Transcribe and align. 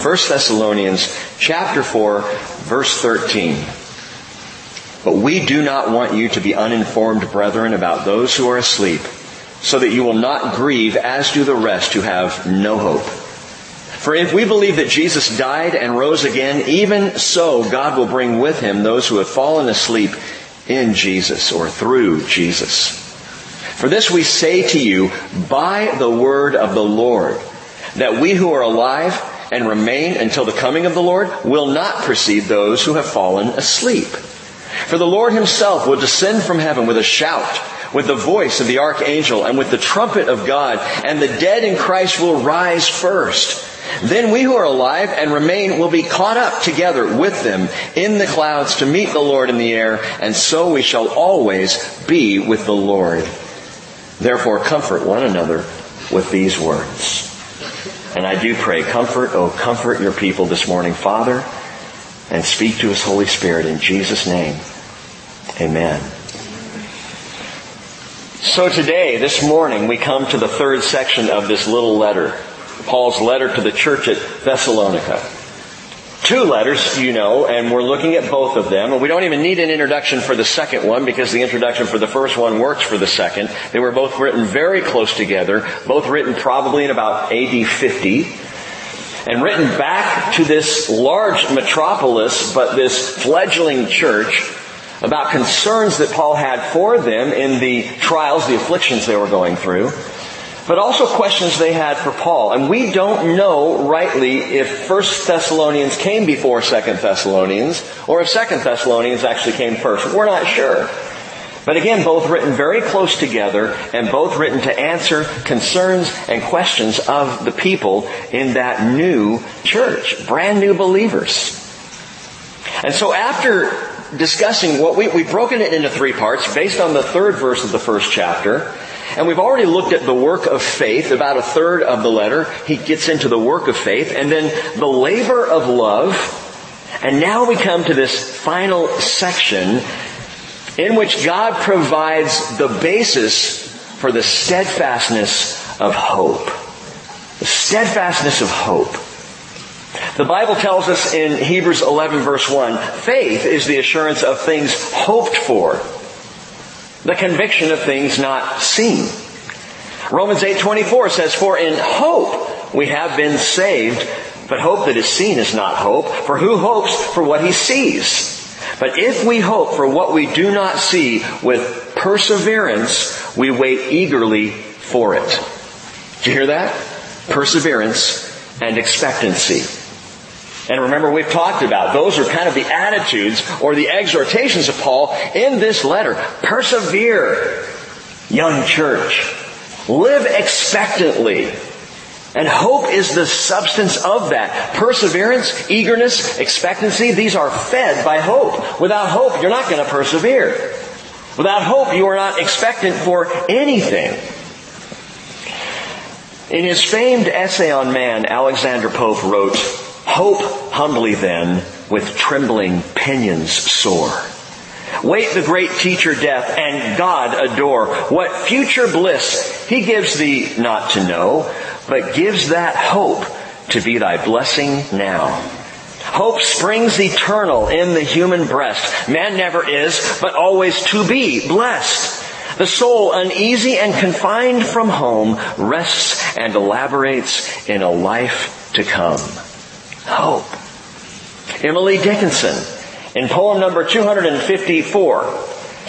1 0.00 0.16
Thessalonians 0.28 1.12
chapter 1.40 1.82
4 1.82 2.20
verse 2.20 3.00
13. 3.02 3.56
But 5.04 5.16
we 5.16 5.44
do 5.44 5.64
not 5.64 5.90
want 5.90 6.14
you 6.14 6.28
to 6.28 6.40
be 6.40 6.54
uninformed, 6.54 7.28
brethren, 7.32 7.72
about 7.72 8.04
those 8.04 8.36
who 8.36 8.48
are 8.48 8.58
asleep, 8.58 9.00
so 9.60 9.80
that 9.80 9.90
you 9.90 10.04
will 10.04 10.14
not 10.14 10.54
grieve 10.54 10.94
as 10.94 11.32
do 11.32 11.42
the 11.42 11.54
rest 11.54 11.94
who 11.94 12.00
have 12.02 12.46
no 12.46 12.78
hope. 12.78 13.02
For 13.02 14.14
if 14.14 14.32
we 14.32 14.44
believe 14.44 14.76
that 14.76 14.88
Jesus 14.88 15.36
died 15.36 15.74
and 15.74 15.98
rose 15.98 16.24
again, 16.24 16.68
even 16.68 17.18
so 17.18 17.68
God 17.68 17.98
will 17.98 18.06
bring 18.06 18.38
with 18.38 18.60
him 18.60 18.84
those 18.84 19.08
who 19.08 19.16
have 19.16 19.28
fallen 19.28 19.68
asleep 19.68 20.12
in 20.68 20.94
Jesus 20.94 21.50
or 21.50 21.68
through 21.68 22.24
Jesus. 22.28 22.90
For 23.78 23.88
this 23.88 24.12
we 24.12 24.22
say 24.22 24.68
to 24.68 24.80
you 24.80 25.10
by 25.48 25.96
the 25.98 26.08
word 26.08 26.54
of 26.54 26.76
the 26.76 26.84
Lord, 26.84 27.40
that 27.96 28.20
we 28.20 28.34
who 28.34 28.52
are 28.52 28.62
alive 28.62 29.34
and 29.50 29.68
remain 29.68 30.16
until 30.16 30.44
the 30.44 30.52
coming 30.52 30.86
of 30.86 30.94
the 30.94 31.02
Lord 31.02 31.30
will 31.44 31.66
not 31.68 32.04
precede 32.04 32.44
those 32.44 32.84
who 32.84 32.94
have 32.94 33.06
fallen 33.06 33.48
asleep. 33.48 34.06
For 34.06 34.98
the 34.98 35.06
Lord 35.06 35.32
himself 35.32 35.86
will 35.86 35.98
descend 35.98 36.42
from 36.42 36.58
heaven 36.58 36.86
with 36.86 36.98
a 36.98 37.02
shout, 37.02 37.60
with 37.94 38.06
the 38.06 38.14
voice 38.14 38.60
of 38.60 38.66
the 38.66 38.78
archangel, 38.78 39.44
and 39.44 39.56
with 39.56 39.70
the 39.70 39.78
trumpet 39.78 40.28
of 40.28 40.46
God, 40.46 40.78
and 41.04 41.20
the 41.20 41.26
dead 41.26 41.64
in 41.64 41.76
Christ 41.76 42.20
will 42.20 42.42
rise 42.42 42.88
first. 42.88 43.64
Then 44.02 44.30
we 44.30 44.42
who 44.42 44.54
are 44.54 44.64
alive 44.64 45.08
and 45.10 45.32
remain 45.32 45.78
will 45.78 45.90
be 45.90 46.02
caught 46.02 46.36
up 46.36 46.62
together 46.62 47.16
with 47.16 47.42
them 47.42 47.68
in 47.96 48.18
the 48.18 48.26
clouds 48.26 48.76
to 48.76 48.86
meet 48.86 49.12
the 49.12 49.18
Lord 49.18 49.48
in 49.48 49.58
the 49.58 49.72
air, 49.72 50.00
and 50.20 50.36
so 50.36 50.72
we 50.72 50.82
shall 50.82 51.08
always 51.08 52.06
be 52.06 52.38
with 52.38 52.66
the 52.66 52.74
Lord. 52.74 53.24
Therefore 54.20 54.60
comfort 54.60 55.06
one 55.06 55.22
another 55.22 55.64
with 56.12 56.30
these 56.30 56.58
words. 56.60 57.27
And 58.18 58.26
I 58.26 58.34
do 58.42 58.56
pray, 58.56 58.82
comfort, 58.82 59.30
oh, 59.34 59.48
comfort 59.48 60.00
your 60.00 60.10
people 60.10 60.46
this 60.46 60.66
morning, 60.66 60.92
Father, 60.92 61.44
and 62.32 62.44
speak 62.44 62.78
to 62.78 62.90
us, 62.90 63.00
Holy 63.00 63.26
Spirit 63.26 63.64
in 63.64 63.78
Jesus' 63.78 64.26
name. 64.26 64.58
Amen. 65.60 66.00
So 68.40 68.68
today, 68.70 69.18
this 69.18 69.40
morning, 69.44 69.86
we 69.86 69.98
come 69.98 70.26
to 70.30 70.36
the 70.36 70.48
third 70.48 70.82
section 70.82 71.30
of 71.30 71.46
this 71.46 71.68
little 71.68 71.96
letter, 71.96 72.36
Paul's 72.86 73.20
letter 73.20 73.54
to 73.54 73.60
the 73.60 73.70
church 73.70 74.08
at 74.08 74.16
Thessalonica 74.42 75.24
two 76.22 76.44
letters, 76.44 76.98
you 76.98 77.12
know, 77.12 77.46
and 77.46 77.72
we're 77.72 77.82
looking 77.82 78.14
at 78.14 78.30
both 78.30 78.56
of 78.56 78.70
them. 78.70 78.92
And 78.92 79.00
we 79.00 79.08
don't 79.08 79.24
even 79.24 79.42
need 79.42 79.58
an 79.58 79.70
introduction 79.70 80.20
for 80.20 80.34
the 80.34 80.44
second 80.44 80.86
one 80.86 81.04
because 81.04 81.32
the 81.32 81.42
introduction 81.42 81.86
for 81.86 81.98
the 81.98 82.06
first 82.06 82.36
one 82.36 82.58
works 82.58 82.82
for 82.82 82.98
the 82.98 83.06
second. 83.06 83.50
They 83.72 83.78
were 83.78 83.92
both 83.92 84.18
written 84.18 84.44
very 84.44 84.80
close 84.80 85.16
together, 85.16 85.68
both 85.86 86.08
written 86.08 86.34
probably 86.34 86.84
in 86.84 86.90
about 86.90 87.32
AD 87.32 87.66
50 87.66 88.26
and 89.26 89.42
written 89.42 89.66
back 89.78 90.34
to 90.36 90.44
this 90.44 90.88
large 90.88 91.50
metropolis, 91.52 92.54
but 92.54 92.76
this 92.76 93.22
fledgling 93.22 93.86
church 93.86 94.54
about 95.02 95.30
concerns 95.30 95.98
that 95.98 96.10
Paul 96.10 96.34
had 96.34 96.72
for 96.72 96.98
them 96.98 97.32
in 97.32 97.60
the 97.60 97.84
trials, 98.00 98.48
the 98.48 98.56
afflictions 98.56 99.06
they 99.06 99.16
were 99.16 99.28
going 99.28 99.56
through 99.56 99.92
but 100.68 100.78
also 100.78 101.06
questions 101.06 101.58
they 101.58 101.72
had 101.72 101.96
for 101.96 102.12
Paul. 102.12 102.52
And 102.52 102.68
we 102.68 102.92
don't 102.92 103.36
know 103.36 103.88
rightly 103.88 104.38
if 104.38 104.88
1 104.88 105.02
Thessalonians 105.26 105.96
came 105.96 106.26
before 106.26 106.60
2 106.60 106.68
Thessalonians, 106.68 107.82
or 108.06 108.20
if 108.20 108.30
2 108.30 108.58
Thessalonians 108.58 109.24
actually 109.24 109.56
came 109.56 109.76
first. 109.76 110.14
We're 110.14 110.26
not 110.26 110.46
sure. 110.46 110.88
But 111.64 111.76
again, 111.76 112.04
both 112.04 112.28
written 112.30 112.52
very 112.52 112.82
close 112.82 113.18
together 113.18 113.74
and 113.92 114.10
both 114.10 114.38
written 114.38 114.60
to 114.60 114.78
answer 114.78 115.24
concerns 115.44 116.10
and 116.28 116.42
questions 116.42 116.98
of 116.98 117.44
the 117.44 117.52
people 117.52 118.06
in 118.30 118.54
that 118.54 118.94
new 118.94 119.42
church, 119.64 120.26
brand 120.26 120.60
new 120.60 120.74
believers. 120.74 121.54
And 122.84 122.94
so 122.94 123.12
after 123.12 123.70
discussing 124.16 124.80
what 124.80 124.96
we, 124.96 125.08
we've 125.08 125.30
broken 125.30 125.60
it 125.60 125.74
into 125.74 125.90
three 125.90 126.12
parts 126.12 126.54
based 126.54 126.80
on 126.80 126.94
the 126.94 127.02
third 127.02 127.36
verse 127.36 127.64
of 127.64 127.72
the 127.72 127.78
first 127.78 128.12
chapter, 128.12 128.72
and 129.16 129.26
we've 129.26 129.38
already 129.38 129.64
looked 129.64 129.92
at 129.92 130.04
the 130.04 130.14
work 130.14 130.46
of 130.46 130.62
faith, 130.62 131.10
about 131.10 131.36
a 131.36 131.42
third 131.42 131.82
of 131.82 132.02
the 132.02 132.10
letter. 132.10 132.44
He 132.66 132.76
gets 132.76 133.08
into 133.08 133.28
the 133.28 133.38
work 133.38 133.68
of 133.68 133.76
faith, 133.76 134.12
and 134.14 134.30
then 134.30 134.78
the 134.78 134.86
labor 134.86 135.46
of 135.46 135.68
love. 135.68 136.44
And 137.02 137.20
now 137.20 137.46
we 137.46 137.56
come 137.56 137.84
to 137.84 137.94
this 137.94 138.36
final 138.36 138.88
section 138.98 139.80
in 140.76 140.94
which 140.94 141.24
God 141.24 141.54
provides 141.62 142.56
the 142.58 142.68
basis 142.68 143.66
for 143.96 144.12
the 144.12 144.22
steadfastness 144.22 145.80
of 145.80 145.94
hope. 145.94 146.46
The 147.38 147.46
steadfastness 147.46 148.42
of 148.42 148.50
hope. 148.50 148.92
The 150.16 150.24
Bible 150.24 150.54
tells 150.54 150.88
us 150.88 151.14
in 151.14 151.42
Hebrews 151.42 151.82
11 151.82 152.20
verse 152.20 152.48
1, 152.50 152.76
faith 153.00 153.44
is 153.44 153.66
the 153.66 153.78
assurance 153.78 154.22
of 154.22 154.40
things 154.40 154.92
hoped 154.92 155.36
for 155.36 155.80
the 157.04 157.14
conviction 157.14 157.70
of 157.70 157.80
things 157.80 158.18
not 158.18 158.60
seen. 158.60 159.08
Romans 160.10 160.42
8:24 160.42 161.10
says, 161.10 161.34
"For 161.34 161.58
in 161.58 161.78
hope 161.78 162.74
we 162.74 162.86
have 162.86 163.16
been 163.16 163.38
saved, 163.38 164.06
but 164.48 164.60
hope 164.60 164.86
that 164.86 164.96
is 164.96 165.06
seen 165.06 165.38
is 165.38 165.54
not 165.54 165.76
hope, 165.76 166.08
for 166.26 166.38
who 166.38 166.56
hopes 166.56 166.94
for 166.94 167.22
what 167.22 167.42
he 167.42 167.52
sees? 167.52 168.34
But 168.80 168.98
if 168.98 169.24
we 169.24 169.40
hope 169.40 169.76
for 169.76 169.86
what 169.86 170.12
we 170.12 170.26
do 170.26 170.50
not 170.50 170.78
see 170.78 171.24
with 171.42 171.94
perseverance, 171.94 173.36
we 173.36 173.50
wait 173.50 173.80
eagerly 173.90 174.50
for 174.50 175.14
it." 175.14 175.40
Do 176.22 176.30
you 176.30 176.36
hear 176.36 176.46
that? 176.46 176.74
Perseverance 177.28 178.28
and 178.60 178.78
expectancy. 178.78 179.64
And 180.68 180.82
remember, 180.82 181.10
we've 181.10 181.30
talked 181.30 181.62
about 181.62 181.94
those 181.94 182.18
are 182.18 182.24
kind 182.24 182.46
of 182.46 182.54
the 182.54 182.66
attitudes 182.66 183.42
or 183.62 183.74
the 183.74 183.88
exhortations 183.88 184.68
of 184.68 184.78
Paul 184.78 185.14
in 185.34 185.60
this 185.60 185.84
letter. 185.84 186.14
Persevere, 186.42 187.64
young 188.28 188.66
church. 188.66 189.34
Live 189.88 190.26
expectantly. 190.26 191.50
And 192.36 192.46
hope 192.46 192.90
is 192.90 193.14
the 193.14 193.24
substance 193.24 194.04
of 194.04 194.30
that. 194.30 194.74
Perseverance, 194.74 195.70
eagerness, 195.70 196.38
expectancy, 196.38 197.12
these 197.12 197.34
are 197.34 197.50
fed 197.50 198.04
by 198.04 198.20
hope. 198.20 198.78
Without 198.80 199.08
hope, 199.08 199.40
you're 199.40 199.50
not 199.50 199.70
going 199.70 199.82
to 199.82 199.90
persevere. 199.90 200.74
Without 201.38 201.62
hope, 201.62 201.94
you 201.94 202.06
are 202.06 202.16
not 202.16 202.38
expectant 202.38 202.94
for 202.94 203.26
anything. 203.48 204.10
In 206.50 206.64
his 206.64 206.82
famed 206.82 207.28
essay 207.28 207.70
on 207.70 207.92
man, 207.92 208.26
Alexander 208.26 208.90
Pope 208.90 209.22
wrote, 209.24 209.56
Hope 210.08 210.72
humbly 210.72 211.14
then, 211.14 211.62
with 211.90 212.16
trembling 212.16 212.80
pinions 212.94 213.52
soar. 213.52 214.10
Wait 215.04 215.34
the 215.34 215.42
great 215.42 215.70
teacher 215.72 216.14
death 216.14 216.56
and 216.56 216.96
God 216.96 217.38
adore. 217.38 217.94
What 218.06 218.34
future 218.48 218.88
bliss 218.88 219.68
he 219.68 219.82
gives 219.82 220.18
thee 220.18 220.54
not 220.58 220.92
to 220.92 221.06
know, 221.06 221.54
but 221.88 222.14
gives 222.14 222.48
that 222.48 222.74
hope 222.74 223.22
to 223.68 223.82
be 223.82 223.98
thy 223.98 224.24
blessing 224.24 224.82
now. 224.96 225.28
Hope 226.04 226.40
springs 226.40 226.98
eternal 226.98 227.68
in 227.68 227.92
the 227.92 228.00
human 228.00 228.46
breast. 228.46 229.10
Man 229.10 229.36
never 229.36 229.68
is, 229.68 230.18
but 230.22 230.34
always 230.34 230.82
to 230.86 231.06
be 231.06 231.46
blessed. 231.46 232.56
The 232.56 232.66
soul, 232.66 233.12
uneasy 233.12 233.76
and 233.76 233.94
confined 233.94 234.64
from 234.64 234.88
home, 234.88 235.38
rests 235.58 236.36
and 236.38 236.54
elaborates 236.54 237.68
in 237.68 237.82
a 237.82 237.90
life 237.90 238.72
to 238.74 238.82
come 238.82 239.20
hope. 240.08 240.46
Emily 241.64 241.98
Dickinson, 241.98 242.56
in 243.14 243.28
poem 243.28 243.60
number 243.60 243.84
254, 243.84 245.24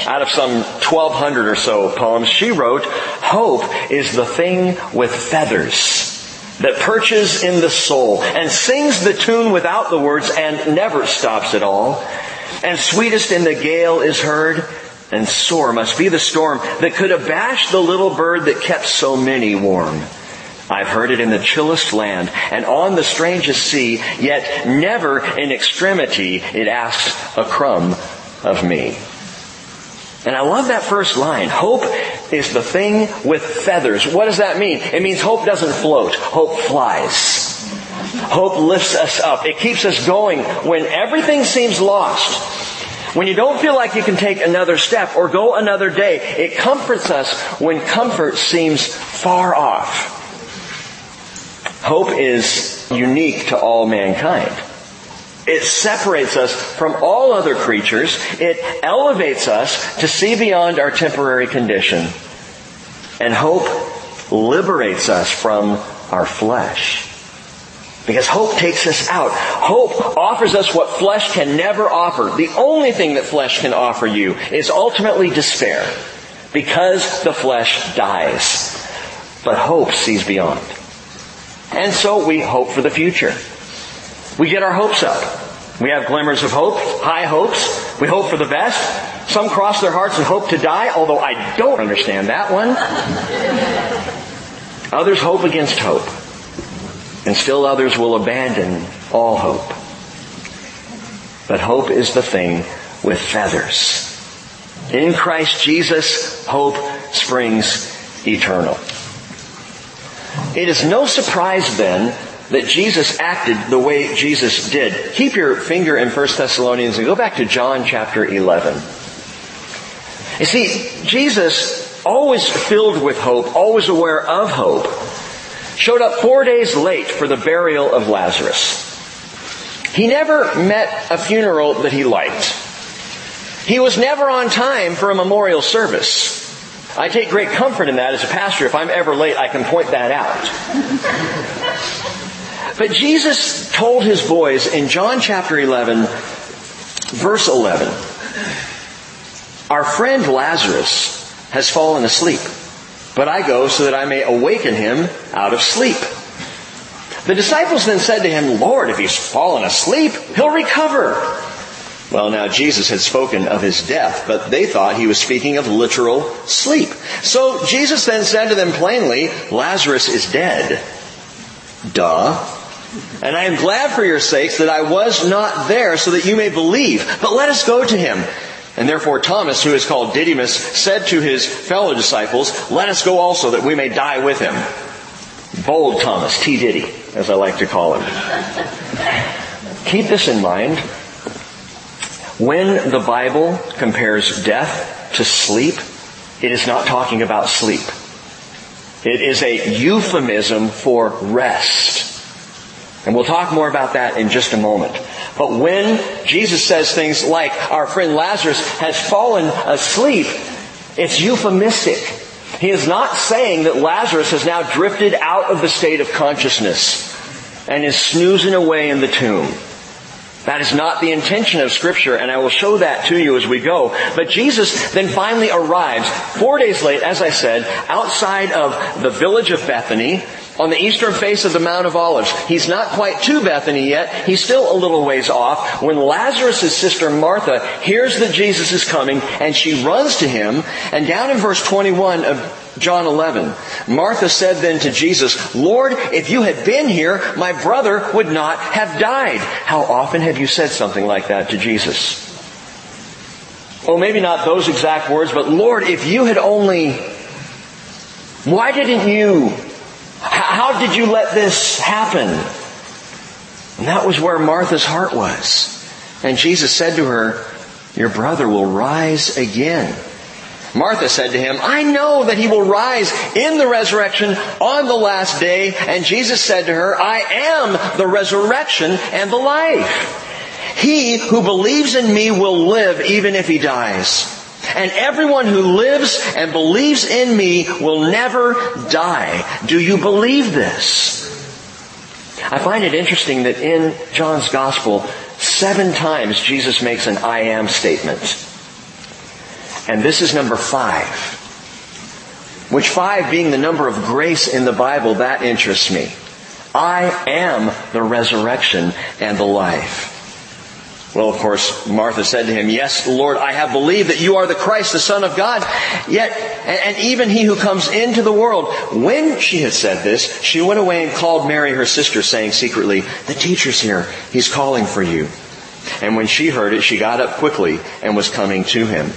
out 0.07 0.21
of 0.21 0.29
some 0.29 0.61
1200 0.61 1.47
or 1.47 1.55
so 1.55 1.93
poems, 1.95 2.29
she 2.29 2.51
wrote, 2.51 2.83
Hope 2.85 3.63
is 3.91 4.15
the 4.15 4.25
thing 4.25 4.77
with 4.93 5.13
feathers 5.13 6.15
that 6.59 6.75
perches 6.79 7.43
in 7.43 7.61
the 7.61 7.69
soul 7.69 8.21
and 8.21 8.49
sings 8.49 9.03
the 9.03 9.13
tune 9.13 9.51
without 9.51 9.89
the 9.89 9.99
words 9.99 10.29
and 10.35 10.75
never 10.75 11.05
stops 11.05 11.53
at 11.53 11.63
all. 11.63 12.03
And 12.63 12.77
sweetest 12.77 13.31
in 13.31 13.43
the 13.43 13.55
gale 13.55 14.01
is 14.01 14.21
heard, 14.21 14.65
and 15.11 15.27
sore 15.27 15.71
must 15.71 15.97
be 15.97 16.09
the 16.09 16.19
storm 16.19 16.59
that 16.81 16.93
could 16.95 17.11
abash 17.11 17.71
the 17.71 17.79
little 17.79 18.13
bird 18.13 18.45
that 18.45 18.61
kept 18.61 18.85
so 18.85 19.15
many 19.15 19.55
warm. 19.55 20.01
I've 20.69 20.87
heard 20.87 21.11
it 21.11 21.19
in 21.19 21.29
the 21.29 21.39
chillest 21.39 21.93
land 21.93 22.29
and 22.51 22.63
on 22.65 22.95
the 22.95 23.03
strangest 23.03 23.65
sea, 23.65 23.95
yet 24.19 24.67
never 24.67 25.19
in 25.19 25.51
extremity 25.51 26.37
it 26.37 26.67
asks 26.67 27.37
a 27.37 27.43
crumb 27.43 27.95
of 28.43 28.63
me. 28.63 28.97
And 30.25 30.35
I 30.35 30.41
love 30.41 30.67
that 30.67 30.83
first 30.83 31.17
line. 31.17 31.49
Hope 31.49 31.83
is 32.31 32.53
the 32.53 32.61
thing 32.61 33.07
with 33.25 33.41
feathers. 33.41 34.05
What 34.05 34.25
does 34.25 34.37
that 34.37 34.59
mean? 34.59 34.79
It 34.79 35.01
means 35.01 35.21
hope 35.21 35.45
doesn't 35.45 35.73
float. 35.73 36.13
Hope 36.15 36.59
flies. 36.59 37.67
Hope 38.29 38.57
lifts 38.59 38.95
us 38.95 39.19
up. 39.19 39.45
It 39.45 39.57
keeps 39.57 39.85
us 39.85 40.05
going 40.05 40.41
when 40.67 40.85
everything 40.85 41.45
seems 41.45 41.79
lost. 41.79 43.15
When 43.15 43.27
you 43.27 43.33
don't 43.33 43.59
feel 43.59 43.73
like 43.73 43.95
you 43.95 44.03
can 44.03 44.17
take 44.17 44.41
another 44.41 44.77
step 44.77 45.15
or 45.15 45.29
go 45.29 45.55
another 45.55 45.89
day, 45.89 46.17
it 46.17 46.57
comforts 46.57 47.09
us 47.09 47.59
when 47.59 47.81
comfort 47.81 48.37
seems 48.37 48.85
far 48.85 49.55
off. 49.55 50.18
Hope 51.81 52.11
is 52.11 52.87
unique 52.91 53.47
to 53.47 53.57
all 53.57 53.87
mankind. 53.87 54.51
It 55.47 55.63
separates 55.63 56.35
us 56.35 56.53
from 56.53 56.95
all 57.01 57.33
other 57.33 57.55
creatures. 57.55 58.17
It 58.39 58.83
elevates 58.83 59.47
us 59.47 59.99
to 59.99 60.07
see 60.07 60.37
beyond 60.37 60.77
our 60.77 60.91
temporary 60.91 61.47
condition. 61.47 62.07
And 63.19 63.33
hope 63.33 63.67
liberates 64.31 65.09
us 65.09 65.31
from 65.31 65.79
our 66.11 66.25
flesh. 66.25 67.07
Because 68.05 68.27
hope 68.27 68.57
takes 68.57 68.85
us 68.85 69.07
out. 69.09 69.31
Hope 69.31 70.17
offers 70.17 70.55
us 70.55 70.73
what 70.75 70.97
flesh 70.99 71.31
can 71.31 71.57
never 71.57 71.89
offer. 71.89 72.35
The 72.35 72.49
only 72.49 72.91
thing 72.91 73.15
that 73.15 73.23
flesh 73.23 73.61
can 73.61 73.73
offer 73.73 74.05
you 74.05 74.35
is 74.51 74.69
ultimately 74.69 75.29
despair. 75.29 75.85
Because 76.53 77.23
the 77.23 77.33
flesh 77.33 77.95
dies. 77.95 78.75
But 79.43 79.57
hope 79.57 79.93
sees 79.93 80.25
beyond. 80.25 80.59
And 81.71 81.93
so 81.93 82.25
we 82.25 82.39
hope 82.39 82.69
for 82.69 82.81
the 82.81 82.89
future. 82.89 83.33
We 84.37 84.49
get 84.49 84.63
our 84.63 84.73
hopes 84.73 85.03
up. 85.03 85.81
We 85.81 85.89
have 85.91 86.07
glimmers 86.07 86.43
of 86.43 86.51
hope, 86.51 86.77
high 87.01 87.25
hopes. 87.25 87.99
We 88.01 88.07
hope 88.07 88.29
for 88.29 88.37
the 88.37 88.45
best. 88.45 89.29
Some 89.29 89.49
cross 89.49 89.79
their 89.81 89.91
hearts 89.91 90.17
and 90.17 90.25
hope 90.25 90.49
to 90.49 90.57
die, 90.57 90.93
although 90.93 91.19
I 91.19 91.55
don't 91.55 91.79
understand 91.79 92.27
that 92.27 92.51
one. 92.51 92.69
Others 94.91 95.21
hope 95.21 95.43
against 95.43 95.79
hope. 95.79 96.07
And 97.27 97.35
still 97.37 97.65
others 97.65 97.97
will 97.97 98.15
abandon 98.21 98.85
all 99.11 99.37
hope. 99.37 99.67
But 101.47 101.59
hope 101.59 101.91
is 101.91 102.13
the 102.13 102.23
thing 102.23 102.65
with 103.03 103.19
feathers. 103.19 104.05
In 104.91 105.13
Christ 105.13 105.63
Jesus, 105.63 106.45
hope 106.47 106.75
springs 107.13 108.25
eternal. 108.25 108.77
It 110.55 110.69
is 110.69 110.83
no 110.83 111.05
surprise 111.05 111.77
then 111.77 112.15
that 112.49 112.65
Jesus 112.65 113.19
acted 113.19 113.69
the 113.69 113.79
way 113.79 114.15
Jesus 114.15 114.71
did. 114.71 115.13
Keep 115.13 115.35
your 115.35 115.55
finger 115.55 115.97
in 115.97 116.09
1 116.09 116.27
Thessalonians 116.37 116.97
and 116.97 117.05
go 117.05 117.15
back 117.15 117.35
to 117.35 117.45
John 117.45 117.85
chapter 117.85 118.25
11. 118.25 118.73
You 120.39 120.45
see, 120.45 121.03
Jesus, 121.05 122.03
always 122.05 122.49
filled 122.49 123.03
with 123.03 123.19
hope, 123.19 123.55
always 123.55 123.89
aware 123.89 124.25
of 124.25 124.49
hope, 124.49 124.87
showed 125.77 126.01
up 126.01 126.21
four 126.21 126.43
days 126.43 126.75
late 126.75 127.07
for 127.07 127.27
the 127.27 127.37
burial 127.37 127.93
of 127.93 128.07
Lazarus. 128.07 128.87
He 129.93 130.07
never 130.07 130.55
met 130.55 131.11
a 131.11 131.17
funeral 131.17 131.81
that 131.81 131.91
he 131.91 132.03
liked. 132.03 132.55
He 133.65 133.79
was 133.79 133.97
never 133.97 134.29
on 134.29 134.49
time 134.49 134.95
for 134.95 135.11
a 135.11 135.15
memorial 135.15 135.61
service. 135.61 136.48
I 136.99 137.07
take 137.07 137.29
great 137.29 137.47
comfort 137.47 137.87
in 137.87 137.95
that 137.95 138.13
as 138.13 138.25
a 138.25 138.27
pastor. 138.27 138.65
If 138.65 138.75
I'm 138.75 138.89
ever 138.89 139.15
late, 139.15 139.37
I 139.37 139.47
can 139.47 139.63
point 139.63 139.91
that 139.91 140.11
out. 140.11 140.35
but 142.77 142.91
Jesus 142.91 143.71
told 143.71 144.03
his 144.03 144.27
boys 144.27 144.67
in 144.67 144.89
John 144.89 145.21
chapter 145.21 145.57
11, 145.57 146.05
verse 147.15 147.47
11, 147.47 147.87
Our 149.69 149.85
friend 149.85 150.27
Lazarus 150.27 151.49
has 151.51 151.69
fallen 151.69 152.03
asleep, 152.03 152.41
but 153.15 153.29
I 153.29 153.47
go 153.47 153.69
so 153.69 153.85
that 153.85 153.95
I 153.95 154.03
may 154.03 154.23
awaken 154.23 154.73
him 154.73 155.07
out 155.31 155.53
of 155.53 155.61
sleep. 155.61 155.95
The 157.27 157.35
disciples 157.35 157.85
then 157.85 157.99
said 157.99 158.23
to 158.23 158.29
him, 158.29 158.59
Lord, 158.59 158.89
if 158.89 158.97
he's 158.97 159.15
fallen 159.15 159.63
asleep, 159.63 160.11
he'll 160.35 160.51
recover. 160.51 161.13
Well, 162.11 162.31
now 162.31 162.47
Jesus 162.47 162.89
had 162.89 163.01
spoken 163.01 163.47
of 163.47 163.61
his 163.61 163.87
death, 163.87 164.25
but 164.25 164.49
they 164.49 164.65
thought 164.65 164.97
he 164.97 165.05
was 165.05 165.19
speaking 165.19 165.57
of 165.57 165.67
literal 165.67 166.23
sleep. 166.47 166.89
So 167.21 167.63
Jesus 167.65 168.05
then 168.05 168.23
said 168.23 168.49
to 168.49 168.55
them 168.55 168.71
plainly, 168.71 169.29
Lazarus 169.51 170.09
is 170.09 170.31
dead. 170.31 170.83
Duh. 171.93 172.55
And 173.21 173.35
I 173.35 173.43
am 173.43 173.61
glad 173.61 173.95
for 173.95 174.03
your 174.03 174.19
sakes 174.19 174.57
that 174.57 174.69
I 174.69 174.89
was 174.89 175.29
not 175.29 175.67
there 175.67 175.97
so 175.97 176.11
that 176.11 176.25
you 176.25 176.35
may 176.35 176.49
believe. 176.49 177.05
But 177.21 177.33
let 177.33 177.49
us 177.49 177.67
go 177.67 177.85
to 177.85 177.97
him. 177.97 178.23
And 178.75 178.89
therefore 178.89 179.19
Thomas, 179.19 179.63
who 179.63 179.73
is 179.73 179.85
called 179.85 180.13
Didymus, 180.13 180.55
said 180.55 181.05
to 181.07 181.21
his 181.21 181.45
fellow 181.45 181.93
disciples, 181.93 182.71
let 182.71 182.89
us 182.89 183.05
go 183.05 183.19
also 183.19 183.51
that 183.51 183.63
we 183.63 183.75
may 183.75 183.89
die 183.89 184.23
with 184.25 184.39
him. 184.39 184.55
Bold 185.65 186.01
Thomas, 186.01 186.41
T. 186.41 186.57
Diddy, 186.57 186.91
as 187.13 187.29
I 187.29 187.35
like 187.35 187.57
to 187.59 187.67
call 187.67 187.99
him. 187.99 188.05
Keep 189.85 190.07
this 190.07 190.27
in 190.27 190.41
mind. 190.41 190.81
When 192.39 192.89
the 192.89 192.99
Bible 192.99 193.59
compares 193.77 194.45
death 194.45 195.11
to 195.15 195.25
sleep, 195.25 195.75
it 196.41 196.53
is 196.53 196.65
not 196.65 196.87
talking 196.87 197.21
about 197.21 197.49
sleep. 197.49 197.81
It 199.03 199.19
is 199.19 199.43
a 199.43 199.77
euphemism 199.77 200.69
for 200.69 201.09
rest. 201.09 202.05
And 203.05 203.13
we'll 203.13 203.25
talk 203.25 203.53
more 203.53 203.67
about 203.67 203.93
that 203.93 204.17
in 204.17 204.29
just 204.29 204.53
a 204.53 204.57
moment. 204.57 204.93
But 205.37 205.51
when 205.51 206.25
Jesus 206.25 206.65
says 206.65 206.95
things 206.95 207.25
like, 207.25 207.51
our 207.71 207.87
friend 207.87 208.15
Lazarus 208.15 208.65
has 208.79 208.97
fallen 209.09 209.45
asleep, 209.45 210.27
it's 210.97 211.19
euphemistic. 211.19 211.97
He 212.61 212.69
is 212.69 212.87
not 212.87 213.17
saying 213.17 213.65
that 213.65 213.75
Lazarus 213.75 214.31
has 214.31 214.45
now 214.45 214.63
drifted 214.63 215.13
out 215.13 215.51
of 215.51 215.59
the 215.59 215.69
state 215.69 215.99
of 215.99 216.09
consciousness 216.11 217.09
and 217.67 217.83
is 217.83 217.97
snoozing 217.97 218.53
away 218.53 218.89
in 218.89 219.01
the 219.01 219.07
tomb. 219.09 219.53
That 220.49 220.61
is 220.61 220.73
not 220.73 220.99
the 220.99 221.11
intention 221.11 221.61
of 221.61 221.71
scripture, 221.71 222.15
and 222.15 222.31
I 222.31 222.37
will 222.37 222.49
show 222.49 222.79
that 222.79 223.05
to 223.09 223.15
you 223.15 223.37
as 223.37 223.45
we 223.45 223.59
go. 223.59 223.89
But 224.15 224.29
Jesus 224.29 224.91
then 224.93 225.07
finally 225.07 225.51
arrives, 225.51 226.09
four 226.09 226.57
days 226.57 226.81
late, 226.81 227.03
as 227.03 227.21
I 227.21 227.29
said, 227.29 227.67
outside 227.87 228.51
of 228.51 229.03
the 229.03 229.11
village 229.11 229.51
of 229.51 229.59
Bethany, 229.67 230.23
on 230.59 230.69
the 230.69 230.77
eastern 230.77 231.13
face 231.13 231.45
of 231.45 231.53
the 231.53 231.59
Mount 231.59 231.87
of 231.87 231.95
Olives. 231.95 232.31
He's 232.47 232.67
not 232.67 232.89
quite 232.89 233.23
to 233.23 233.41
Bethany 233.41 233.89
yet. 233.89 234.25
He's 234.25 234.43
still 234.43 234.71
a 234.71 234.75
little 234.75 235.05
ways 235.05 235.29
off. 235.29 235.81
When 235.81 235.97
Lazarus' 235.97 236.75
sister 236.75 237.09
Martha 237.09 237.65
hears 237.81 238.19
that 238.19 238.33
Jesus 238.33 238.73
is 238.73 238.83
coming 238.83 239.21
and 239.39 239.55
she 239.55 239.83
runs 239.83 240.17
to 240.17 240.27
him, 240.27 240.63
and 240.91 241.07
down 241.07 241.31
in 241.31 241.37
verse 241.37 241.65
21 241.65 242.25
of 242.25 242.75
John 242.77 243.05
11, 243.05 243.53
Martha 243.87 244.27
said 244.27 244.57
then 244.57 244.79
to 244.81 244.91
Jesus, 244.91 245.55
Lord, 245.55 245.93
if 245.93 246.29
you 246.29 246.41
had 246.41 246.65
been 246.65 246.89
here, 246.89 247.21
my 247.37 247.53
brother 247.61 248.09
would 248.13 248.27
not 248.27 248.59
have 248.59 248.99
died. 248.99 249.39
How 249.39 249.81
often 249.81 250.21
have 250.21 250.37
you 250.37 250.47
said 250.47 250.69
something 250.69 251.05
like 251.05 251.29
that 251.29 251.51
to 251.51 251.57
Jesus? 251.57 252.27
Well, 253.87 253.97
maybe 253.97 254.19
not 254.19 254.45
those 254.45 254.67
exact 254.67 255.09
words, 255.09 255.31
but 255.31 255.49
Lord, 255.49 255.83
if 255.83 256.05
you 256.05 256.25
had 256.25 256.37
only, 256.37 256.93
why 258.43 258.73
didn't 258.73 259.07
you 259.07 259.53
how 260.19 260.79
did 260.79 260.95
you 260.95 261.05
let 261.05 261.33
this 261.33 261.79
happen? 261.79 262.27
And 263.77 263.87
that 263.87 264.05
was 264.05 264.19
where 264.19 264.39
Martha's 264.39 264.85
heart 264.85 265.13
was. 265.13 265.75
And 266.23 266.37
Jesus 266.37 266.75
said 266.75 266.97
to 266.97 267.05
her, 267.05 267.45
your 267.95 268.09
brother 268.09 268.47
will 268.47 268.65
rise 268.65 269.37
again. 269.37 269.95
Martha 270.75 271.09
said 271.09 271.31
to 271.31 271.39
him, 271.39 271.57
I 271.61 271.83
know 271.83 272.25
that 272.25 272.37
he 272.37 272.47
will 272.47 272.61
rise 272.61 273.11
in 273.35 273.57
the 273.57 273.67
resurrection 273.67 274.35
on 274.61 274.85
the 274.85 274.95
last 274.95 275.39
day. 275.39 275.73
And 275.75 276.05
Jesus 276.05 276.41
said 276.41 276.67
to 276.67 276.73
her, 276.73 276.99
I 276.99 277.19
am 277.19 277.97
the 277.97 278.07
resurrection 278.07 278.91
and 278.91 279.31
the 279.31 279.37
life. 279.37 280.25
He 280.77 281.17
who 281.17 281.41
believes 281.41 281.95
in 281.95 282.13
me 282.13 282.31
will 282.31 282.67
live 282.67 283.01
even 283.01 283.35
if 283.35 283.47
he 283.47 283.57
dies. 283.57 284.38
And 284.75 284.91
everyone 284.91 285.45
who 285.45 285.75
lives 285.77 286.21
and 286.35 286.51
believes 286.51 287.05
in 287.05 287.35
me 287.35 287.67
will 287.81 288.11
never 288.11 288.53
die. 288.89 289.61
Do 289.65 289.79
you 289.79 289.97
believe 289.97 290.53
this? 290.53 291.27
I 292.51 292.59
find 292.59 292.83
it 292.83 292.93
interesting 292.93 293.43
that 293.43 293.57
in 293.59 293.95
John's 294.13 294.49
gospel, 294.49 295.01
seven 295.37 295.93
times 295.93 296.39
Jesus 296.39 296.81
makes 296.81 297.07
an 297.07 297.17
I 297.17 297.39
am 297.39 297.67
statement. 297.67 298.45
And 299.87 300.01
this 300.03 300.21
is 300.21 300.33
number 300.33 300.55
five. 300.55 301.37
Which 302.71 302.89
five 302.89 303.31
being 303.31 303.51
the 303.51 303.57
number 303.57 303.87
of 303.87 303.95
grace 304.05 304.47
in 304.47 304.65
the 304.65 304.71
Bible, 304.71 305.15
that 305.15 305.41
interests 305.41 305.91
me. 305.91 306.11
I 306.73 307.05
am 307.27 307.73
the 307.93 308.03
resurrection 308.03 308.93
and 309.19 309.37
the 309.37 309.43
life. 309.43 310.08
Well, 311.15 311.29
of 311.29 311.37
course, 311.37 311.87
Martha 311.87 312.23
said 312.23 312.45
to 312.45 312.53
him, 312.53 312.69
Yes, 312.69 313.07
Lord, 313.07 313.37
I 313.37 313.51
have 313.51 313.71
believed 313.71 314.09
that 314.09 314.21
you 314.21 314.35
are 314.35 314.45
the 314.45 314.53
Christ, 314.53 314.93
the 314.93 314.99
Son 314.99 315.23
of 315.23 315.35
God. 315.35 315.65
Yet, 316.07 316.31
and 316.37 316.97
even 316.97 317.29
he 317.29 317.43
who 317.43 317.55
comes 317.55 317.87
into 317.89 318.21
the 318.21 318.31
world. 318.31 318.71
When 318.93 319.39
she 319.39 319.61
had 319.61 319.73
said 319.73 320.03
this, 320.03 320.41
she 320.43 320.61
went 320.61 320.79
away 320.79 321.05
and 321.07 321.15
called 321.15 321.47
Mary, 321.47 321.71
her 321.71 321.87
sister, 321.87 322.21
saying 322.21 322.51
secretly, 322.51 323.01
The 323.25 323.33
teacher's 323.33 323.81
here. 323.81 324.05
He's 324.31 324.53
calling 324.53 324.85
for 324.85 325.01
you. 325.01 325.27
And 326.01 326.15
when 326.15 326.27
she 326.27 326.49
heard 326.49 326.73
it, 326.73 326.81
she 326.81 326.99
got 326.99 327.21
up 327.21 327.37
quickly 327.37 327.79
and 328.03 328.15
was 328.15 328.29
coming 328.29 328.63
to 328.65 328.85
him. 328.85 329.11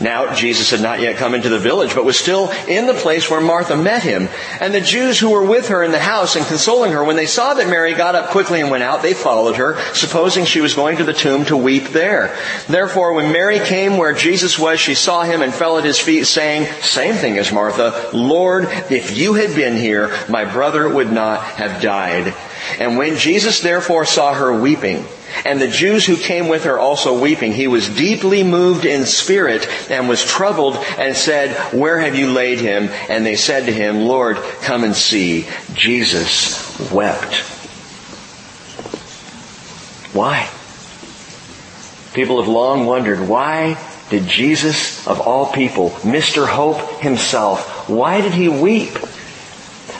Now, 0.00 0.34
Jesus 0.34 0.70
had 0.70 0.82
not 0.82 1.00
yet 1.00 1.16
come 1.16 1.34
into 1.34 1.48
the 1.48 1.58
village, 1.58 1.94
but 1.94 2.04
was 2.04 2.18
still 2.18 2.50
in 2.68 2.86
the 2.86 2.94
place 2.94 3.30
where 3.30 3.40
Martha 3.40 3.76
met 3.76 4.02
him. 4.02 4.28
And 4.60 4.74
the 4.74 4.80
Jews 4.80 5.18
who 5.18 5.30
were 5.30 5.44
with 5.44 5.68
her 5.68 5.82
in 5.82 5.92
the 5.92 5.98
house 5.98 6.36
and 6.36 6.44
consoling 6.44 6.92
her, 6.92 7.02
when 7.02 7.16
they 7.16 7.26
saw 7.26 7.54
that 7.54 7.68
Mary 7.68 7.94
got 7.94 8.14
up 8.14 8.30
quickly 8.30 8.60
and 8.60 8.70
went 8.70 8.82
out, 8.82 9.02
they 9.02 9.14
followed 9.14 9.56
her, 9.56 9.78
supposing 9.94 10.44
she 10.44 10.60
was 10.60 10.74
going 10.74 10.98
to 10.98 11.04
the 11.04 11.14
tomb 11.14 11.46
to 11.46 11.56
weep 11.56 11.88
there. 11.88 12.36
Therefore, 12.68 13.14
when 13.14 13.32
Mary 13.32 13.58
came 13.58 13.96
where 13.96 14.12
Jesus 14.12 14.58
was, 14.58 14.78
she 14.78 14.94
saw 14.94 15.22
him 15.22 15.40
and 15.40 15.54
fell 15.54 15.78
at 15.78 15.84
his 15.84 15.98
feet, 15.98 16.26
saying, 16.26 16.70
same 16.82 17.14
thing 17.14 17.38
as 17.38 17.52
Martha, 17.52 18.10
Lord, 18.12 18.64
if 18.90 19.16
you 19.16 19.34
had 19.34 19.54
been 19.54 19.76
here, 19.76 20.14
my 20.28 20.44
brother 20.44 20.88
would 20.88 21.10
not 21.10 21.42
have 21.42 21.80
died. 21.80 22.34
And 22.78 22.98
when 22.98 23.16
Jesus 23.16 23.60
therefore 23.60 24.04
saw 24.04 24.34
her 24.34 24.60
weeping, 24.60 25.04
and 25.44 25.60
the 25.60 25.68
Jews 25.68 26.06
who 26.06 26.16
came 26.16 26.48
with 26.48 26.64
her 26.64 26.78
also 26.78 27.18
weeping, 27.18 27.52
he 27.52 27.66
was 27.66 27.88
deeply 27.88 28.42
moved 28.42 28.84
in 28.84 29.04
spirit 29.06 29.68
and 29.90 30.08
was 30.08 30.24
troubled 30.24 30.76
and 30.98 31.16
said, 31.16 31.54
Where 31.72 31.98
have 31.98 32.14
you 32.14 32.32
laid 32.32 32.60
him? 32.60 32.88
And 33.08 33.24
they 33.24 33.36
said 33.36 33.66
to 33.66 33.72
him, 33.72 34.00
Lord, 34.06 34.36
come 34.62 34.84
and 34.84 34.94
see. 34.94 35.46
Jesus 35.74 36.90
wept. 36.90 37.34
Why? 40.14 40.48
People 42.14 42.40
have 42.40 42.48
long 42.48 42.86
wondered, 42.86 43.28
why 43.28 43.78
did 44.08 44.26
Jesus, 44.26 45.06
of 45.06 45.20
all 45.20 45.52
people, 45.52 45.90
Mr. 46.00 46.46
Hope 46.46 47.00
himself, 47.00 47.88
why 47.90 48.22
did 48.22 48.32
he 48.32 48.48
weep? 48.48 48.96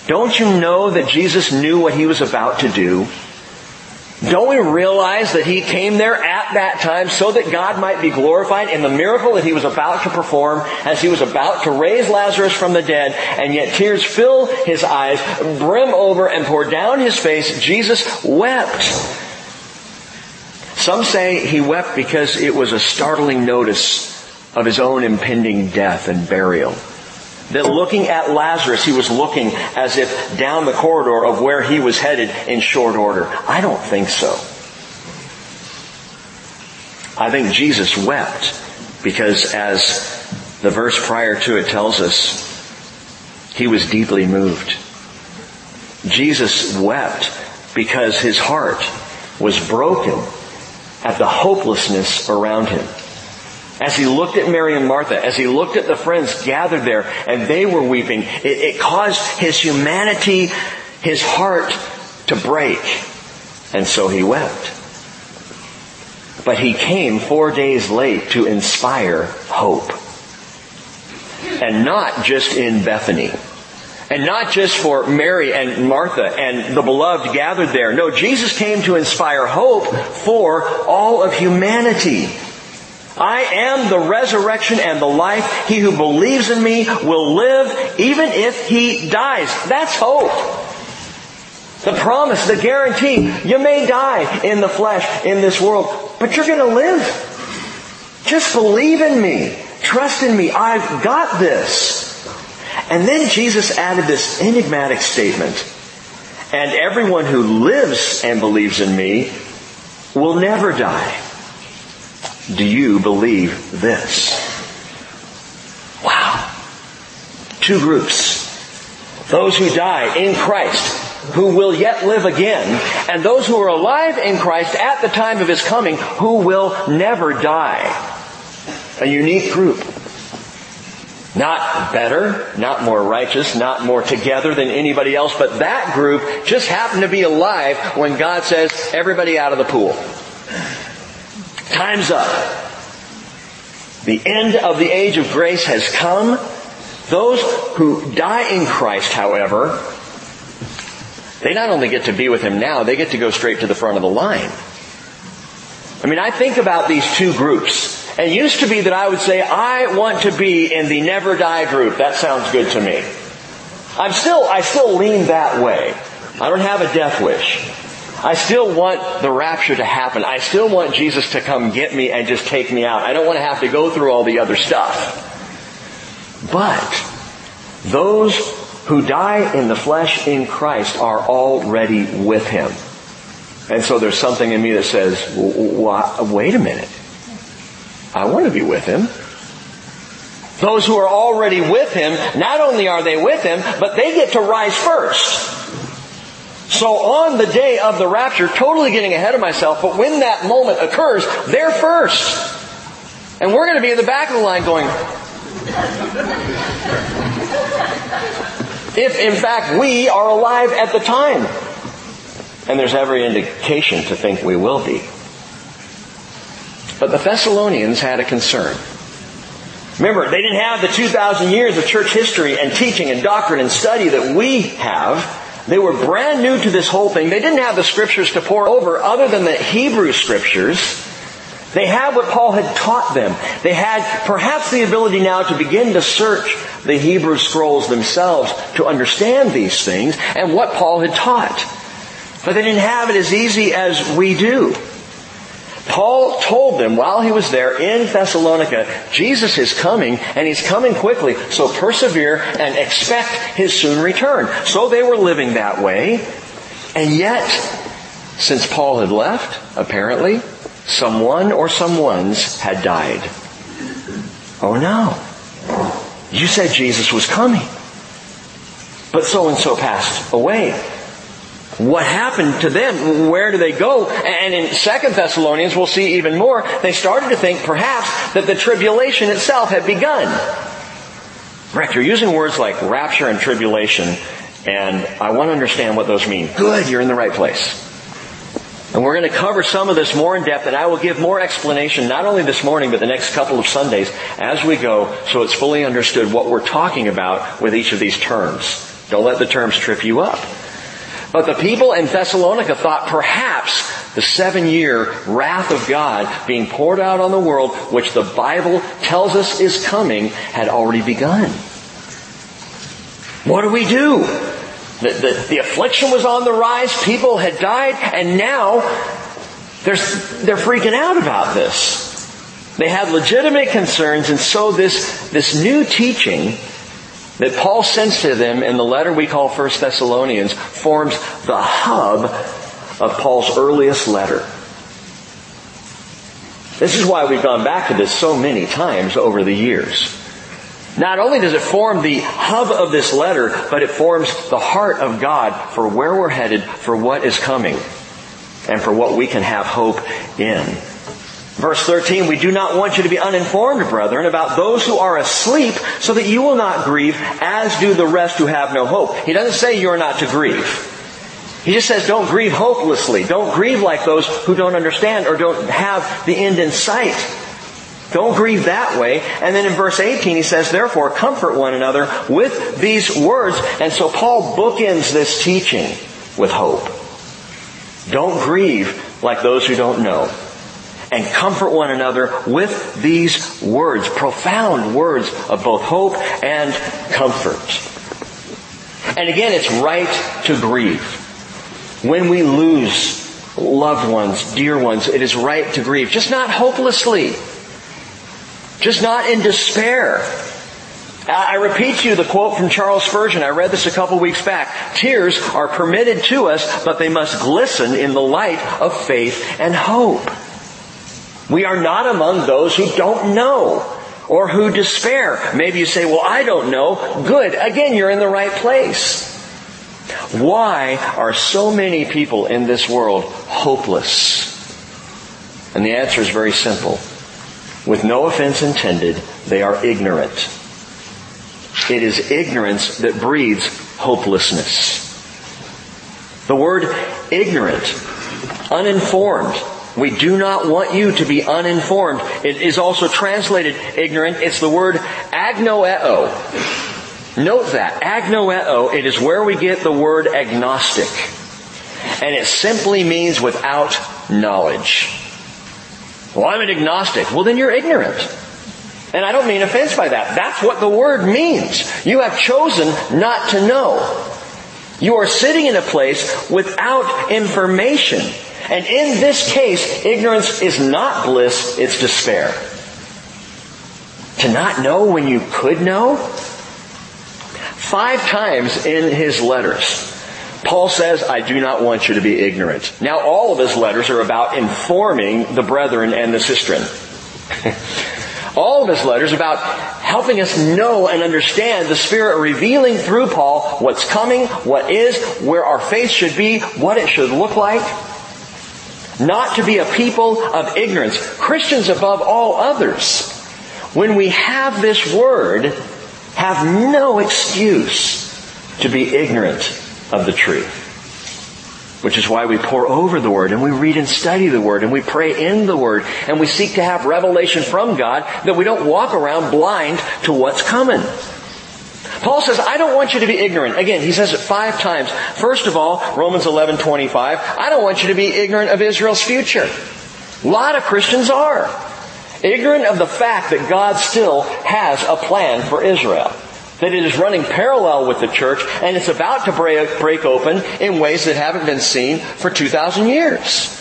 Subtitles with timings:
[0.06, 3.06] Don't you know that Jesus knew what he was about to do?
[4.23, 8.08] Don't we realize that he came there at that time so that God might be
[8.08, 11.70] glorified in the miracle that he was about to perform as he was about to
[11.70, 15.20] raise Lazarus from the dead and yet tears fill his eyes,
[15.58, 17.61] brim over and pour down his face.
[17.61, 18.82] Jesus wept.
[20.76, 24.14] Some say he wept because it was a startling notice
[24.56, 26.75] of his own impending death and burial.
[27.52, 31.78] That looking at Lazarus, he was looking as if down the corridor of where he
[31.78, 33.26] was headed in short order.
[33.46, 34.32] I don't think so.
[37.18, 38.60] I think Jesus wept
[39.02, 42.44] because as the verse prior to it tells us,
[43.54, 44.76] he was deeply moved.
[46.06, 47.30] Jesus wept
[47.74, 48.84] because his heart
[49.40, 50.18] was broken
[51.04, 52.86] at the hopelessness around him.
[53.80, 57.02] As he looked at Mary and Martha, as he looked at the friends gathered there
[57.26, 60.50] and they were weeping, it, it caused his humanity,
[61.02, 61.76] his heart
[62.28, 62.80] to break.
[63.75, 64.73] And so he wept.
[66.45, 69.90] But he came four days late to inspire hope.
[71.62, 73.30] And not just in Bethany.
[74.09, 77.92] And not just for Mary and Martha and the beloved gathered there.
[77.92, 82.30] No, Jesus came to inspire hope for all of humanity.
[83.18, 85.66] I am the resurrection and the life.
[85.68, 89.49] He who believes in me will live even if he dies.
[89.68, 90.30] That's hope.
[91.85, 93.32] The promise, the guarantee.
[93.44, 95.87] You may die in the flesh in this world,
[96.18, 98.23] but you're going to live.
[98.26, 99.56] Just believe in me.
[99.80, 100.50] Trust in me.
[100.50, 102.26] I've got this.
[102.90, 105.73] And then Jesus added this enigmatic statement.
[106.52, 109.32] And everyone who lives and believes in me
[110.14, 111.25] will never die.
[112.54, 114.30] Do you believe this?
[116.04, 116.54] Wow.
[117.60, 118.46] Two groups.
[119.30, 120.96] Those who die in Christ,
[121.32, 125.38] who will yet live again, and those who are alive in Christ at the time
[125.38, 127.90] of His coming, who will never die.
[129.00, 129.78] A unique group.
[131.34, 136.68] Not better, not more righteous, not more together than anybody else, but that group just
[136.68, 139.96] happened to be alive when God says, everybody out of the pool.
[141.70, 142.26] Time's up.
[144.04, 146.38] The end of the age of grace has come.
[147.08, 147.40] Those
[147.76, 149.82] who die in Christ, however,
[151.42, 153.66] they not only get to be with Him now, they get to go straight to
[153.66, 154.50] the front of the line.
[156.02, 158.06] I mean, I think about these two groups.
[158.18, 161.00] And it used to be that I would say, I want to be in the
[161.02, 161.99] never die group.
[161.99, 163.04] That sounds good to me.
[163.99, 165.94] I'm still, I still lean that way.
[166.40, 167.85] I don't have a death wish.
[168.26, 170.25] I still want the rapture to happen.
[170.25, 173.02] I still want Jesus to come get me and just take me out.
[173.02, 175.23] I don't want to have to go through all the other stuff.
[176.50, 177.12] But
[177.85, 178.37] those
[178.87, 182.73] who die in the flesh in Christ are already with Him.
[183.73, 186.90] And so there's something in me that says, wait a minute.
[188.12, 189.02] I want to be with Him.
[190.61, 194.33] Those who are already with Him, not only are they with Him, but they get
[194.33, 195.65] to rise first.
[196.68, 200.46] So on the day of the rapture, totally getting ahead of myself, but when that
[200.46, 202.54] moment occurs, they're first.
[203.40, 204.87] And we're going to be in the back of the line going,
[208.96, 211.46] if in fact we are alive at the time.
[212.68, 215.02] And there's every indication to think we will be.
[216.99, 218.76] But the Thessalonians had a concern.
[219.99, 223.70] Remember, they didn't have the 2,000 years of church history and teaching and doctrine and
[223.70, 225.45] study that we have.
[225.66, 227.28] They were brand new to this whole thing.
[227.28, 230.78] They didn't have the scriptures to pore over other than the Hebrew scriptures.
[231.75, 233.37] They had what Paul had taught them.
[233.62, 238.87] They had perhaps the ability now to begin to search the Hebrew scrolls themselves to
[238.87, 241.58] understand these things and what Paul had taught.
[242.44, 244.75] But they didn't have it as easy as we do.
[245.88, 250.94] Paul told them while he was there in Thessalonica, Jesus is coming and he's coming
[250.94, 254.48] quickly, so persevere and expect his soon return.
[254.66, 256.26] So they were living that way,
[256.96, 257.48] and yet,
[258.38, 260.40] since Paul had left, apparently,
[260.86, 263.22] someone or someones had died.
[264.62, 265.16] Oh no.
[266.32, 267.62] You said Jesus was coming.
[269.12, 270.72] But so and so passed away
[271.78, 273.28] what happened to them?
[273.28, 274.09] Where do they go?
[274.09, 276.64] And in Second Thessalonians, we'll see even more.
[276.83, 280.26] They started to think perhaps that the tribulation itself had begun.
[281.75, 284.16] Rick, you're using words like rapture and tribulation,
[284.66, 286.49] and I want to understand what those mean.
[286.56, 287.83] Good, you're in the right place.
[288.95, 291.21] And we're going to cover some of this more in depth, and I will give
[291.21, 295.14] more explanation not only this morning, but the next couple of Sundays as we go,
[295.30, 298.83] so it's fully understood what we're talking about with each of these terms.
[299.11, 300.38] Don't let the terms trip you up.
[301.33, 307.00] But the people in Thessalonica thought perhaps the seven year wrath of God being poured
[307.00, 311.50] out on the world, which the Bible tells us is coming, had already begun.
[313.45, 314.18] What do we do?
[315.00, 318.80] The, the, the affliction was on the rise, people had died, and now
[319.85, 322.06] they're, they're freaking out about this.
[322.76, 326.56] They had legitimate concerns, and so this, this new teaching
[327.38, 331.14] that Paul sends to them in the letter we call 1 Thessalonians forms
[331.44, 332.24] the hub
[333.00, 334.46] of Paul's earliest letter.
[336.78, 340.14] This is why we've gone back to this so many times over the years.
[340.98, 344.98] Not only does it form the hub of this letter, but it forms the heart
[344.98, 347.76] of God for where we're headed, for what is coming,
[348.68, 350.00] and for what we can have hope
[350.40, 350.64] in.
[351.56, 355.16] Verse 13, we do not want you to be uninformed, brethren, about those who are
[355.16, 359.16] asleep, so that you will not grieve, as do the rest who have no hope.
[359.25, 360.92] He doesn't say you're not to grieve.
[361.64, 363.25] He just says don't grieve hopelessly.
[363.25, 367.16] Don't grieve like those who don't understand or don't have the end in sight.
[368.12, 369.20] Don't grieve that way.
[369.20, 373.56] And then in verse 18 he says, therefore comfort one another with these words.
[373.80, 375.88] And so Paul bookends this teaching
[376.38, 376.86] with hope.
[378.12, 380.30] Don't grieve like those who don't know
[381.16, 386.75] and comfort one another with these words, profound words of both hope and
[387.12, 387.56] comfort.
[389.16, 391.02] And again, it's right to grieve.
[392.04, 393.25] When we lose
[393.56, 396.10] loved ones, dear ones, it is right to grieve.
[396.10, 397.30] Just not hopelessly.
[398.78, 400.19] Just not in despair.
[401.26, 403.43] I repeat to you the quote from Charles Spurgeon.
[403.43, 404.95] I read this a couple weeks back.
[404.95, 409.75] Tears are permitted to us, but they must glisten in the light of faith and
[409.75, 410.28] hope.
[411.50, 413.93] We are not among those who don't know
[414.28, 415.52] or who despair.
[415.54, 417.23] Maybe you say, well, I don't know.
[417.26, 417.54] Good.
[417.54, 419.35] Again, you're in the right place.
[420.32, 424.54] Why are so many people in this world hopeless?
[425.75, 426.99] And the answer is very simple.
[427.87, 430.50] With no offense intended, they are ignorant.
[431.89, 435.04] It is ignorance that breeds hopelessness.
[436.49, 436.85] The word
[437.30, 437.85] ignorant,
[438.71, 439.54] uninformed,
[439.97, 442.21] we do not want you to be uninformed.
[442.45, 444.39] It is also translated ignorant.
[444.39, 446.26] It's the word agnoeo.
[447.37, 448.02] Note that.
[448.02, 451.09] Agnoeo, it is where we get the word agnostic.
[452.23, 453.99] And it simply means without
[454.30, 455.09] knowledge.
[456.35, 457.30] Well, I'm an agnostic.
[457.30, 458.19] Well, then you're ignorant.
[459.15, 460.37] And I don't mean offense by that.
[460.37, 462.04] That's what the word means.
[462.04, 464.32] You have chosen not to know.
[465.00, 468.21] You are sitting in a place without information.
[468.68, 472.52] And in this case, ignorance is not bliss, it's despair.
[474.40, 476.16] To not know when you could know?
[477.76, 480.12] Five times in his letters,
[480.64, 482.92] Paul says, I do not want you to be ignorant.
[483.00, 486.82] Now all of his letters are about informing the brethren and the sistren.
[488.56, 489.58] all of his letters about
[490.00, 495.64] helping us know and understand the Spirit revealing through Paul what's coming, what is, where
[495.64, 497.82] our faith should be, what it should look like.
[499.18, 501.18] Not to be a people of ignorance.
[501.38, 503.32] Christians above all others.
[503.94, 505.72] When we have this word,
[506.34, 508.26] have no excuse
[508.80, 509.62] to be ignorant
[510.12, 510.84] of the truth.
[512.02, 514.82] Which is why we pore over the Word and we read and study the Word
[514.82, 518.54] and we pray in the Word and we seek to have revelation from God that
[518.54, 521.00] we don't walk around blind to what's coming.
[522.22, 523.78] Paul says, I don't want you to be ignorant.
[523.78, 525.10] Again, he says it five times.
[525.38, 529.22] First of all, Romans 11, 25, I don't want you to be ignorant of Israel's
[529.22, 529.68] future.
[530.44, 531.68] A lot of Christians are.
[532.42, 536.32] Ignorant of the fact that God still has a plan for Israel.
[536.80, 540.62] That it is running parallel with the church and it's about to break, break open
[540.80, 543.72] in ways that haven't been seen for 2,000 years.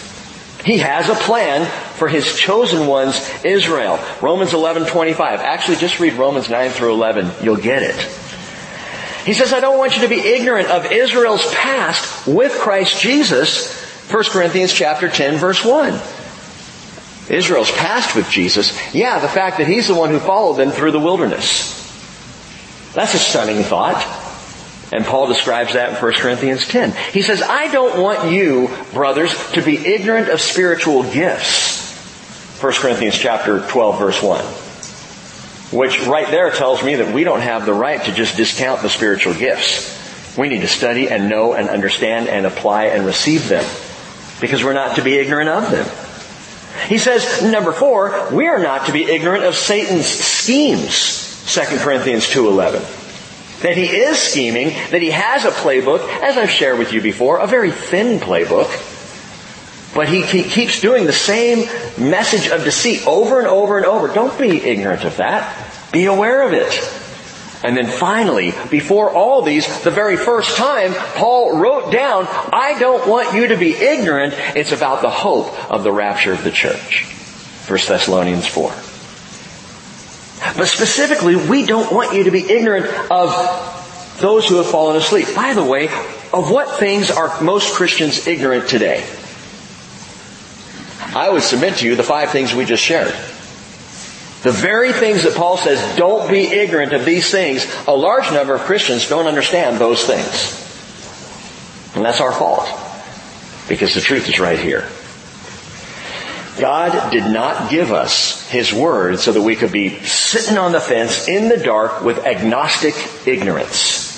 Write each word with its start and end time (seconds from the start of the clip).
He 0.66 0.80
has 0.80 1.10
a 1.10 1.14
plan 1.14 1.70
for 1.96 2.08
his 2.08 2.36
chosen 2.36 2.88
ones, 2.88 3.30
Israel. 3.44 4.00
Romans 4.20 4.52
11:25. 4.52 5.40
Actually, 5.40 5.78
just 5.78 6.00
read 6.00 6.14
Romans 6.14 6.50
9 6.50 6.72
through 6.72 6.94
11. 6.94 7.32
You'll 7.44 7.58
get 7.58 7.84
it. 7.84 7.96
He 9.26 9.34
says, 9.34 9.54
I 9.54 9.60
don't 9.60 9.80
want 9.80 9.96
you 9.96 10.04
to 10.04 10.08
be 10.08 10.20
ignorant 10.20 10.70
of 10.70 10.92
Israel's 10.92 11.46
past 11.54 12.28
with 12.28 12.54
Christ 12.60 13.02
Jesus. 13.02 13.84
1 14.12 14.24
Corinthians 14.26 14.72
chapter 14.72 15.10
10 15.10 15.38
verse 15.38 15.66
1. 15.66 16.00
Israel's 17.28 17.72
past 17.72 18.16
with 18.16 18.30
Jesus. 18.30 18.78
Yeah, 18.94 19.18
the 19.18 19.28
fact 19.28 19.58
that 19.58 19.68
he's 19.68 19.88
the 19.88 19.96
one 19.96 20.12
who 20.12 20.20
followed 20.20 20.58
them 20.58 20.70
through 20.70 20.92
the 20.92 21.00
wilderness. 21.00 21.74
That's 22.94 23.16
a 23.16 23.18
stunning 23.18 23.64
thought. 23.64 24.06
And 24.94 25.04
Paul 25.04 25.28
describes 25.28 25.74
that 25.74 25.90
in 25.90 25.96
1 25.96 26.14
Corinthians 26.14 26.68
10. 26.68 26.92
He 27.12 27.24
says, 27.24 27.42
I 27.42 27.70
don't 27.70 28.00
want 28.00 28.32
you, 28.32 28.70
brothers, 28.94 29.34
to 29.54 29.64
be 29.64 29.76
ignorant 29.76 30.30
of 30.30 30.40
spiritual 30.40 31.02
gifts. 31.02 31.84
1 32.62 32.74
Corinthians 32.74 33.18
chapter 33.18 33.68
12 33.68 34.00
verse 34.00 34.22
1. 34.22 34.65
Which 35.76 36.08
right 36.08 36.32
there 36.32 36.52
tells 36.52 36.82
me 36.82 36.96
that 36.96 37.14
we 37.14 37.26
don't 37.26 37.42
have 37.42 37.66
the 37.66 37.74
right 37.74 38.02
to 38.06 38.14
just 38.14 38.38
discount 38.38 38.82
the 38.82 38.90
spiritual 38.90 39.34
gifts. 39.34 40.38
We 40.38 40.48
need 40.48 40.62
to 40.62 40.70
study 40.70 41.10
and 41.10 41.28
know 41.28 41.52
and 41.52 41.68
understand 41.68 42.30
and 42.30 42.46
apply 42.46 42.86
and 42.86 43.06
receive 43.06 43.50
them. 43.50 43.66
Because 44.40 44.64
we're 44.64 44.72
not 44.72 44.96
to 44.96 45.04
be 45.04 45.16
ignorant 45.16 45.50
of 45.50 45.70
them. 45.70 45.86
He 46.88 46.98
says, 46.98 47.44
number 47.44 47.74
four, 47.74 48.30
we 48.34 48.48
are 48.48 48.60
not 48.60 48.86
to 48.86 48.94
be 48.94 49.04
ignorant 49.04 49.44
of 49.44 49.56
Satan's 49.56 50.06
schemes. 50.06 51.54
2 51.54 51.62
Corinthians 51.80 52.26
2.11. 52.26 53.62
That 53.62 53.76
he 53.76 53.88
is 53.88 54.18
scheming, 54.18 54.70
that 54.92 55.02
he 55.02 55.12
has 55.12 55.44
a 55.44 55.52
playbook, 55.52 56.08
as 56.22 56.38
I've 56.38 56.50
shared 56.50 56.80
with 56.80 56.94
you 56.94 57.02
before, 57.02 57.40
a 57.40 57.48
very 57.48 57.72
thin 57.72 58.22
playbook. 58.22 58.70
But 59.94 60.08
he 60.08 60.24
keeps 60.24 60.80
doing 60.80 61.06
the 61.06 61.14
same 61.14 61.68
message 61.98 62.50
of 62.50 62.64
deceit 62.64 63.06
over 63.08 63.40
and 63.40 63.48
over 63.48 63.78
and 63.78 63.86
over. 63.86 64.08
Don't 64.14 64.38
be 64.38 64.62
ignorant 64.62 65.04
of 65.04 65.18
that. 65.18 65.65
Be 65.96 66.08
aware 66.08 66.46
of 66.46 66.52
it. 66.52 66.74
And 67.64 67.78
then 67.78 67.88
finally, 67.88 68.54
before 68.70 69.12
all 69.12 69.44
these, 69.44 69.66
the 69.82 69.92
very 69.92 70.18
first 70.18 70.58
time, 70.58 70.94
Paul 70.94 71.58
wrote 71.58 71.90
down, 71.90 72.28
I 72.28 72.76
don't 72.78 73.08
want 73.08 73.34
you 73.34 73.48
to 73.48 73.56
be 73.56 73.74
ignorant. 73.74 74.34
It's 74.58 74.74
about 74.74 75.02
the 75.02 75.10
hope 75.10 75.72
of 75.72 75.84
the 75.86 75.94
rapture 75.94 76.34
of 76.34 76.44
the 76.44 76.52
church. 76.52 77.06
1 77.70 77.80
Thessalonians 77.88 78.46
4. 78.46 78.72
But 80.58 80.68
specifically, 80.68 81.38
we 81.38 81.66
don't 81.66 81.90
want 81.94 82.14
you 82.14 82.26
to 82.26 82.32
be 82.32 82.42
ignorant 82.42 82.88
of 83.10 84.18
those 84.20 84.50
who 84.50 84.58
have 84.58 84.68
fallen 84.68 84.98
asleep. 84.98 85.34
By 85.34 85.54
the 85.54 85.64
way, 85.64 85.86
of 86.34 86.52
what 86.52 86.78
things 86.78 87.10
are 87.10 87.42
most 87.42 87.74
Christians 87.74 88.28
ignorant 88.28 88.68
today? 88.68 89.08
I 91.16 91.30
would 91.30 91.44
submit 91.44 91.76
to 91.76 91.88
you 91.88 91.96
the 91.96 92.04
five 92.04 92.32
things 92.32 92.54
we 92.54 92.66
just 92.66 92.84
shared. 92.84 93.16
The 94.46 94.52
very 94.52 94.94
things 94.94 95.24
that 95.24 95.34
Paul 95.34 95.58
says, 95.58 95.98
don't 95.98 96.30
be 96.30 96.44
ignorant 96.44 96.94
of 96.94 97.04
these 97.04 97.32
things, 97.32 97.66
a 97.88 97.96
large 97.96 98.32
number 98.32 98.54
of 98.54 98.62
Christians 98.62 99.10
don't 99.10 99.26
understand 99.26 99.80
those 99.80 100.06
things. 100.06 100.62
And 101.96 102.06
that's 102.06 102.22
our 102.22 102.32
fault. 102.32 102.70
Because 103.68 103.96
the 103.96 104.02
truth 104.02 104.30
is 104.30 104.40
right 104.40 104.60
here. 104.60 104.88
God 106.62 107.12
did 107.12 107.24
not 107.34 107.72
give 107.72 107.92
us 107.92 108.48
His 108.48 108.72
Word 108.72 109.18
so 109.18 109.32
that 109.32 109.42
we 109.42 109.56
could 109.56 109.72
be 109.72 109.98
sitting 110.02 110.60
on 110.60 110.74
the 110.74 110.80
fence 110.80 111.28
in 111.28 111.50
the 111.50 111.58
dark 111.58 112.04
with 112.04 112.24
agnostic 112.24 112.94
ignorance. 113.26 114.14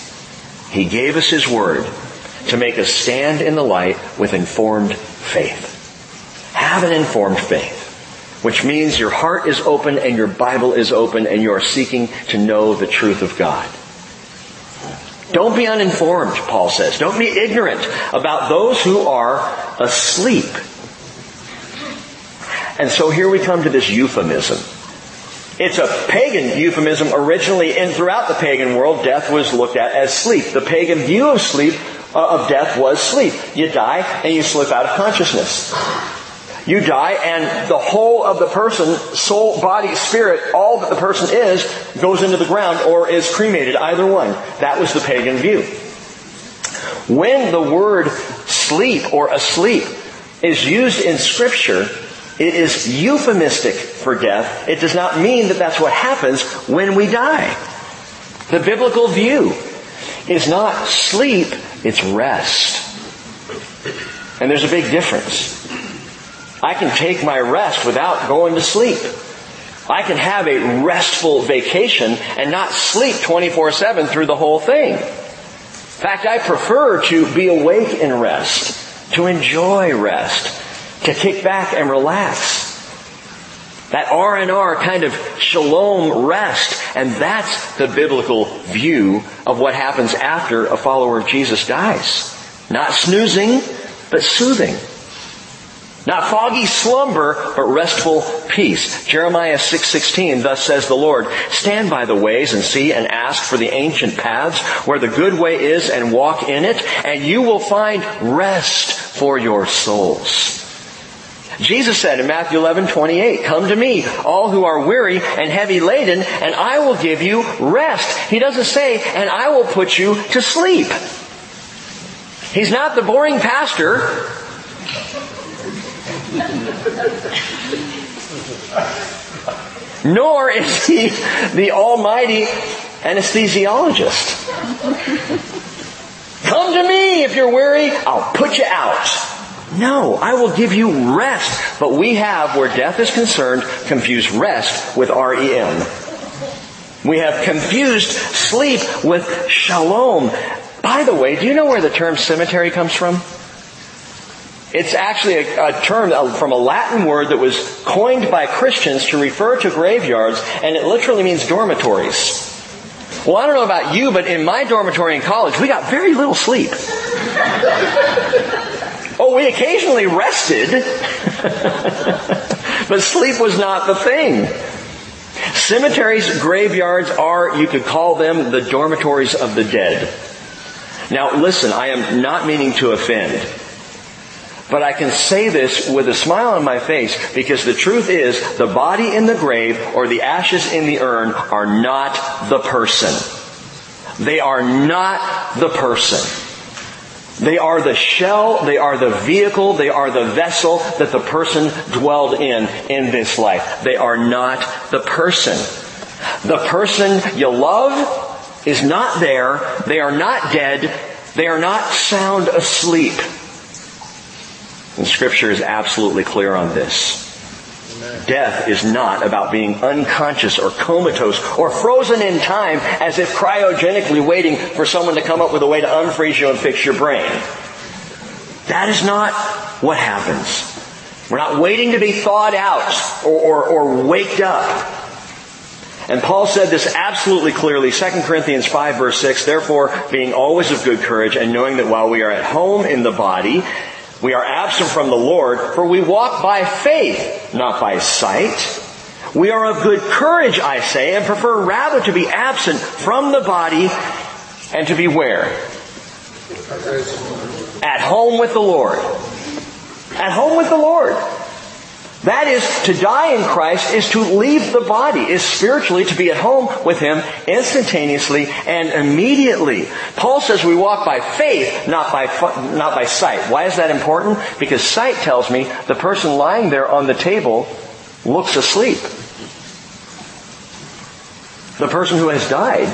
He 0.71 0.83
gave 0.83 1.15
us 1.15 1.29
His 1.29 1.47
Word 1.47 1.87
to 2.49 2.57
make 2.57 2.77
us 2.77 2.89
stand 2.89 3.39
in 3.39 3.55
the 3.55 3.63
light 3.63 3.95
with 4.19 4.33
informed 4.33 4.93
faith. 4.93 6.51
Have 6.53 6.83
an 6.83 6.91
informed 6.91 7.39
faith 7.39 7.76
which 8.41 8.63
means 8.63 8.99
your 8.99 9.09
heart 9.09 9.47
is 9.47 9.59
open 9.61 9.97
and 9.97 10.15
your 10.15 10.27
Bible 10.27 10.73
is 10.73 10.91
open 10.91 11.27
and 11.27 11.41
you 11.41 11.51
are 11.51 11.61
seeking 11.61 12.09
to 12.29 12.37
know 12.37 12.75
the 12.75 12.87
truth 12.87 13.21
of 13.21 13.37
God. 13.37 13.67
Don't 15.31 15.55
be 15.55 15.67
uninformed, 15.67 16.35
Paul 16.35 16.69
says. 16.69 16.99
Don't 16.99 17.19
be 17.19 17.27
ignorant 17.27 17.85
about 18.13 18.49
those 18.49 18.81
who 18.81 19.07
are 19.07 19.39
asleep. 19.79 20.45
And 22.79 22.89
so 22.89 23.09
here 23.09 23.27
we 23.27 23.39
come 23.39 23.63
to 23.63 23.69
this 23.69 23.89
euphemism. 23.89 24.57
It's 25.59 25.79
a 25.79 25.87
pagan 26.07 26.57
euphemism 26.57 27.09
originally, 27.13 27.77
and 27.77 27.91
throughout 27.91 28.27
the 28.27 28.35
pagan 28.35 28.75
world, 28.75 29.03
death 29.03 29.31
was 29.31 29.51
looked 29.53 29.75
at 29.75 29.91
as 29.93 30.13
sleep. 30.13 30.45
The 30.45 30.61
pagan 30.61 30.99
view 30.99 31.29
of 31.29 31.41
sleep, 31.41 31.73
uh, 32.15 32.39
of 32.39 32.47
death 32.47 32.77
was 32.77 32.99
sleep. 32.99 33.33
You 33.55 33.69
die 33.69 33.99
and 34.23 34.33
you 34.33 34.43
slip 34.43 34.71
out 34.71 34.85
of 34.85 34.95
consciousness. 34.95 35.73
You 36.67 36.81
die 36.81 37.13
and 37.13 37.69
the 37.69 37.77
whole 37.77 38.25
of 38.25 38.39
the 38.39 38.47
person, 38.47 38.93
soul, 39.15 39.61
body, 39.61 39.95
spirit, 39.95 40.53
all 40.53 40.81
that 40.81 40.89
the 40.89 40.97
person 40.97 41.29
is, 41.35 41.63
goes 42.01 42.21
into 42.21 42.35
the 42.35 42.45
ground 42.45 42.79
or 42.81 43.09
is 43.09 43.33
cremated, 43.33 43.77
either 43.77 44.05
one. 44.05 44.31
That 44.59 44.77
was 44.79 44.93
the 44.93 44.99
pagan 44.99 45.37
view. 45.37 45.61
When 47.07 47.53
the 47.53 47.61
word 47.61 48.09
sleep 48.09 49.13
or 49.13 49.33
asleep 49.33 49.85
is 50.43 50.67
used 50.67 51.01
in 51.01 51.17
scripture, 51.17 51.87
it 52.37 52.53
is 52.53 53.01
euphemistic 53.01 53.73
for 53.73 54.15
death. 54.15 54.67
It 54.67 54.81
does 54.81 54.93
not 54.93 55.17
mean 55.17 55.47
that 55.47 55.57
that's 55.57 55.79
what 55.79 55.93
happens 55.93 56.43
when 56.67 56.95
we 56.95 57.07
die. 57.07 57.47
The 58.51 58.59
biblical 58.59 59.07
view 59.07 59.53
is 60.27 60.49
not 60.49 60.87
sleep, 60.87 61.47
it's 61.85 62.03
rest. 62.03 62.83
And 64.41 64.51
there's 64.51 64.65
a 64.65 64.69
big 64.69 64.91
difference. 64.91 65.56
I 66.63 66.73
can 66.73 66.95
take 66.95 67.23
my 67.23 67.39
rest 67.39 67.85
without 67.85 68.27
going 68.27 68.55
to 68.55 68.61
sleep. 68.61 68.97
I 69.89 70.03
can 70.03 70.17
have 70.17 70.47
a 70.47 70.83
restful 70.83 71.41
vacation 71.41 72.11
and 72.37 72.51
not 72.51 72.71
sleep 72.71 73.15
24-7 73.15 74.07
through 74.07 74.25
the 74.25 74.35
whole 74.35 74.59
thing. 74.59 74.93
In 74.93 74.99
fact, 76.03 76.25
I 76.25 76.39
prefer 76.39 77.01
to 77.05 77.33
be 77.33 77.47
awake 77.47 77.99
in 77.99 78.19
rest, 78.19 79.13
to 79.13 79.27
enjoy 79.27 79.95
rest, 79.97 81.05
to 81.05 81.13
kick 81.13 81.43
back 81.43 81.73
and 81.73 81.89
relax. 81.89 82.65
That 83.91 84.11
R&R 84.11 84.75
kind 84.75 85.03
of 85.03 85.13
shalom 85.39 86.25
rest. 86.25 86.95
And 86.95 87.11
that's 87.11 87.77
the 87.77 87.87
biblical 87.87 88.45
view 88.45 89.23
of 89.45 89.59
what 89.59 89.73
happens 89.73 90.13
after 90.13 90.65
a 90.65 90.75
follower 90.75 91.19
of 91.19 91.27
Jesus 91.27 91.65
dies. 91.65 92.35
Not 92.69 92.91
snoozing, 92.91 93.61
but 94.11 94.21
soothing. 94.21 94.75
Not 96.07 96.29
foggy 96.29 96.65
slumber, 96.65 97.33
but 97.57 97.65
restful 97.65 98.21
peace. 98.47 99.05
Jeremiah 99.05 99.57
6:16 99.57 100.41
thus 100.41 100.63
says 100.63 100.87
the 100.87 100.95
Lord, 100.95 101.27
stand 101.51 101.89
by 101.89 102.05
the 102.05 102.15
ways 102.15 102.53
and 102.53 102.63
see 102.63 102.93
and 102.93 103.11
ask 103.11 103.43
for 103.43 103.57
the 103.57 103.67
ancient 103.67 104.15
paths 104.15 104.57
where 104.87 104.99
the 104.99 105.09
good 105.09 105.33
way 105.33 105.61
is 105.65 105.89
and 105.89 106.13
walk 106.13 106.47
in 106.47 106.63
it, 106.63 106.81
and 107.03 107.25
you 107.25 107.41
will 107.41 107.59
find 107.59 108.05
rest 108.21 108.93
for 108.93 109.37
your 109.37 109.65
souls. 109.65 110.63
Jesus 111.59 111.97
said 111.97 112.21
in 112.21 112.27
Matthew 112.27 112.57
11, 112.57 112.87
28, 112.87 113.43
come 113.43 113.67
to 113.67 113.75
me, 113.75 114.05
all 114.23 114.49
who 114.49 114.63
are 114.63 114.85
weary 114.85 115.17
and 115.17 115.51
heavy 115.51 115.81
laden, 115.81 116.21
and 116.21 116.55
I 116.55 116.79
will 116.79 116.95
give 116.95 117.21
you 117.21 117.43
rest. 117.59 118.29
He 118.29 118.39
doesn't 118.39 118.63
say, 118.63 119.01
and 119.01 119.29
I 119.29 119.49
will 119.49 119.65
put 119.65 119.99
you 119.99 120.15
to 120.31 120.41
sleep. 120.41 120.87
He's 122.53 122.71
not 122.71 122.95
the 122.95 123.01
boring 123.01 123.39
pastor 123.39 124.36
Nor 130.05 130.51
is 130.51 130.85
he 130.85 131.09
the 131.55 131.71
almighty 131.71 132.45
anesthesiologist. 133.01 134.47
Come 136.43 136.73
to 136.73 136.87
me 136.87 137.23
if 137.23 137.35
you're 137.35 137.51
weary, 137.51 137.91
I'll 137.91 138.31
put 138.33 138.57
you 138.57 138.65
out. 138.65 139.07
No, 139.75 140.15
I 140.15 140.33
will 140.35 140.55
give 140.55 140.73
you 140.73 141.17
rest. 141.17 141.79
But 141.79 141.93
we 141.93 142.15
have, 142.15 142.55
where 142.55 142.69
death 142.75 142.99
is 142.99 143.11
concerned, 143.11 143.63
confused 143.87 144.31
rest 144.31 144.95
with 144.95 145.09
REM. 145.09 145.85
We 147.03 147.19
have 147.19 147.43
confused 147.43 148.11
sleep 148.11 148.81
with 149.03 149.49
shalom. 149.49 150.31
By 150.81 151.03
the 151.03 151.13
way, 151.13 151.35
do 151.35 151.45
you 151.45 151.53
know 151.53 151.65
where 151.65 151.81
the 151.81 151.89
term 151.89 152.17
cemetery 152.17 152.71
comes 152.71 152.93
from? 152.93 153.21
It's 154.73 154.93
actually 154.93 155.35
a, 155.35 155.67
a, 155.67 155.81
term 155.81 156.11
uh, 156.11 156.33
from 156.33 156.51
a 156.51 156.57
Latin 156.57 157.05
word 157.05 157.29
that 157.29 157.37
was 157.37 157.81
coined 157.85 158.29
by 158.29 158.47
Christians 158.47 159.05
to 159.07 159.21
refer 159.21 159.57
to 159.61 159.69
graveyards, 159.69 160.41
and 160.61 160.75
it 160.75 160.83
literally 160.83 161.23
means 161.23 161.47
dormitories. 161.47 162.53
Well, 163.25 163.37
I 163.37 163.45
don't 163.45 163.55
know 163.55 163.63
about 163.63 163.95
you, 163.95 164.11
but 164.11 164.27
in 164.27 164.43
my 164.43 164.65
dormitory 164.65 165.15
in 165.15 165.21
college, 165.21 165.57
we 165.59 165.69
got 165.69 165.89
very 165.89 166.13
little 166.13 166.35
sleep. 166.35 166.69
oh, 169.19 169.33
we 169.35 169.47
occasionally 169.47 170.05
rested, 170.05 170.69
but 172.89 173.01
sleep 173.01 173.39
was 173.39 173.57
not 173.57 173.87
the 173.87 173.95
thing. 173.95 174.47
Cemeteries, 175.53 176.41
graveyards 176.41 177.09
are, 177.09 177.57
you 177.57 177.67
could 177.67 177.85
call 177.85 178.15
them 178.15 178.51
the 178.51 178.61
dormitories 178.61 179.33
of 179.33 179.55
the 179.55 179.63
dead. 179.63 180.13
Now 181.09 181.37
listen, 181.37 181.71
I 181.71 181.87
am 181.87 182.21
not 182.21 182.45
meaning 182.45 182.73
to 182.73 182.91
offend. 182.91 183.33
But 184.69 184.83
I 184.83 184.91
can 184.91 185.11
say 185.11 185.47
this 185.47 185.89
with 185.89 186.09
a 186.09 186.13
smile 186.13 186.49
on 186.49 186.63
my 186.63 186.79
face 186.79 187.33
because 187.33 187.63
the 187.63 187.73
truth 187.73 188.09
is 188.09 188.57
the 188.57 188.67
body 188.67 189.15
in 189.15 189.25
the 189.25 189.35
grave 189.35 189.79
or 189.95 190.07
the 190.07 190.23
ashes 190.23 190.73
in 190.73 190.85
the 190.85 190.99
urn 190.99 191.31
are 191.31 191.81
not 191.81 192.49
the 192.49 192.59
person. 192.59 193.13
They 194.19 194.39
are 194.41 194.61
not 194.61 195.57
the 195.57 195.69
person. 195.69 196.19
They 197.39 197.59
are 197.59 197.81
the 197.81 197.93
shell, 197.93 198.65
they 198.65 198.77
are 198.77 198.97
the 198.97 199.11
vehicle, 199.11 199.73
they 199.73 199.89
are 199.89 200.09
the 200.09 200.25
vessel 200.25 200.79
that 200.97 201.11
the 201.11 201.19
person 201.19 201.71
dwelled 201.91 202.33
in 202.33 202.67
in 202.89 203.11
this 203.11 203.37
life. 203.37 203.83
They 203.83 203.95
are 203.95 204.17
not 204.17 204.59
the 204.89 205.01
person. 205.01 205.55
The 206.45 206.57
person 206.67 207.37
you 207.37 207.49
love 207.49 208.65
is 208.65 208.83
not 208.83 209.19
there. 209.19 209.61
They 209.85 209.99
are 209.99 210.11
not 210.11 210.51
dead. 210.51 210.91
They 211.35 211.47
are 211.47 211.59
not 211.59 211.83
sound 211.93 212.47
asleep. 212.47 213.13
And 214.97 215.05
scripture 215.05 215.51
is 215.51 215.61
absolutely 215.61 216.23
clear 216.23 216.55
on 216.55 216.73
this. 216.73 217.25
Death 218.25 218.67
is 218.67 218.83
not 218.83 219.25
about 219.25 219.51
being 219.51 219.75
unconscious 219.75 220.59
or 220.59 220.69
comatose 220.69 221.39
or 221.57 221.71
frozen 221.71 222.21
in 222.21 222.39
time 222.39 222.79
as 223.01 223.19
if 223.19 223.33
cryogenically 223.33 224.25
waiting 224.25 224.55
for 224.55 224.85
someone 224.85 225.15
to 225.15 225.21
come 225.21 225.41
up 225.41 225.53
with 225.53 225.61
a 225.61 225.67
way 225.67 225.81
to 225.81 225.87
unfreeze 225.87 226.39
you 226.39 226.49
and 226.49 226.59
fix 226.59 226.83
your 226.83 226.95
brain. 226.95 227.29
That 228.67 228.89
is 228.89 229.05
not 229.05 229.33
what 229.81 229.97
happens. 229.97 230.73
We're 231.29 231.37
not 231.37 231.59
waiting 231.59 231.91
to 231.91 231.99
be 231.99 232.11
thawed 232.11 232.53
out 232.53 232.91
or, 233.25 233.39
or, 233.39 233.65
or 233.65 234.03
waked 234.05 234.41
up. 234.41 234.65
And 236.09 236.21
Paul 236.21 236.47
said 236.47 236.69
this 236.69 236.93
absolutely 236.95 237.51
clearly, 237.51 237.91
2 237.91 238.05
Corinthians 238.23 238.65
5 238.65 238.97
verse 238.97 239.19
6, 239.19 239.45
therefore 239.45 239.93
being 240.09 240.33
always 240.33 240.71
of 240.71 240.83
good 240.83 240.99
courage 240.99 241.35
and 241.35 241.51
knowing 241.51 241.77
that 241.77 241.87
while 241.87 242.09
we 242.09 242.21
are 242.21 242.31
at 242.31 242.45
home 242.45 242.85
in 242.85 243.03
the 243.03 243.11
body, 243.11 243.63
we 244.21 244.33
are 244.33 244.43
absent 244.43 244.89
from 244.89 245.09
the 245.09 245.15
Lord, 245.15 245.59
for 245.75 245.85
we 245.85 246.01
walk 246.01 246.41
by 246.41 246.65
faith, 246.65 247.53
not 247.53 247.79
by 247.79 247.99
sight. 247.99 248.83
We 249.35 249.51
are 249.51 249.65
of 249.65 249.83
good 249.83 249.99
courage, 249.99 250.59
I 250.59 250.79
say, 250.79 251.15
and 251.15 251.25
prefer 251.25 251.63
rather 251.63 252.01
to 252.05 252.11
be 252.11 252.27
absent 252.27 252.79
from 252.79 253.31
the 253.31 253.41
body 253.41 253.89
and 254.73 254.87
to 254.87 254.95
be 254.95 255.07
where? 255.07 255.45
At 257.83 258.01
home 258.01 258.39
with 258.39 258.53
the 258.53 258.59
Lord. 258.59 258.97
At 260.13 260.31
home 260.31 260.57
with 260.57 260.69
the 260.69 260.77
Lord. 260.77 261.15
That 262.27 262.49
is, 262.49 262.83
to 262.83 262.93
die 262.93 263.35
in 263.35 263.43
Christ 263.45 263.93
is 263.93 264.09
to 264.09 264.19
leave 264.19 264.73
the 264.73 264.81
body, 264.81 265.21
is 265.21 265.41
spiritually 265.41 266.03
to 266.03 266.13
be 266.13 266.29
at 266.29 266.35
home 266.35 266.67
with 266.85 266.99
Him 266.99 267.23
instantaneously 267.47 268.47
and 268.47 268.89
immediately. 268.89 269.87
Paul 270.17 270.41
says 270.41 270.61
we 270.65 270.75
walk 270.75 271.05
by 271.05 271.21
faith, 271.21 271.87
not 271.87 272.11
by, 272.11 272.25
not 272.75 272.93
by 272.95 273.05
sight. 273.05 273.49
Why 273.49 273.63
is 273.63 273.77
that 273.77 273.91
important? 273.91 274.39
Because 274.59 274.81
sight 274.81 275.15
tells 275.15 275.49
me 275.49 275.71
the 275.87 275.95
person 275.95 276.35
lying 276.35 276.69
there 276.69 276.91
on 276.91 277.07
the 277.07 277.13
table 277.13 277.65
looks 278.25 278.57
asleep. 278.57 278.97
The 281.79 281.87
person 281.87 282.17
who 282.17 282.27
has 282.27 282.49
died 282.49 282.93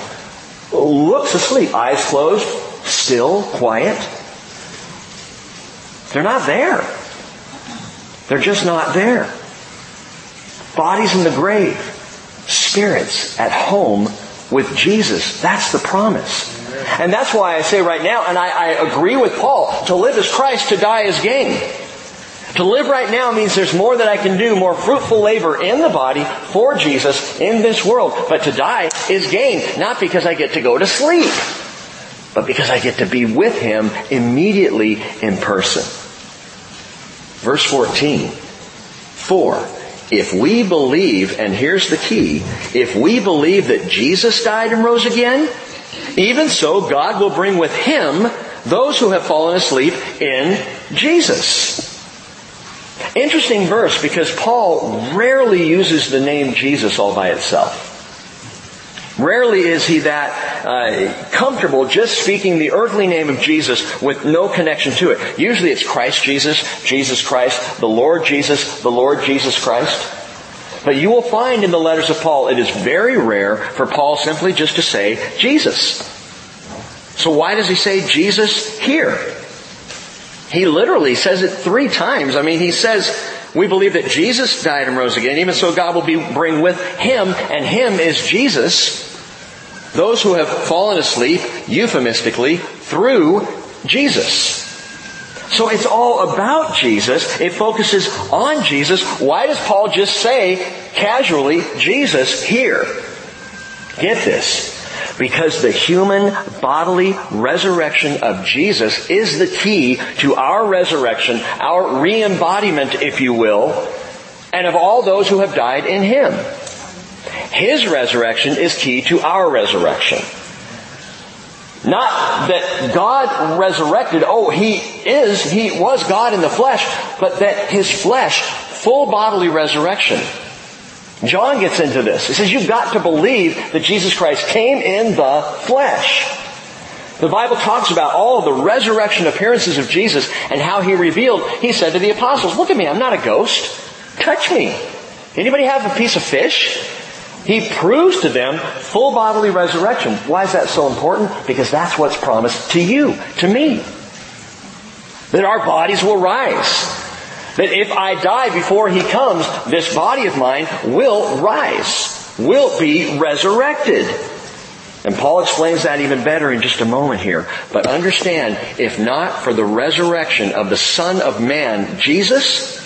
looks 0.72 1.34
asleep, 1.34 1.74
eyes 1.74 2.06
closed, 2.06 2.46
still, 2.86 3.42
quiet. 3.42 3.98
They're 6.14 6.22
not 6.22 6.46
there. 6.46 6.88
They're 8.34 8.42
just 8.42 8.66
not 8.66 8.96
there. 8.96 9.32
Bodies 10.76 11.16
in 11.16 11.24
the 11.24 11.30
grave. 11.30 11.78
Spirits 12.48 13.40
at 13.40 13.52
home 13.52 14.06
with 14.50 14.76
Jesus. 14.76 15.40
That's 15.40 15.72
the 15.72 15.78
promise. 15.78 16.50
And 17.00 17.14
that's 17.14 17.32
why 17.32 17.58
I 17.58 17.62
say 17.62 17.82
right 17.82 18.02
now, 18.02 18.26
and 18.26 18.36
I, 18.36 18.48
I, 18.50 18.68
agree 18.90 19.18
with 19.18 19.38
Paul, 19.38 19.86
to 19.86 19.96
live 19.96 20.18
is 20.18 20.28
Christ, 20.28 20.70
to 20.70 20.78
die 20.78 21.02
is 21.02 21.22
gain. 21.22 21.62
To 22.56 22.64
live 22.64 22.88
right 22.88 23.12
now 23.12 23.32
means 23.32 23.54
there's 23.54 23.76
more 23.76 23.98
that 23.98 24.08
I 24.08 24.18
can 24.18 24.40
do, 24.40 24.56
more 24.56 24.74
fruitful 24.74 25.22
labor 25.22 25.62
in 25.62 25.80
the 25.80 25.90
body 25.90 26.24
for 26.24 26.74
Jesus 26.74 27.40
in 27.40 27.62
this 27.62 27.86
world. 27.86 28.14
But 28.30 28.46
to 28.46 28.52
die 28.52 28.90
is 29.12 29.30
gain, 29.30 29.80
not 29.80 30.00
because 30.00 30.26
I 30.26 30.34
get 30.34 30.54
to 30.54 30.62
go 30.62 30.76
to 30.76 30.88
sleep, 30.88 31.32
but 32.34 32.48
because 32.48 32.72
I 32.72 32.80
get 32.80 32.98
to 32.98 33.06
be 33.06 33.26
with 33.26 33.62
Him 33.62 33.92
immediately 34.10 35.04
in 35.22 35.38
person. 35.38 36.03
Verse 37.44 37.64
14. 37.66 38.30
For 38.30 39.56
if 40.10 40.34
we 40.34 40.64
believe, 40.64 41.40
and 41.40 41.54
here's 41.54 41.90
the 41.90 41.98
key, 41.98 42.38
if 42.74 42.96
we 42.96 43.20
believe 43.20 43.68
that 43.68 43.90
Jesus 43.90 44.44
died 44.44 44.72
and 44.72 44.84
rose 44.84 45.06
again, 45.06 45.50
even 46.18 46.50
so 46.50 46.90
God 46.90 47.20
will 47.20 47.30
bring 47.30 47.58
with 47.58 47.76
Him 47.76 48.32
those 48.66 49.00
who 49.00 49.12
have 49.12 49.26
fallen 49.26 49.58
asleep 49.58 49.94
in 50.22 50.58
Jesus. 50.94 51.92
Interesting 53.16 53.68
verse 53.68 54.02
because 54.02 54.34
Paul 54.36 55.16
rarely 55.16 55.68
uses 55.68 56.10
the 56.10 56.22
name 56.22 56.54
Jesus 56.54 56.98
all 56.98 57.14
by 57.14 57.32
itself. 57.32 57.93
Rarely 59.18 59.62
is 59.62 59.86
he 59.86 60.00
that 60.00 60.66
uh, 60.66 61.30
comfortable 61.30 61.88
just 61.88 62.22
speaking 62.22 62.58
the 62.58 62.72
earthly 62.72 63.06
name 63.06 63.30
of 63.30 63.40
Jesus 63.40 64.02
with 64.02 64.26
no 64.26 64.50
connection 64.50 64.94
to 64.94 65.12
it. 65.12 65.40
Usually 65.40 65.70
it's 65.70 65.88
Christ 65.88 66.24
Jesus, 66.24 66.64
Jesus 66.84 67.26
Christ, 67.26 67.80
the 67.80 67.88
Lord 67.88 68.26
Jesus, 68.26 68.82
the 68.82 68.92
Lord 68.92 69.24
Jesus 69.24 69.62
Christ. 69.64 70.12
But 70.84 70.96
you 70.96 71.12
will 71.12 71.22
find 71.22 71.64
in 71.64 71.72
the 71.72 71.80
letters 71.80 72.10
of 72.10 72.20
Paul, 72.22 72.48
it 72.48 72.58
is 72.58 72.70
very 72.70 73.18
rare 73.18 73.58
for 73.58 73.86
Paul 73.86 74.18
simply 74.18 74.52
just 74.52 74.78
to 74.78 74.82
say 74.82 75.38
Jesus. 75.38 76.02
So 77.16 77.32
why 77.32 77.54
does 77.56 77.70
he 77.70 77.76
say 77.76 78.06
Jesus 78.06 78.80
here? 78.80 79.16
He 80.50 80.66
literally 80.66 81.16
says 81.16 81.42
it 81.42 81.52
three 81.52 81.88
times. 81.88 82.36
I 82.36 82.42
mean, 82.42 82.60
he 82.60 82.72
says, 82.72 83.08
we 83.56 83.68
believe 83.68 83.94
that 83.94 84.10
Jesus 84.10 84.64
died 84.64 84.88
and 84.88 84.98
rose 84.98 85.18
again, 85.18 85.38
even 85.38 85.54
so 85.54 85.76
God 85.76 85.96
will 85.96 86.02
be, 86.02 86.16
bring 86.16 86.62
with 86.62 86.82
Him, 86.98 87.28
and 87.30 87.66
Him 87.66 88.00
is 88.00 88.26
Jesus, 88.26 89.12
those 89.94 90.22
who 90.22 90.34
have 90.34 90.48
fallen 90.48 90.98
asleep, 90.98 91.42
euphemistically, 91.68 92.58
through 92.58 93.48
Jesus. 93.86 94.64
So 95.54 95.70
it's 95.70 95.86
all 95.86 96.34
about 96.34 96.76
Jesus. 96.76 97.40
It 97.40 97.54
focuses 97.54 98.08
on 98.32 98.64
Jesus. 98.64 99.04
Why 99.20 99.46
does 99.46 99.60
Paul 99.60 99.90
just 99.90 100.18
say 100.18 100.56
casually, 100.94 101.62
Jesus 101.78 102.42
here? 102.42 102.86
Get 104.00 104.26
this. 104.26 104.83
Because 105.20 105.62
the 105.62 105.72
human 105.72 106.34
bodily 106.60 107.16
resurrection 107.32 108.24
of 108.24 108.46
Jesus 108.46 109.10
is 109.10 109.38
the 109.38 109.48
key 109.48 110.00
to 110.18 110.36
our 110.36 110.66
resurrection, 110.68 111.40
our 111.40 112.02
re-embodiment, 112.02 112.96
if 112.96 113.22
you 113.22 113.34
will, 113.34 113.88
and 114.52 114.66
of 114.66 114.76
all 114.76 115.04
those 115.04 115.30
who 115.30 115.40
have 115.40 115.56
died 115.56 115.86
in 115.86 116.02
Him. 116.02 116.34
His 117.52 117.88
resurrection 117.88 118.58
is 118.58 118.76
key 118.76 119.04
to 119.04 119.20
our 119.22 119.50
resurrection. 119.50 120.20
Not 121.86 122.48
that 122.48 122.92
God 122.96 123.60
resurrected, 123.60 124.24
oh, 124.26 124.50
He 124.50 124.76
is, 124.78 125.44
He 125.44 125.80
was 125.80 126.04
God 126.08 126.34
in 126.34 126.42
the 126.42 126.50
flesh, 126.50 126.86
but 127.20 127.40
that 127.40 127.70
His 127.70 127.92
flesh, 127.92 128.42
full 128.42 129.12
bodily 129.12 129.50
resurrection, 129.50 130.20
John 131.28 131.60
gets 131.60 131.80
into 131.80 132.02
this. 132.02 132.28
He 132.28 132.34
says, 132.34 132.52
you've 132.52 132.68
got 132.68 132.94
to 132.94 133.00
believe 133.00 133.56
that 133.72 133.84
Jesus 133.84 134.16
Christ 134.16 134.48
came 134.48 134.78
in 134.80 135.16
the 135.16 135.42
flesh. 135.62 136.40
The 137.20 137.30
Bible 137.30 137.56
talks 137.56 137.92
about 137.92 138.14
all 138.14 138.40
of 138.40 138.46
the 138.46 138.64
resurrection 138.64 139.28
appearances 139.28 139.78
of 139.78 139.88
Jesus 139.88 140.30
and 140.52 140.60
how 140.60 140.82
he 140.82 140.94
revealed, 140.94 141.48
he 141.60 141.72
said 141.72 141.94
to 141.94 142.00
the 142.00 142.10
apostles, 142.10 142.58
look 142.58 142.70
at 142.70 142.78
me, 142.78 142.88
I'm 142.88 143.00
not 143.00 143.14
a 143.14 143.24
ghost. 143.24 143.80
Touch 144.20 144.52
me. 144.52 144.78
Anybody 145.36 145.64
have 145.64 145.92
a 145.92 145.96
piece 145.98 146.16
of 146.16 146.24
fish? 146.24 146.78
He 147.46 147.70
proves 147.70 148.22
to 148.22 148.30
them 148.30 148.58
full 148.58 149.14
bodily 149.14 149.50
resurrection. 149.50 150.16
Why 150.28 150.44
is 150.44 150.54
that 150.54 150.70
so 150.70 150.88
important? 150.88 151.32
Because 151.46 151.70
that's 151.70 151.98
what's 151.98 152.18
promised 152.18 152.72
to 152.72 152.82
you, 152.82 153.18
to 153.40 153.48
me. 153.48 153.84
That 155.32 155.44
our 155.44 155.60
bodies 155.60 156.04
will 156.04 156.18
rise. 156.18 157.03
That 157.58 157.72
if 157.72 157.92
I 157.92 158.20
die 158.22 158.54
before 158.54 158.90
he 158.90 159.02
comes, 159.02 159.46
this 159.66 159.94
body 159.94 160.26
of 160.28 160.38
mine 160.38 160.68
will 160.86 161.38
rise, 161.42 162.34
will 162.40 162.80
be 162.80 163.20
resurrected. 163.20 164.08
And 165.06 165.16
Paul 165.16 165.42
explains 165.42 165.84
that 165.84 166.00
even 166.00 166.24
better 166.24 166.52
in 166.52 166.62
just 166.62 166.82
a 166.82 166.86
moment 166.86 167.20
here. 167.20 167.48
But 167.72 167.88
understand, 167.88 168.58
if 168.80 169.00
not 169.00 169.44
for 169.44 169.54
the 169.54 169.66
resurrection 169.66 170.54
of 170.54 170.70
the 170.70 170.78
Son 170.78 171.22
of 171.22 171.42
Man, 171.42 172.00
Jesus, 172.00 172.80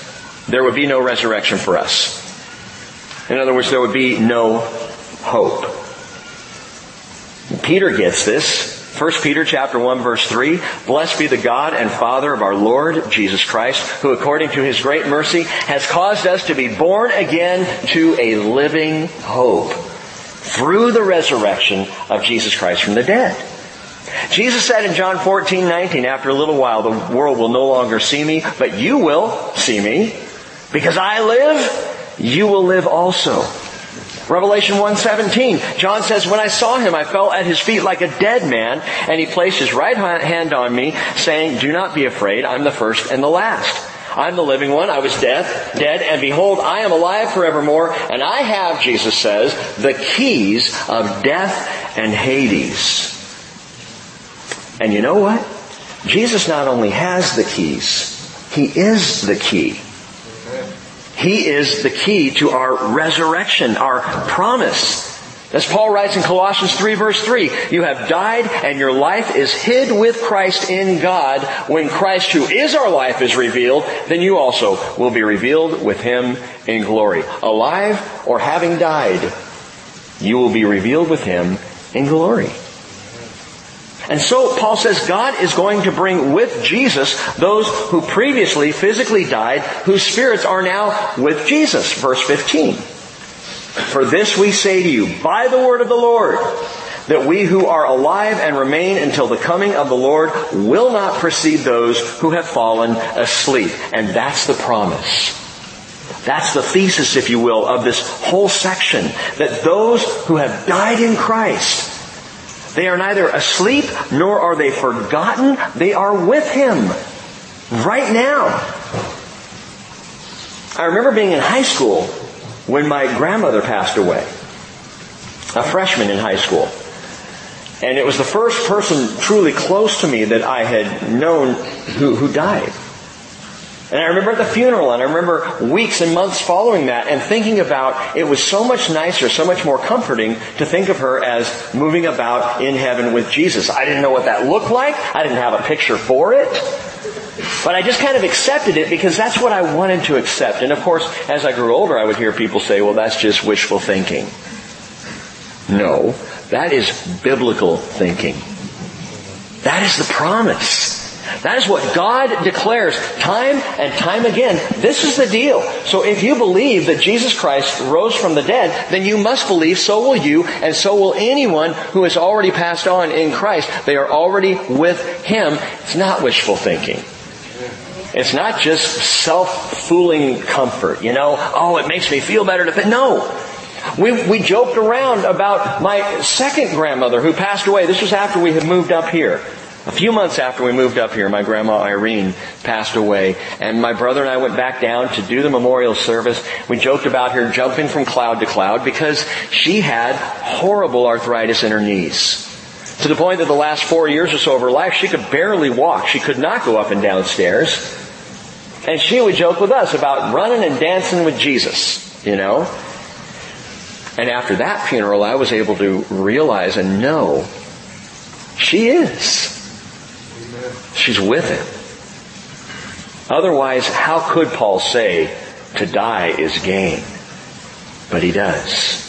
there 0.48 0.64
would 0.64 0.76
be 0.76 0.88
no 0.88 1.00
resurrection 1.00 1.58
for 1.60 1.78
us. 1.78 2.24
In 3.30 3.38
other 3.38 3.54
words, 3.54 3.70
there 3.70 3.82
would 3.82 3.94
be 3.94 4.20
no 4.20 4.60
hope. 5.22 5.66
Peter 7.62 7.96
gets 7.96 8.26
this. 8.26 8.77
1 8.98 9.12
Peter 9.22 9.46
chapter 9.46 9.78
1 9.78 10.00
verse 10.00 10.26
3, 10.28 10.60
Blessed 10.88 11.20
be 11.20 11.28
the 11.28 11.38
God 11.38 11.76
and 11.76 11.92
Father 11.92 12.34
of 12.34 12.42
our 12.42 12.56
Lord 12.56 13.12
Jesus 13.12 13.44
Christ, 13.44 13.88
who 14.02 14.12
according 14.12 14.50
to 14.52 14.64
his 14.64 14.82
great 14.82 15.06
mercy 15.06 15.44
has 15.44 15.86
caused 15.86 16.26
us 16.26 16.48
to 16.48 16.56
be 16.56 16.76
born 16.76 17.12
again 17.12 17.66
to 17.90 18.16
a 18.20 18.38
living 18.38 19.08
hope 19.22 19.72
through 19.72 20.94
the 20.94 21.04
resurrection 21.04 21.88
of 22.10 22.24
Jesus 22.24 22.58
Christ 22.58 22.82
from 22.82 22.96
the 22.96 23.04
dead. 23.04 23.38
Jesus 24.32 24.66
said 24.66 24.86
in 24.86 24.96
John 24.96 25.20
14, 25.20 25.66
19, 25.66 26.06
after 26.06 26.30
a 26.30 26.34
little 26.34 26.58
while, 26.58 26.82
the 26.82 27.16
world 27.16 27.38
will 27.38 27.50
no 27.50 27.68
longer 27.68 28.00
see 28.00 28.24
me, 28.24 28.44
but 28.58 28.80
you 28.80 28.98
will 28.98 29.54
see 29.54 29.80
me. 29.80 30.20
Because 30.74 30.98
I 30.98 31.24
live, 31.24 32.16
you 32.18 32.48
will 32.48 32.64
live 32.64 32.88
also. 32.88 33.44
Revelation 34.30 34.78
1:17. 34.78 35.62
John 35.78 36.04
says, 36.04 36.28
"When 36.28 36.40
I 36.40 36.48
saw 36.48 36.78
him, 36.78 36.94
I 36.94 37.04
fell 37.04 37.32
at 37.32 37.46
his 37.46 37.60
feet 37.60 37.82
like 37.82 38.02
a 38.02 38.08
dead 38.08 38.46
man, 38.46 38.82
and 39.08 39.20
he 39.20 39.26
placed 39.26 39.60
his 39.60 39.74
right 39.74 39.98
hand 39.98 40.54
on 40.54 40.76
me, 40.76 40.96
saying, 41.16 41.60
"Do 41.60 41.72
not 41.72 41.96
be 41.96 42.06
afraid. 42.06 42.46
I'm 42.46 42.64
the 42.64 42.72
first 42.72 43.12
and 43.12 43.24
the 43.24 43.30
last. 43.30 43.76
I'm 44.16 44.36
the 44.36 44.44
living 44.44 44.72
one. 44.72 44.90
I 44.90 45.00
was 45.00 45.14
dead, 45.22 45.46
dead, 45.78 46.02
and 46.02 46.20
behold, 46.20 46.60
I 46.60 46.80
am 46.80 46.92
alive 46.92 47.32
forevermore, 47.34 47.96
and 48.10 48.24
I 48.24 48.42
have, 48.42 48.82
Jesus 48.82 49.16
says, 49.16 49.54
the 49.78 49.94
keys 49.94 50.76
of 50.90 51.22
death 51.24 51.70
and 51.96 52.12
Hades." 52.14 53.14
And 54.80 54.94
you 54.94 55.02
know 55.02 55.16
what? 55.16 55.46
Jesus 56.06 56.48
not 56.48 56.68
only 56.68 56.90
has 56.90 57.36
the 57.36 57.44
keys, 57.44 58.14
he 58.52 58.66
is 58.66 59.22
the 59.22 59.36
key. 59.36 59.80
He 61.18 61.48
is 61.48 61.82
the 61.82 61.90
key 61.90 62.32
to 62.36 62.52
our 62.52 62.94
resurrection, 62.94 63.76
our 63.76 64.02
promise. 64.02 65.18
As 65.52 65.66
Paul 65.66 65.92
writes 65.92 66.16
in 66.16 66.24
Colossians 66.24 66.76
3 66.76 66.96
verse 66.96 67.24
3, 67.24 67.50
you 67.72 67.84
have 67.84 68.10
died 68.10 68.46
and 68.66 68.78
your 68.78 68.92
life 68.92 69.36
is 69.36 69.54
hid 69.54 69.98
with 69.98 70.22
Christ 70.22 70.70
in 70.70 71.02
God. 71.02 71.42
When 71.70 71.90
Christ 71.90 72.32
who 72.34 72.44
is 72.44 72.76
our 72.76 72.92
life 72.92 73.22
is 73.22 73.36
revealed, 73.36 73.84
then 74.08 74.22
you 74.22 74.38
also 74.38 74.78
will 74.98 75.10
be 75.10 75.24
revealed 75.24 75.84
with 75.84 76.02
Him 76.02 76.38
in 76.68 76.84
glory. 76.84 77.24
Alive 77.42 78.28
or 78.28 78.40
having 78.40 78.78
died, 78.78 79.34
you 80.20 80.38
will 80.38 80.52
be 80.52 80.66
revealed 80.66 81.10
with 81.10 81.24
Him 81.24 81.58
in 81.94 82.06
glory. 82.06 82.52
And 84.10 84.22
so 84.22 84.58
Paul 84.58 84.78
says 84.78 85.06
God 85.08 85.42
is 85.42 85.54
going 85.54 85.84
to 85.84 85.92
bring 85.92 86.34
with 86.34 86.64
Jesus 86.64 87.36
those 87.36 87.68
who 87.90 88.02
previously 88.02 88.72
physically 88.72 89.26
died, 89.26 89.62
whose 89.84 90.04
spirits 90.04 90.46
are 90.46 90.62
now 90.62 91.16
with 91.18 91.48
Jesus. 91.48 91.94
Verse 92.02 92.22
15. 92.22 92.76
For 92.76 94.06
this 94.06 94.38
we 94.38 94.52
say 94.52 94.82
to 94.84 94.90
you, 94.90 95.22
by 95.22 95.50
the 95.50 95.58
word 95.58 95.82
of 95.82 95.90
the 95.90 95.96
Lord, 95.96 96.40
that 97.08 97.26
we 97.26 97.44
who 97.44 97.68
are 97.68 97.86
alive 97.86 98.38
and 98.38 98.58
remain 98.58 98.98
until 98.98 99.28
the 99.28 99.38
coming 99.38 99.76
of 99.76 99.90
the 99.90 99.96
Lord 99.96 100.32
will 100.54 100.92
not 100.92 101.20
precede 101.20 101.60
those 101.60 102.20
who 102.20 102.32
have 102.32 102.48
fallen 102.48 102.92
asleep. 102.92 103.72
And 103.94 104.10
that's 104.10 104.48
the 104.48 104.54
promise. 104.54 105.36
That's 106.26 106.54
the 106.54 106.62
thesis, 106.62 107.16
if 107.16 107.30
you 107.30 107.40
will, 107.40 107.66
of 107.66 107.84
this 107.84 108.02
whole 108.22 108.50
section. 108.50 109.06
That 109.38 109.62
those 109.64 110.04
who 110.26 110.38
have 110.38 110.66
died 110.68 111.00
in 111.00 111.16
Christ 111.16 111.97
they 112.78 112.88
are 112.88 112.98
neither 112.98 113.28
asleep 113.28 113.86
nor 114.12 114.40
are 114.40 114.56
they 114.56 114.70
forgotten. 114.70 115.58
They 115.76 115.94
are 115.94 116.14
with 116.14 116.48
Him 116.52 116.86
right 117.84 118.14
now. 118.14 118.50
I 120.78 120.86
remember 120.86 121.12
being 121.12 121.32
in 121.32 121.40
high 121.40 121.64
school 121.64 122.04
when 122.68 122.88
my 122.88 123.08
grandmother 123.18 123.64
passed 123.64 123.98
away. 123.98 124.22
A 125.56 125.64
freshman 125.64 126.12
in 126.12 126.20
high 126.20 126.36
school. 126.36 126.70
And 127.82 127.98
it 127.98 128.06
was 128.06 128.20
the 128.20 128.24
first 128.24 128.68
person 128.68 129.08
truly 129.22 129.54
close 129.54 130.02
to 130.02 130.08
me 130.08 130.26
that 130.26 130.44
I 130.44 130.64
had 130.64 131.12
known 131.12 131.56
who, 131.56 132.16
who 132.16 132.32
died. 132.32 132.72
And 133.90 134.02
I 134.02 134.08
remember 134.08 134.32
at 134.32 134.38
the 134.38 134.46
funeral, 134.46 134.92
and 134.92 135.02
I 135.02 135.06
remember 135.06 135.64
weeks 135.74 136.02
and 136.02 136.14
months 136.14 136.42
following 136.42 136.88
that, 136.88 137.08
and 137.08 137.22
thinking 137.22 137.62
about 137.62 138.18
it 138.18 138.26
was 138.26 138.44
so 138.44 138.66
much 138.66 138.90
nicer, 138.90 139.30
so 139.30 139.46
much 139.46 139.64
more 139.64 139.78
comforting 139.78 140.34
to 140.58 140.66
think 140.66 140.90
of 140.90 141.00
her 141.00 141.24
as 141.24 141.74
moving 141.74 142.06
about 142.06 142.62
in 142.62 142.76
heaven 142.76 143.14
with 143.14 143.32
Jesus. 143.32 143.70
I 143.70 143.86
didn't 143.86 144.02
know 144.02 144.12
what 144.12 144.26
that 144.26 144.46
looked 144.46 144.72
like. 144.72 144.96
I 145.16 145.24
didn't 145.24 145.38
have 145.38 145.54
a 145.54 145.64
picture 145.64 145.98
for 145.98 146.34
it. 146.34 146.50
But 147.64 147.76
I 147.76 147.82
just 147.82 148.02
kind 148.02 148.18
of 148.18 148.24
accepted 148.24 148.76
it 148.76 148.90
because 148.90 149.16
that's 149.16 149.40
what 149.40 149.54
I 149.54 149.74
wanted 149.76 150.04
to 150.06 150.18
accept. 150.18 150.62
And 150.62 150.74
of 150.74 150.82
course, 150.82 151.08
as 151.30 151.46
I 151.46 151.54
grew 151.54 151.74
older, 151.74 151.98
I 151.98 152.04
would 152.04 152.18
hear 152.18 152.34
people 152.34 152.60
say, 152.60 152.82
well, 152.82 152.94
that's 152.94 153.22
just 153.22 153.46
wishful 153.46 153.80
thinking. 153.80 154.28
No, 155.70 156.12
that 156.50 156.74
is 156.74 156.90
biblical 157.24 157.78
thinking. 157.78 158.36
That 159.64 159.84
is 159.84 159.98
the 159.98 160.12
promise. 160.14 160.97
That 161.42 161.58
is 161.58 161.68
what 161.70 161.96
God 161.96 162.44
declares 162.44 162.98
time 163.18 163.58
and 163.80 163.94
time 164.00 164.26
again. 164.26 164.56
This 164.82 165.04
is 165.04 165.18
the 165.18 165.28
deal. 165.28 165.62
So 165.86 166.04
if 166.04 166.24
you 166.24 166.38
believe 166.38 166.88
that 166.88 167.02
Jesus 167.02 167.38
Christ 167.38 167.82
rose 167.82 168.16
from 168.16 168.36
the 168.36 168.42
dead, 168.42 168.92
then 168.92 169.06
you 169.06 169.18
must 169.18 169.48
believe 169.48 169.78
so 169.78 170.10
will 170.10 170.18
you 170.18 170.46
and 170.46 170.76
so 170.76 170.96
will 170.96 171.14
anyone 171.16 171.74
who 171.74 172.04
has 172.04 172.18
already 172.18 172.52
passed 172.52 172.88
on 172.88 173.12
in 173.12 173.32
Christ. 173.32 173.70
They 173.86 173.96
are 173.96 174.10
already 174.10 174.56
with 174.56 175.24
Him. 175.24 175.58
It's 175.82 175.96
not 175.96 176.24
wishful 176.24 176.56
thinking. 176.56 177.04
It's 178.14 178.34
not 178.34 178.62
just 178.62 178.86
self-fooling 178.86 180.42
comfort, 180.42 181.04
you 181.04 181.14
know, 181.14 181.36
oh, 181.38 181.78
it 181.78 181.88
makes 181.88 182.10
me 182.10 182.20
feel 182.20 182.46
better 182.46 182.66
to 182.66 182.72
think. 182.72 182.88
No. 182.88 183.30
We, 183.98 184.28
we 184.28 184.40
joked 184.40 184.78
around 184.78 185.26
about 185.26 185.82
my 185.82 186.22
second 186.22 186.76
grandmother 186.76 187.22
who 187.22 187.34
passed 187.34 187.68
away. 187.68 187.86
This 187.86 188.02
was 188.02 188.14
after 188.14 188.40
we 188.40 188.54
had 188.54 188.66
moved 188.66 188.92
up 188.92 189.10
here. 189.10 189.42
A 189.88 189.92
few 189.92 190.12
months 190.12 190.38
after 190.38 190.66
we 190.66 190.74
moved 190.74 190.98
up 190.98 191.14
here, 191.14 191.30
my 191.30 191.44
grandma 191.44 191.82
Irene 191.82 192.34
passed 192.64 192.98
away, 192.98 193.38
and 193.62 193.82
my 193.82 193.94
brother 193.94 194.20
and 194.20 194.30
I 194.30 194.36
went 194.36 194.58
back 194.58 194.82
down 194.82 195.08
to 195.14 195.22
do 195.22 195.42
the 195.42 195.50
memorial 195.50 195.96
service. 195.96 196.46
We 196.68 196.78
joked 196.78 197.06
about 197.06 197.32
her 197.32 197.50
jumping 197.54 197.88
from 197.88 198.04
cloud 198.04 198.42
to 198.42 198.46
cloud 198.46 198.84
because 198.84 199.26
she 199.50 199.80
had 199.80 200.18
horrible 200.18 201.08
arthritis 201.08 201.64
in 201.64 201.72
her 201.72 201.80
knees. 201.80 202.44
To 203.04 203.08
the 203.08 203.16
point 203.16 203.40
that 203.40 203.48
the 203.48 203.54
last 203.54 203.86
four 203.86 204.10
years 204.10 204.34
or 204.34 204.38
so 204.38 204.56
of 204.56 204.62
her 204.62 204.72
life, 204.72 204.94
she 204.94 205.08
could 205.08 205.32
barely 205.32 205.70
walk. 205.70 206.08
She 206.08 206.20
could 206.20 206.38
not 206.38 206.66
go 206.66 206.76
up 206.78 206.92
and 206.92 207.02
down 207.02 207.24
stairs. 207.24 207.96
And 208.86 209.00
she 209.00 209.22
would 209.22 209.36
joke 209.36 209.62
with 209.62 209.72
us 209.72 209.94
about 209.94 210.36
running 210.36 210.70
and 210.70 210.78
dancing 210.82 211.24
with 211.24 211.40
Jesus, 211.40 212.26
you 212.26 212.36
know. 212.36 212.64
And 214.18 214.30
after 214.30 214.58
that 214.58 214.90
funeral, 214.90 215.24
I 215.24 215.36
was 215.36 215.54
able 215.54 215.78
to 215.78 216.00
realize 216.10 216.76
and 216.76 217.00
know 217.00 217.48
she 218.58 218.90
is. 218.90 219.57
She's 220.98 221.20
with 221.20 221.48
him. 221.48 221.78
Otherwise, 223.30 223.88
how 223.88 224.20
could 224.34 224.48
Paul 224.48 224.80
say 224.80 225.36
to 225.76 225.86
die 225.86 226.28
is 226.28 226.58
gain? 226.60 227.04
But 228.10 228.24
he 228.24 228.32
does. 228.32 229.04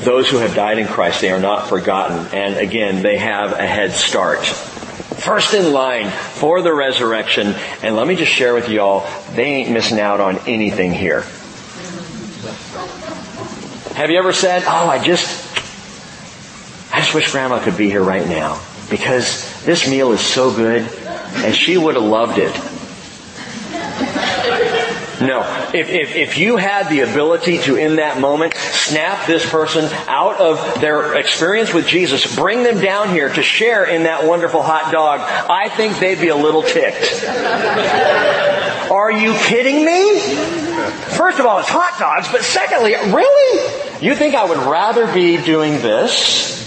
Those 0.00 0.30
who 0.30 0.38
have 0.38 0.54
died 0.54 0.78
in 0.78 0.86
Christ, 0.86 1.20
they 1.20 1.30
are 1.30 1.40
not 1.40 1.68
forgotten. 1.68 2.34
And 2.34 2.56
again, 2.56 3.02
they 3.02 3.18
have 3.18 3.52
a 3.52 3.66
head 3.66 3.92
start. 3.92 4.46
First 4.46 5.54
in 5.54 5.72
line 5.72 6.10
for 6.10 6.62
the 6.62 6.72
resurrection. 6.72 7.54
And 7.82 7.94
let 7.94 8.06
me 8.06 8.14
just 8.14 8.32
share 8.32 8.54
with 8.54 8.68
you 8.70 8.80
all, 8.80 9.06
they 9.34 9.44
ain't 9.44 9.70
missing 9.70 10.00
out 10.00 10.20
on 10.20 10.38
anything 10.46 10.92
here. 10.92 11.22
Have 13.96 14.10
you 14.10 14.18
ever 14.18 14.32
said, 14.32 14.62
oh, 14.66 14.88
I 14.88 15.02
just, 15.02 15.44
I 16.94 17.00
just 17.00 17.14
wish 17.14 17.32
grandma 17.32 17.58
could 17.62 17.76
be 17.76 17.90
here 17.90 18.02
right 18.02 18.26
now 18.26 18.60
because 18.90 19.64
this 19.64 19.88
meal 19.88 20.12
is 20.12 20.20
so 20.20 20.54
good 20.54 20.82
and 20.82 21.54
she 21.54 21.76
would 21.76 21.94
have 21.94 22.04
loved 22.04 22.38
it. 22.38 22.54
No. 25.20 25.40
If, 25.72 25.88
if, 25.88 26.14
if 26.14 26.38
you 26.38 26.56
had 26.56 26.88
the 26.90 27.00
ability 27.00 27.58
to, 27.62 27.76
in 27.76 27.96
that 27.96 28.20
moment, 28.20 28.54
snap 28.54 29.26
this 29.26 29.48
person 29.48 29.84
out 30.08 30.38
of 30.40 30.80
their 30.80 31.14
experience 31.14 31.72
with 31.72 31.86
Jesus, 31.86 32.36
bring 32.36 32.62
them 32.62 32.80
down 32.80 33.08
here 33.10 33.28
to 33.30 33.42
share 33.42 33.84
in 33.84 34.02
that 34.02 34.26
wonderful 34.26 34.62
hot 34.62 34.92
dog, 34.92 35.20
I 35.20 35.68
think 35.70 35.98
they'd 35.98 36.20
be 36.20 36.28
a 36.28 36.36
little 36.36 36.62
ticked. 36.62 37.24
Are 38.90 39.10
you 39.10 39.34
kidding 39.44 39.84
me? 39.84 40.20
First 41.16 41.38
of 41.38 41.46
all, 41.46 41.58
it's 41.60 41.68
hot 41.68 41.98
dogs, 41.98 42.28
but 42.30 42.42
secondly, 42.42 42.92
really? 42.92 44.06
You 44.06 44.14
think 44.14 44.34
I 44.34 44.44
would 44.44 44.58
rather 44.58 45.12
be 45.12 45.38
doing 45.38 45.72
this 45.80 46.65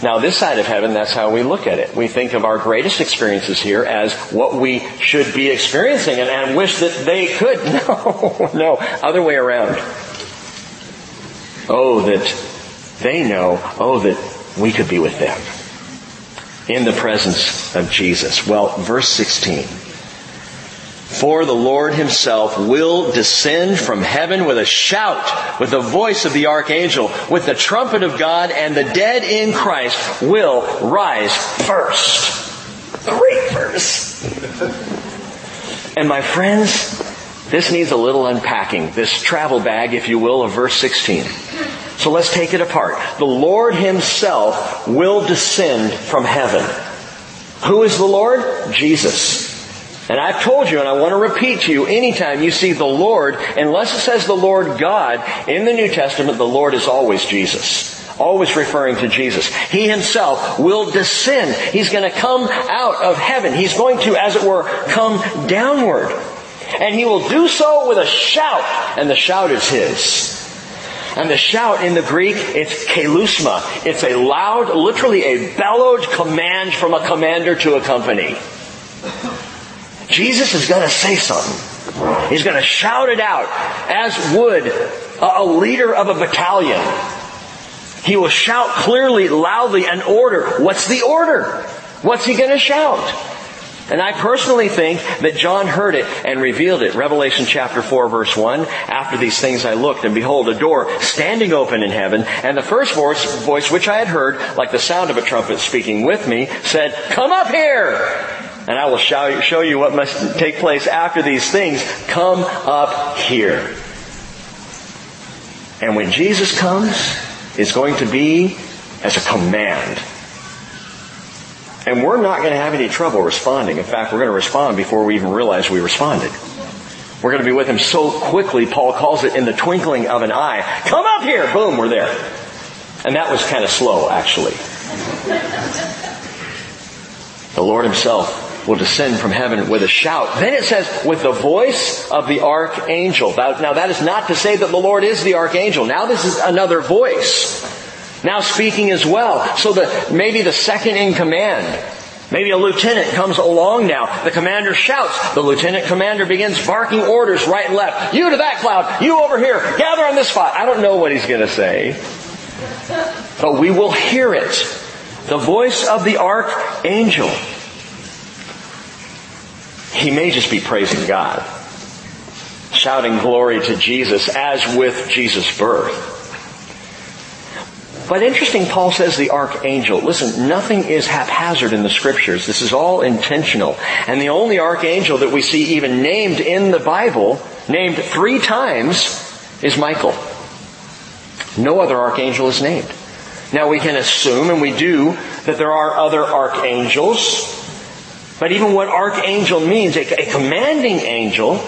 now, 0.00 0.20
this 0.20 0.36
side 0.36 0.60
of 0.60 0.66
heaven, 0.66 0.94
that's 0.94 1.12
how 1.12 1.32
we 1.32 1.42
look 1.42 1.66
at 1.66 1.80
it. 1.80 1.96
We 1.96 2.06
think 2.06 2.32
of 2.32 2.44
our 2.44 2.58
greatest 2.58 3.00
experiences 3.00 3.60
here 3.60 3.84
as 3.84 4.14
what 4.30 4.54
we 4.54 4.78
should 5.00 5.34
be 5.34 5.48
experiencing 5.48 6.20
and, 6.20 6.30
and 6.30 6.56
wish 6.56 6.78
that 6.78 7.04
they 7.04 7.26
could. 7.26 7.58
No, 7.88 8.50
no, 8.54 8.74
other 8.76 9.22
way 9.22 9.34
around. 9.34 9.76
Oh, 11.68 12.02
that 12.06 13.00
they 13.02 13.28
know, 13.28 13.60
oh, 13.78 14.00
that 14.00 14.60
we 14.60 14.72
could 14.72 14.88
be 14.88 14.98
with 14.98 15.18
them 15.18 15.40
in 16.68 16.84
the 16.84 16.92
presence 16.92 17.74
of 17.74 17.90
Jesus. 17.90 18.46
Well, 18.46 18.76
verse 18.78 19.08
16. 19.08 19.87
For 21.08 21.46
the 21.46 21.54
Lord 21.54 21.94
himself 21.94 22.58
will 22.58 23.10
descend 23.12 23.78
from 23.78 24.02
heaven 24.02 24.44
with 24.44 24.58
a 24.58 24.66
shout, 24.66 25.58
with 25.58 25.70
the 25.70 25.80
voice 25.80 26.26
of 26.26 26.34
the 26.34 26.46
archangel, 26.46 27.10
with 27.30 27.46
the 27.46 27.54
trumpet 27.54 28.02
of 28.02 28.18
God, 28.18 28.50
and 28.50 28.76
the 28.76 28.84
dead 28.84 29.24
in 29.24 29.54
Christ 29.54 30.20
will 30.20 30.86
rise 30.86 31.34
first. 31.66 33.06
Great 33.06 33.50
verse. 33.52 34.22
And 35.96 36.08
my 36.08 36.20
friends, 36.20 36.98
this 37.50 37.72
needs 37.72 37.90
a 37.90 37.96
little 37.96 38.26
unpacking. 38.26 38.90
This 38.90 39.10
travel 39.22 39.60
bag, 39.60 39.94
if 39.94 40.10
you 40.10 40.18
will, 40.18 40.42
of 40.42 40.52
verse 40.52 40.74
16. 40.74 41.24
So 41.96 42.10
let's 42.12 42.32
take 42.32 42.52
it 42.52 42.60
apart. 42.60 42.98
The 43.18 43.24
Lord 43.24 43.74
Himself 43.74 44.86
will 44.86 45.26
descend 45.26 45.92
from 45.92 46.24
heaven. 46.24 46.62
Who 47.64 47.82
is 47.82 47.96
the 47.96 48.04
Lord? 48.04 48.72
Jesus. 48.72 49.47
And 50.08 50.18
I've 50.18 50.42
told 50.42 50.70
you, 50.70 50.78
and 50.80 50.88
I 50.88 50.92
want 50.92 51.12
to 51.12 51.16
repeat 51.16 51.62
to 51.62 51.72
you, 51.72 51.84
anytime 51.86 52.42
you 52.42 52.50
see 52.50 52.72
the 52.72 52.84
Lord, 52.84 53.34
unless 53.34 53.94
it 53.94 54.00
says 54.00 54.26
the 54.26 54.34
Lord 54.34 54.78
God, 54.78 55.22
in 55.48 55.66
the 55.66 55.74
New 55.74 55.88
Testament, 55.88 56.38
the 56.38 56.46
Lord 56.46 56.72
is 56.72 56.86
always 56.86 57.24
Jesus. 57.26 57.96
Always 58.18 58.56
referring 58.56 58.96
to 58.96 59.08
Jesus. 59.08 59.54
He 59.70 59.86
himself 59.86 60.58
will 60.58 60.90
descend. 60.90 61.54
He's 61.72 61.90
going 61.90 62.10
to 62.10 62.16
come 62.16 62.48
out 62.50 63.04
of 63.04 63.16
heaven. 63.16 63.52
He's 63.52 63.76
going 63.76 63.98
to, 64.00 64.16
as 64.16 64.34
it 64.34 64.42
were, 64.42 64.64
come 64.88 65.46
downward. 65.46 66.10
And 66.80 66.94
he 66.94 67.04
will 67.04 67.28
do 67.28 67.46
so 67.46 67.88
with 67.88 67.98
a 67.98 68.06
shout, 68.06 68.64
and 68.98 69.08
the 69.08 69.14
shout 69.14 69.50
is 69.50 69.68
his. 69.68 70.34
And 71.16 71.28
the 71.28 71.36
shout 71.36 71.84
in 71.84 71.94
the 71.94 72.02
Greek, 72.02 72.36
it's 72.36 72.86
keleusma. 72.86 73.86
It's 73.86 74.04
a 74.04 74.14
loud, 74.14 74.74
literally 74.74 75.24
a 75.24 75.56
bellowed 75.56 76.02
command 76.10 76.72
from 76.74 76.94
a 76.94 77.06
commander 77.06 77.54
to 77.56 77.74
a 77.74 77.80
company. 77.80 78.36
Jesus 80.08 80.54
is 80.54 80.68
going 80.68 80.82
to 80.82 80.88
say 80.88 81.16
something. 81.16 82.28
He's 82.28 82.42
going 82.42 82.56
to 82.56 82.62
shout 82.62 83.08
it 83.08 83.20
out, 83.20 83.48
as 83.90 84.36
would 84.36 84.66
a 85.20 85.44
leader 85.44 85.94
of 85.94 86.08
a 86.08 86.14
battalion. 86.14 86.80
He 88.04 88.16
will 88.16 88.28
shout 88.28 88.70
clearly, 88.70 89.28
loudly, 89.28 89.86
an 89.86 90.02
order. 90.02 90.62
What's 90.62 90.88
the 90.88 91.02
order? 91.02 91.62
What's 92.02 92.24
he 92.24 92.36
going 92.36 92.50
to 92.50 92.58
shout? 92.58 92.98
And 93.90 94.02
I 94.02 94.12
personally 94.12 94.68
think 94.68 95.00
that 95.20 95.36
John 95.36 95.66
heard 95.66 95.94
it 95.94 96.04
and 96.24 96.40
revealed 96.40 96.82
it. 96.82 96.94
Revelation 96.94 97.46
chapter 97.46 97.80
4 97.80 98.08
verse 98.08 98.36
1. 98.36 98.60
After 98.60 99.16
these 99.16 99.38
things 99.40 99.64
I 99.64 99.74
looked 99.74 100.04
and 100.04 100.14
behold 100.14 100.48
a 100.50 100.58
door 100.58 100.90
standing 101.00 101.54
open 101.54 101.82
in 101.82 101.90
heaven 101.90 102.22
and 102.22 102.56
the 102.56 102.62
first 102.62 102.94
voice, 102.94 103.44
voice 103.44 103.70
which 103.70 103.88
I 103.88 103.96
had 103.96 104.08
heard 104.08 104.58
like 104.58 104.72
the 104.72 104.78
sound 104.78 105.08
of 105.08 105.16
a 105.16 105.22
trumpet 105.22 105.58
speaking 105.58 106.04
with 106.04 106.28
me 106.28 106.46
said, 106.64 106.94
come 107.12 107.32
up 107.32 107.48
here 107.48 108.47
and 108.68 108.78
I 108.78 108.84
will 108.84 108.98
show, 108.98 109.62
you 109.62 109.78
what 109.78 109.94
must 109.94 110.38
take 110.38 110.56
place 110.56 110.86
after 110.86 111.22
these 111.22 111.50
things. 111.50 111.82
Come 112.08 112.40
up 112.40 113.16
here. 113.16 113.74
And 115.80 115.96
when 115.96 116.12
Jesus 116.12 116.58
comes, 116.58 117.16
it's 117.56 117.72
going 117.72 117.96
to 117.96 118.04
be 118.04 118.58
as 119.02 119.16
a 119.16 119.26
command. 119.26 119.98
And 121.86 122.04
we're 122.04 122.20
not 122.20 122.40
going 122.40 122.50
to 122.50 122.58
have 122.58 122.74
any 122.74 122.90
trouble 122.90 123.22
responding. 123.22 123.78
In 123.78 123.84
fact, 123.84 124.12
we're 124.12 124.18
going 124.18 124.28
to 124.28 124.34
respond 124.34 124.76
before 124.76 125.02
we 125.06 125.14
even 125.14 125.30
realize 125.30 125.70
we 125.70 125.80
responded. 125.80 126.30
We're 127.22 127.30
going 127.30 127.42
to 127.42 127.48
be 127.48 127.52
with 127.52 127.68
him 127.68 127.78
so 127.78 128.10
quickly, 128.10 128.66
Paul 128.66 128.92
calls 128.92 129.24
it 129.24 129.34
in 129.34 129.46
the 129.46 129.54
twinkling 129.54 130.08
of 130.08 130.20
an 130.20 130.30
eye. 130.30 130.60
Come 130.84 131.06
up 131.06 131.22
here! 131.22 131.50
Boom, 131.54 131.78
we're 131.78 131.88
there. 131.88 132.10
And 133.06 133.16
that 133.16 133.30
was 133.30 133.42
kind 133.46 133.64
of 133.64 133.70
slow, 133.70 134.10
actually. 134.10 134.52
The 137.54 137.62
Lord 137.62 137.86
himself 137.86 138.47
will 138.68 138.76
descend 138.76 139.18
from 139.18 139.30
heaven 139.30 139.70
with 139.70 139.82
a 139.82 139.88
shout. 139.88 140.38
Then 140.38 140.52
it 140.52 140.64
says, 140.64 141.04
with 141.04 141.22
the 141.22 141.32
voice 141.32 142.08
of 142.10 142.28
the 142.28 142.40
archangel. 142.42 143.34
Now 143.34 143.72
that 143.72 143.90
is 143.90 144.02
not 144.02 144.28
to 144.28 144.36
say 144.36 144.56
that 144.56 144.70
the 144.70 144.76
Lord 144.76 145.04
is 145.04 145.24
the 145.24 145.34
archangel. 145.34 145.86
Now 145.86 146.04
this 146.04 146.26
is 146.26 146.38
another 146.38 146.82
voice. 146.82 147.64
Now 148.22 148.40
speaking 148.40 148.90
as 148.90 149.06
well. 149.06 149.56
So 149.56 149.72
the, 149.72 150.10
maybe 150.12 150.42
the 150.42 150.52
second 150.52 150.96
in 150.96 151.14
command. 151.14 151.94
Maybe 152.30 152.50
a 152.50 152.58
lieutenant 152.58 153.08
comes 153.14 153.38
along 153.38 153.86
now. 153.86 154.22
The 154.22 154.30
commander 154.30 154.74
shouts. 154.74 155.34
The 155.34 155.40
lieutenant 155.40 155.86
commander 155.86 156.26
begins 156.26 156.64
barking 156.66 157.00
orders 157.00 157.48
right 157.48 157.64
and 157.64 157.74
left. 157.74 158.12
You 158.14 158.28
to 158.30 158.36
that 158.36 158.58
cloud. 158.58 159.00
You 159.00 159.24
over 159.24 159.38
here. 159.38 159.60
Gather 159.78 160.04
on 160.04 160.14
this 160.14 160.28
spot. 160.28 160.52
I 160.54 160.66
don't 160.66 160.82
know 160.82 160.96
what 160.96 161.10
he's 161.10 161.24
going 161.24 161.40
to 161.40 161.48
say. 161.48 161.92
But 163.40 163.58
we 163.58 163.70
will 163.70 163.92
hear 163.92 164.34
it. 164.34 164.52
The 165.26 165.38
voice 165.38 165.88
of 165.88 166.04
the 166.04 166.18
archangel. 166.18 167.30
He 169.92 170.10
may 170.10 170.30
just 170.30 170.50
be 170.50 170.60
praising 170.60 171.06
God, 171.06 171.42
shouting 172.72 173.18
glory 173.18 173.60
to 173.60 173.76
Jesus 173.76 174.28
as 174.28 174.76
with 174.76 175.08
Jesus' 175.08 175.56
birth. 175.58 176.16
But 178.08 178.22
interesting, 178.22 178.64
Paul 178.64 178.90
says 178.90 179.18
the 179.18 179.30
archangel. 179.30 180.00
Listen, 180.00 180.48
nothing 180.48 180.84
is 180.84 181.06
haphazard 181.06 181.74
in 181.74 181.82
the 181.82 181.90
scriptures. 181.90 182.46
This 182.46 182.62
is 182.62 182.72
all 182.72 183.02
intentional. 183.02 183.76
And 184.06 184.18
the 184.18 184.30
only 184.30 184.58
archangel 184.58 185.18
that 185.18 185.30
we 185.30 185.42
see 185.42 185.76
even 185.76 186.00
named 186.00 186.40
in 186.40 186.70
the 186.70 186.78
Bible, 186.78 187.38
named 187.68 187.96
three 187.96 188.38
times, 188.38 189.24
is 189.62 189.76
Michael. 189.76 190.14
No 191.58 191.80
other 191.80 191.98
archangel 191.98 192.48
is 192.48 192.62
named. 192.62 192.90
Now 193.52 193.68
we 193.68 193.78
can 193.78 193.96
assume, 193.96 194.48
and 194.48 194.62
we 194.62 194.74
do, 194.74 195.12
that 195.44 195.58
there 195.58 195.72
are 195.72 195.96
other 195.96 196.24
archangels, 196.24 197.57
but 198.38 198.52
even 198.52 198.72
what 198.72 198.88
archangel 198.88 199.60
means, 199.60 199.96
a, 199.96 200.22
a 200.22 200.30
commanding 200.30 201.00
angel, 201.00 201.60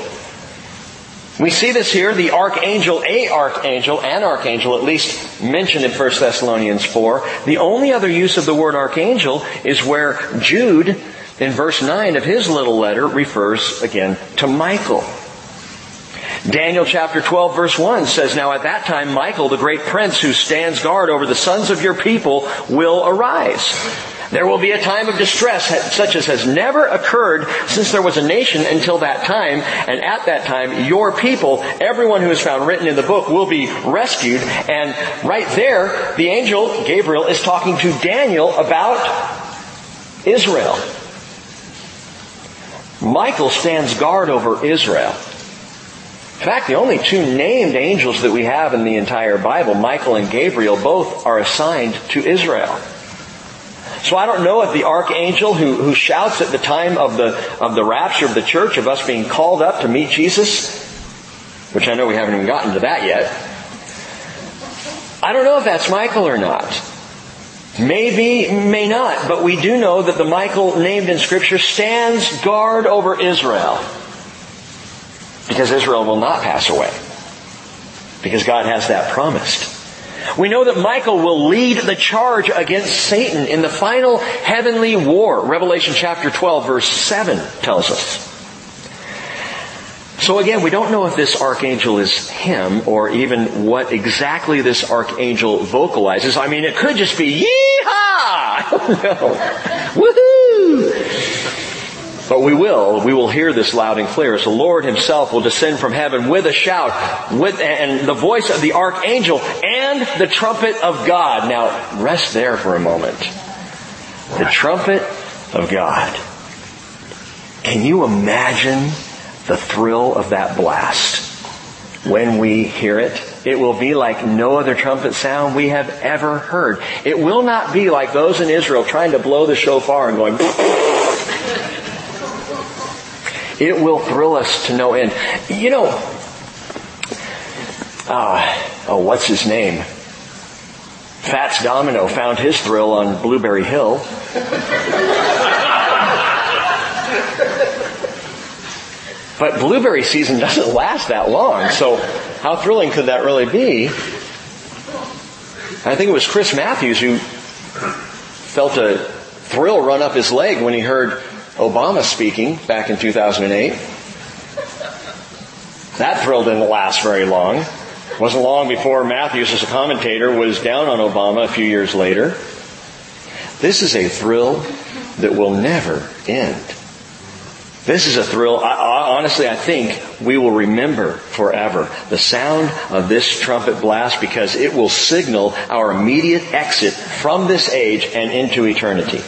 we 1.40 1.48
see 1.48 1.72
this 1.72 1.90
here, 1.90 2.14
the 2.14 2.32
archangel, 2.32 3.02
a 3.02 3.28
archangel, 3.28 4.02
an 4.02 4.22
archangel, 4.22 4.76
at 4.76 4.84
least 4.84 5.42
mentioned 5.42 5.86
in 5.86 5.90
1 5.90 5.98
Thessalonians 6.20 6.84
4. 6.84 7.26
The 7.46 7.56
only 7.56 7.92
other 7.92 8.10
use 8.10 8.36
of 8.36 8.44
the 8.44 8.54
word 8.54 8.74
archangel 8.74 9.42
is 9.64 9.82
where 9.82 10.20
Jude, 10.40 10.88
in 11.38 11.52
verse 11.52 11.80
9 11.80 12.16
of 12.16 12.24
his 12.24 12.50
little 12.50 12.78
letter, 12.78 13.06
refers 13.06 13.80
again 13.80 14.18
to 14.36 14.46
Michael. 14.46 15.02
Daniel 16.48 16.84
chapter 16.84 17.22
12 17.22 17.56
verse 17.56 17.78
1 17.78 18.04
says, 18.06 18.36
Now 18.36 18.52
at 18.52 18.64
that 18.64 18.84
time 18.84 19.12
Michael, 19.12 19.48
the 19.48 19.56
great 19.56 19.80
prince 19.80 20.20
who 20.20 20.34
stands 20.34 20.82
guard 20.82 21.08
over 21.08 21.24
the 21.24 21.34
sons 21.34 21.70
of 21.70 21.82
your 21.82 21.94
people, 21.94 22.50
will 22.68 23.06
arise. 23.06 23.66
There 24.30 24.46
will 24.46 24.58
be 24.58 24.70
a 24.70 24.80
time 24.80 25.08
of 25.08 25.18
distress 25.18 25.94
such 25.94 26.14
as 26.14 26.26
has 26.26 26.46
never 26.46 26.86
occurred 26.86 27.48
since 27.66 27.90
there 27.90 28.02
was 28.02 28.16
a 28.16 28.26
nation 28.26 28.62
until 28.64 28.98
that 28.98 29.24
time. 29.24 29.58
And 29.60 30.04
at 30.04 30.26
that 30.26 30.46
time, 30.46 30.84
your 30.84 31.10
people, 31.10 31.62
everyone 31.80 32.22
who 32.22 32.30
is 32.30 32.40
found 32.40 32.64
written 32.66 32.86
in 32.86 32.94
the 32.94 33.02
book 33.02 33.28
will 33.28 33.46
be 33.46 33.66
rescued. 33.84 34.40
And 34.40 34.94
right 35.26 35.48
there, 35.56 36.14
the 36.16 36.28
angel, 36.28 36.84
Gabriel, 36.84 37.26
is 37.26 37.42
talking 37.42 37.76
to 37.78 37.92
Daniel 37.98 38.54
about 38.54 39.00
Israel. 40.24 40.78
Michael 43.02 43.50
stands 43.50 43.98
guard 43.98 44.30
over 44.30 44.64
Israel. 44.64 45.10
In 45.10 46.46
fact, 46.46 46.68
the 46.68 46.74
only 46.74 46.98
two 46.98 47.34
named 47.36 47.74
angels 47.74 48.22
that 48.22 48.30
we 48.30 48.44
have 48.44 48.74
in 48.74 48.84
the 48.84 48.96
entire 48.96 49.38
Bible, 49.38 49.74
Michael 49.74 50.14
and 50.14 50.30
Gabriel, 50.30 50.76
both 50.76 51.26
are 51.26 51.38
assigned 51.38 51.94
to 52.10 52.20
Israel. 52.20 52.80
So 54.02 54.16
I 54.16 54.26
don't 54.26 54.42
know 54.44 54.62
if 54.62 54.72
the 54.72 54.84
archangel 54.84 55.54
who, 55.54 55.74
who 55.74 55.94
shouts 55.94 56.40
at 56.40 56.50
the 56.50 56.58
time 56.58 56.96
of 56.96 57.16
the, 57.16 57.36
of 57.62 57.74
the 57.74 57.84
rapture 57.84 58.26
of 58.26 58.34
the 58.34 58.42
church, 58.42 58.78
of 58.78 58.88
us 58.88 59.06
being 59.06 59.28
called 59.28 59.62
up 59.62 59.82
to 59.82 59.88
meet 59.88 60.10
Jesus, 60.10 60.84
which 61.72 61.86
I 61.86 61.94
know 61.94 62.06
we 62.06 62.14
haven't 62.14 62.34
even 62.34 62.46
gotten 62.46 62.74
to 62.74 62.80
that 62.80 63.04
yet. 63.04 63.30
I 65.22 65.32
don't 65.32 65.44
know 65.44 65.58
if 65.58 65.64
that's 65.64 65.90
Michael 65.90 66.26
or 66.26 66.38
not. 66.38 66.82
Maybe, 67.78 68.50
may 68.50 68.88
not, 68.88 69.28
but 69.28 69.44
we 69.44 69.60
do 69.60 69.78
know 69.78 70.02
that 70.02 70.16
the 70.16 70.24
Michael 70.24 70.78
named 70.78 71.08
in 71.08 71.18
scripture 71.18 71.58
stands 71.58 72.40
guard 72.42 72.86
over 72.86 73.20
Israel. 73.20 73.84
Because 75.46 75.70
Israel 75.70 76.04
will 76.04 76.16
not 76.16 76.42
pass 76.42 76.70
away. 76.70 76.92
Because 78.22 78.44
God 78.44 78.66
has 78.66 78.88
that 78.88 79.12
promised. 79.12 79.79
We 80.38 80.48
know 80.48 80.64
that 80.64 80.76
Michael 80.76 81.18
will 81.18 81.48
lead 81.48 81.78
the 81.78 81.96
charge 81.96 82.50
against 82.50 82.92
Satan 82.94 83.46
in 83.46 83.62
the 83.62 83.68
final 83.68 84.18
heavenly 84.18 84.96
war. 84.96 85.44
Revelation 85.44 85.94
chapter 85.94 86.30
12 86.30 86.66
verse 86.66 86.88
7 86.88 87.38
tells 87.62 87.90
us. 87.90 88.28
So 90.20 90.38
again, 90.38 90.62
we 90.62 90.68
don't 90.68 90.92
know 90.92 91.06
if 91.06 91.16
this 91.16 91.40
archangel 91.40 91.98
is 91.98 92.28
him 92.28 92.86
or 92.86 93.08
even 93.08 93.64
what 93.64 93.90
exactly 93.90 94.60
this 94.60 94.90
archangel 94.90 95.58
vocalizes. 95.60 96.36
I 96.36 96.46
mean, 96.46 96.64
it 96.64 96.76
could 96.76 96.96
just 96.96 97.16
be 97.16 97.42
yeehaw! 97.42 98.58
Woohoo! 99.94 101.59
But 102.30 102.42
we 102.42 102.54
will, 102.54 103.00
we 103.00 103.12
will 103.12 103.28
hear 103.28 103.52
this 103.52 103.74
loud 103.74 103.98
and 103.98 104.06
clear 104.06 104.36
as 104.36 104.44
the 104.44 104.50
Lord 104.50 104.84
himself 104.84 105.32
will 105.32 105.40
descend 105.40 105.80
from 105.80 105.92
heaven 105.92 106.28
with 106.28 106.46
a 106.46 106.52
shout, 106.52 107.32
with, 107.32 107.58
and 107.58 108.06
the 108.06 108.14
voice 108.14 108.50
of 108.50 108.60
the 108.60 108.74
archangel 108.74 109.40
and 109.40 110.06
the 110.20 110.28
trumpet 110.28 110.80
of 110.80 111.08
God. 111.08 111.48
Now, 111.48 112.00
rest 112.00 112.32
there 112.32 112.56
for 112.56 112.76
a 112.76 112.78
moment. 112.78 113.18
The 114.38 114.48
trumpet 114.48 115.02
of 115.54 115.68
God. 115.72 116.16
Can 117.64 117.84
you 117.84 118.04
imagine 118.04 118.84
the 119.48 119.56
thrill 119.56 120.14
of 120.14 120.30
that 120.30 120.56
blast 120.56 121.44
when 122.06 122.38
we 122.38 122.62
hear 122.62 123.00
it? 123.00 123.20
It 123.44 123.58
will 123.58 123.76
be 123.76 123.96
like 123.96 124.24
no 124.24 124.56
other 124.56 124.76
trumpet 124.76 125.14
sound 125.14 125.56
we 125.56 125.70
have 125.70 125.90
ever 126.02 126.38
heard. 126.38 126.80
It 127.04 127.18
will 127.18 127.42
not 127.42 127.72
be 127.72 127.90
like 127.90 128.12
those 128.12 128.40
in 128.40 128.50
Israel 128.50 128.84
trying 128.84 129.10
to 129.12 129.18
blow 129.18 129.46
the 129.46 129.56
shofar 129.56 130.10
and 130.10 130.16
going, 130.16 130.36
it 133.60 133.78
will 133.78 133.98
thrill 133.98 134.34
us 134.36 134.66
to 134.66 134.76
no 134.76 134.94
end. 134.94 135.12
You 135.48 135.70
know, 135.70 135.84
uh, 138.08 138.58
oh, 138.88 139.02
what's 139.04 139.26
his 139.26 139.46
name? 139.46 139.82
Fats 141.20 141.62
Domino 141.62 142.08
found 142.08 142.38
his 142.38 142.58
thrill 142.60 142.92
on 142.92 143.20
Blueberry 143.20 143.62
Hill. 143.62 143.98
but 149.38 149.60
blueberry 149.60 150.02
season 150.02 150.40
doesn't 150.40 150.74
last 150.74 151.08
that 151.08 151.28
long, 151.28 151.68
so 151.68 151.96
how 152.40 152.56
thrilling 152.56 152.90
could 152.90 153.06
that 153.06 153.24
really 153.24 153.44
be? 153.46 153.88
I 155.82 155.96
think 155.96 156.08
it 156.08 156.12
was 156.12 156.26
Chris 156.26 156.56
Matthews 156.56 156.98
who 157.00 157.18
felt 157.18 158.76
a 158.78 158.98
thrill 158.98 159.82
run 159.82 160.00
up 160.02 160.14
his 160.14 160.32
leg 160.32 160.62
when 160.62 160.72
he 160.72 160.80
heard 160.80 161.22
Obama 161.60 162.02
speaking 162.02 162.58
back 162.66 162.88
in 162.88 162.96
2008. 162.96 163.72
That 165.98 166.24
thrill 166.24 166.42
didn't 166.42 166.70
last 166.70 167.02
very 167.02 167.26
long. 167.26 167.56
It 167.56 168.18
wasn't 168.18 168.44
long 168.44 168.68
before 168.68 169.04
Matthews, 169.04 169.52
as 169.52 169.62
a 169.62 169.66
commentator, 169.66 170.32
was 170.32 170.58
down 170.62 170.88
on 170.88 170.98
Obama 171.00 171.44
a 171.44 171.48
few 171.48 171.66
years 171.66 171.94
later. 171.94 172.28
This 173.60 173.82
is 173.82 173.94
a 173.94 174.08
thrill 174.08 174.64
that 175.18 175.34
will 175.34 175.50
never 175.50 176.08
end. 176.26 176.56
This 177.84 178.06
is 178.06 178.16
a 178.16 178.24
thrill, 178.24 178.58
I, 178.60 179.18
honestly, 179.18 179.46
I 179.46 179.54
think 179.54 180.02
we 180.18 180.38
will 180.38 180.52
remember 180.52 181.12
forever 181.12 181.90
the 182.08 182.16
sound 182.16 182.70
of 182.88 183.10
this 183.10 183.38
trumpet 183.38 183.82
blast 183.82 184.18
because 184.22 184.56
it 184.56 184.72
will 184.72 184.88
signal 184.88 185.52
our 185.68 185.92
immediate 185.92 186.54
exit 186.54 186.94
from 186.94 187.48
this 187.48 187.68
age 187.68 188.06
and 188.14 188.32
into 188.32 188.64
eternity. 188.64 189.20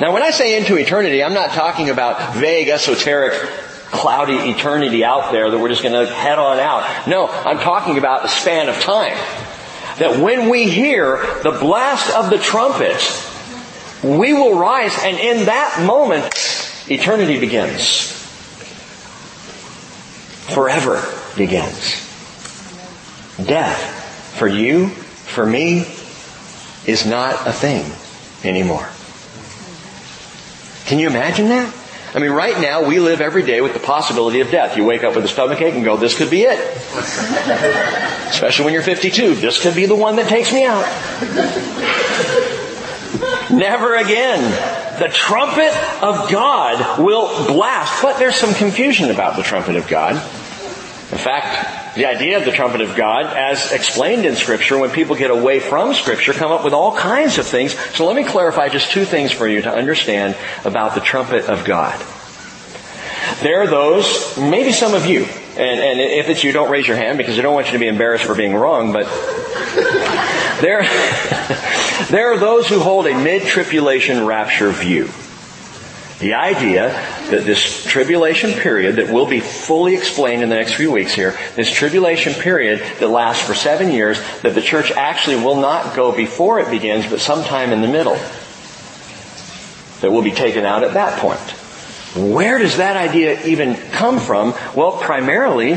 Now 0.00 0.12
when 0.12 0.22
I 0.22 0.30
say 0.30 0.56
into 0.56 0.76
eternity, 0.76 1.22
I'm 1.22 1.34
not 1.34 1.50
talking 1.50 1.90
about 1.90 2.34
vague, 2.34 2.68
esoteric, 2.68 3.32
cloudy 3.90 4.34
eternity 4.50 5.04
out 5.04 5.30
there 5.30 5.50
that 5.50 5.58
we're 5.58 5.68
just 5.68 5.82
going 5.82 5.94
to 5.94 6.12
head 6.12 6.38
on 6.38 6.58
out. 6.58 7.06
No, 7.06 7.28
I'm 7.28 7.58
talking 7.58 7.96
about 7.96 8.24
a 8.24 8.28
span 8.28 8.68
of 8.68 8.80
time. 8.80 9.16
That 9.98 10.18
when 10.18 10.48
we 10.48 10.68
hear 10.68 11.18
the 11.44 11.56
blast 11.60 12.12
of 12.12 12.28
the 12.28 12.38
trumpet, 12.38 13.00
we 14.02 14.32
will 14.32 14.58
rise 14.58 14.92
and 15.02 15.16
in 15.16 15.46
that 15.46 15.84
moment, 15.86 16.24
eternity 16.90 17.38
begins. 17.38 18.10
Forever 20.52 21.02
begins. 21.36 22.02
Death, 23.46 24.34
for 24.36 24.48
you, 24.48 24.88
for 24.88 25.46
me, 25.46 25.86
is 26.86 27.06
not 27.06 27.46
a 27.46 27.52
thing 27.52 27.84
anymore. 28.42 28.88
Can 30.86 30.98
you 30.98 31.06
imagine 31.08 31.48
that? 31.48 31.74
I 32.14 32.20
mean, 32.20 32.30
right 32.30 32.60
now 32.60 32.86
we 32.86 33.00
live 33.00 33.20
every 33.20 33.42
day 33.42 33.60
with 33.60 33.72
the 33.72 33.80
possibility 33.80 34.40
of 34.40 34.50
death. 34.50 34.76
You 34.76 34.84
wake 34.84 35.02
up 35.02 35.16
with 35.16 35.24
a 35.24 35.28
stomachache 35.28 35.74
and 35.74 35.84
go, 35.84 35.96
this 35.96 36.16
could 36.16 36.30
be 36.30 36.42
it. 36.42 36.58
Especially 38.28 38.64
when 38.64 38.72
you're 38.72 38.84
52. 38.84 39.34
This 39.34 39.60
could 39.60 39.74
be 39.74 39.86
the 39.86 39.96
one 39.96 40.16
that 40.16 40.28
takes 40.28 40.52
me 40.52 40.64
out. 40.64 40.84
Never 43.50 43.96
again. 43.96 44.42
The 45.00 45.08
trumpet 45.08 45.74
of 46.02 46.30
God 46.30 47.00
will 47.02 47.46
blast. 47.48 48.00
But 48.00 48.18
there's 48.18 48.36
some 48.36 48.54
confusion 48.54 49.10
about 49.10 49.36
the 49.36 49.42
trumpet 49.42 49.74
of 49.74 49.88
God. 49.88 50.14
In 50.14 51.18
fact, 51.18 51.83
the 51.94 52.06
idea 52.06 52.38
of 52.38 52.44
the 52.44 52.50
trumpet 52.50 52.80
of 52.80 52.96
God, 52.96 53.26
as 53.26 53.72
explained 53.72 54.26
in 54.26 54.34
Scripture, 54.34 54.76
when 54.78 54.90
people 54.90 55.14
get 55.14 55.30
away 55.30 55.60
from 55.60 55.94
Scripture, 55.94 56.32
come 56.32 56.50
up 56.50 56.64
with 56.64 56.72
all 56.72 56.96
kinds 56.96 57.38
of 57.38 57.46
things. 57.46 57.78
So 57.94 58.06
let 58.06 58.16
me 58.16 58.24
clarify 58.24 58.68
just 58.68 58.90
two 58.90 59.04
things 59.04 59.30
for 59.30 59.46
you 59.46 59.62
to 59.62 59.72
understand 59.72 60.36
about 60.64 60.94
the 60.94 61.00
trumpet 61.00 61.44
of 61.46 61.64
God. 61.64 61.98
There 63.42 63.62
are 63.62 63.66
those, 63.66 64.36
maybe 64.38 64.72
some 64.72 64.94
of 64.94 65.06
you, 65.06 65.24
and, 65.24 65.80
and 65.80 66.00
if 66.00 66.28
it's 66.28 66.42
you, 66.42 66.52
don't 66.52 66.70
raise 66.70 66.86
your 66.86 66.96
hand 66.96 67.16
because 67.16 67.38
I 67.38 67.42
don't 67.42 67.54
want 67.54 67.66
you 67.68 67.72
to 67.74 67.78
be 67.78 67.88
embarrassed 67.88 68.24
for 68.24 68.34
being 68.34 68.54
wrong, 68.54 68.92
but 68.92 69.06
there, 70.60 70.82
there 72.10 72.32
are 72.32 72.38
those 72.38 72.68
who 72.68 72.80
hold 72.80 73.06
a 73.06 73.16
mid-tribulation 73.16 74.26
rapture 74.26 74.70
view. 74.70 75.08
The 76.24 76.32
idea 76.32 76.88
that 77.32 77.44
this 77.44 77.84
tribulation 77.84 78.52
period 78.52 78.96
that 78.96 79.12
will 79.12 79.26
be 79.26 79.40
fully 79.40 79.94
explained 79.94 80.42
in 80.42 80.48
the 80.48 80.54
next 80.54 80.72
few 80.72 80.90
weeks 80.90 81.12
here, 81.12 81.36
this 81.54 81.70
tribulation 81.70 82.32
period 82.32 82.80
that 82.98 83.08
lasts 83.08 83.46
for 83.46 83.54
seven 83.54 83.92
years, 83.92 84.18
that 84.40 84.54
the 84.54 84.62
church 84.62 84.90
actually 84.90 85.36
will 85.36 85.60
not 85.60 85.94
go 85.94 86.12
before 86.12 86.60
it 86.60 86.70
begins, 86.70 87.06
but 87.06 87.20
sometime 87.20 87.74
in 87.74 87.82
the 87.82 87.88
middle. 87.88 88.14
That 90.00 90.12
will 90.12 90.22
be 90.22 90.30
taken 90.30 90.64
out 90.64 90.82
at 90.82 90.94
that 90.94 91.18
point. 91.18 91.40
Where 92.16 92.56
does 92.56 92.78
that 92.78 92.96
idea 92.96 93.44
even 93.44 93.74
come 93.90 94.18
from? 94.18 94.54
Well, 94.74 94.92
primarily, 94.92 95.74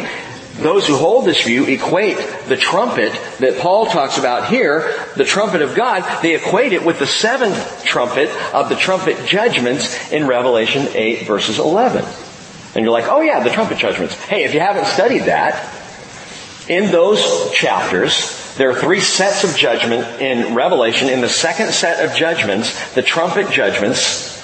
those 0.60 0.88
who 0.88 0.96
hold 0.96 1.26
this 1.26 1.44
view 1.44 1.66
equate 1.66 2.18
the 2.48 2.58
trumpet 2.58 3.12
that 3.40 3.60
Paul 3.60 3.86
talks 3.88 4.18
about 4.18 4.50
here, 4.50 4.94
the 5.16 5.24
trumpet 5.24 5.62
of 5.62 5.76
God, 5.76 6.22
they 6.22 6.36
equate 6.36 6.74
it 6.74 6.84
with 6.84 7.00
the 7.00 7.08
seventh 7.08 7.84
trumpet 7.84 8.30
of 8.54 8.70
the 8.70 8.76
trumpet 8.76 9.26
judgments 9.26 10.12
in 10.12 10.28
Revelation 10.28 10.88
8 10.94 11.28
verses 11.28 11.60
11. 11.60 12.06
And 12.76 12.84
you're 12.84 12.94
like, 12.94 13.08
oh 13.08 13.22
yeah, 13.22 13.44
the 13.44 13.50
trumpet 13.50 13.78
judgments. 13.78 14.16
Hey, 14.26 14.44
if 14.44 14.54
you 14.54 14.60
haven't 14.60 14.86
studied 14.86 15.24
that, 15.24 15.74
in 16.68 16.92
those 16.92 17.52
chapters, 17.52 18.56
there 18.58 18.70
are 18.70 18.76
three 18.76 19.00
sets 19.00 19.44
of 19.44 19.56
judgment 19.56 20.22
in 20.22 20.54
Revelation. 20.54 21.10
In 21.10 21.22
the 21.22 21.30
second 21.30 21.72
set 21.72 22.04
of 22.04 22.16
judgments, 22.16 22.94
the 22.94 23.02
trumpet 23.02 23.52
judgments, 23.52 24.37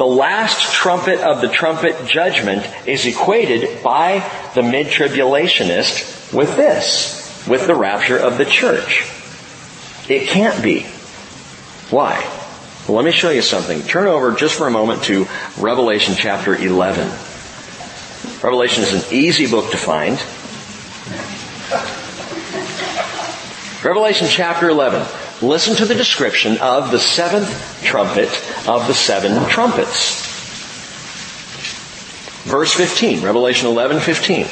the 0.00 0.06
last 0.06 0.72
trumpet 0.72 1.20
of 1.20 1.42
the 1.42 1.48
trumpet 1.48 2.06
judgment 2.06 2.66
is 2.86 3.04
equated 3.04 3.82
by 3.82 4.26
the 4.54 4.62
mid-tribulationist 4.62 6.32
with 6.32 6.56
this, 6.56 7.46
with 7.46 7.66
the 7.66 7.74
rapture 7.74 8.16
of 8.16 8.38
the 8.38 8.46
church. 8.46 9.06
It 10.08 10.26
can't 10.26 10.64
be. 10.64 10.84
Why? 11.90 12.16
Well, 12.88 12.96
let 12.96 13.04
me 13.04 13.10
show 13.10 13.28
you 13.28 13.42
something. 13.42 13.82
Turn 13.82 14.06
over 14.06 14.32
just 14.32 14.54
for 14.54 14.66
a 14.66 14.70
moment 14.70 15.02
to 15.02 15.26
Revelation 15.58 16.14
chapter 16.16 16.56
11. 16.56 17.06
Revelation 18.42 18.84
is 18.84 18.94
an 18.94 19.12
easy 19.12 19.50
book 19.50 19.70
to 19.72 19.76
find. 19.76 20.18
Revelation 23.84 24.28
chapter 24.30 24.70
11. 24.70 25.19
Listen 25.42 25.74
to 25.76 25.86
the 25.86 25.94
description 25.94 26.58
of 26.58 26.90
the 26.90 26.98
seventh 26.98 27.82
trumpet 27.82 28.28
of 28.68 28.86
the 28.86 28.92
seven 28.92 29.48
trumpets. 29.48 30.28
Verse 32.44 32.72
15, 32.74 33.22
Revelation 33.22 33.68
11, 33.68 34.00
15. 34.00 34.46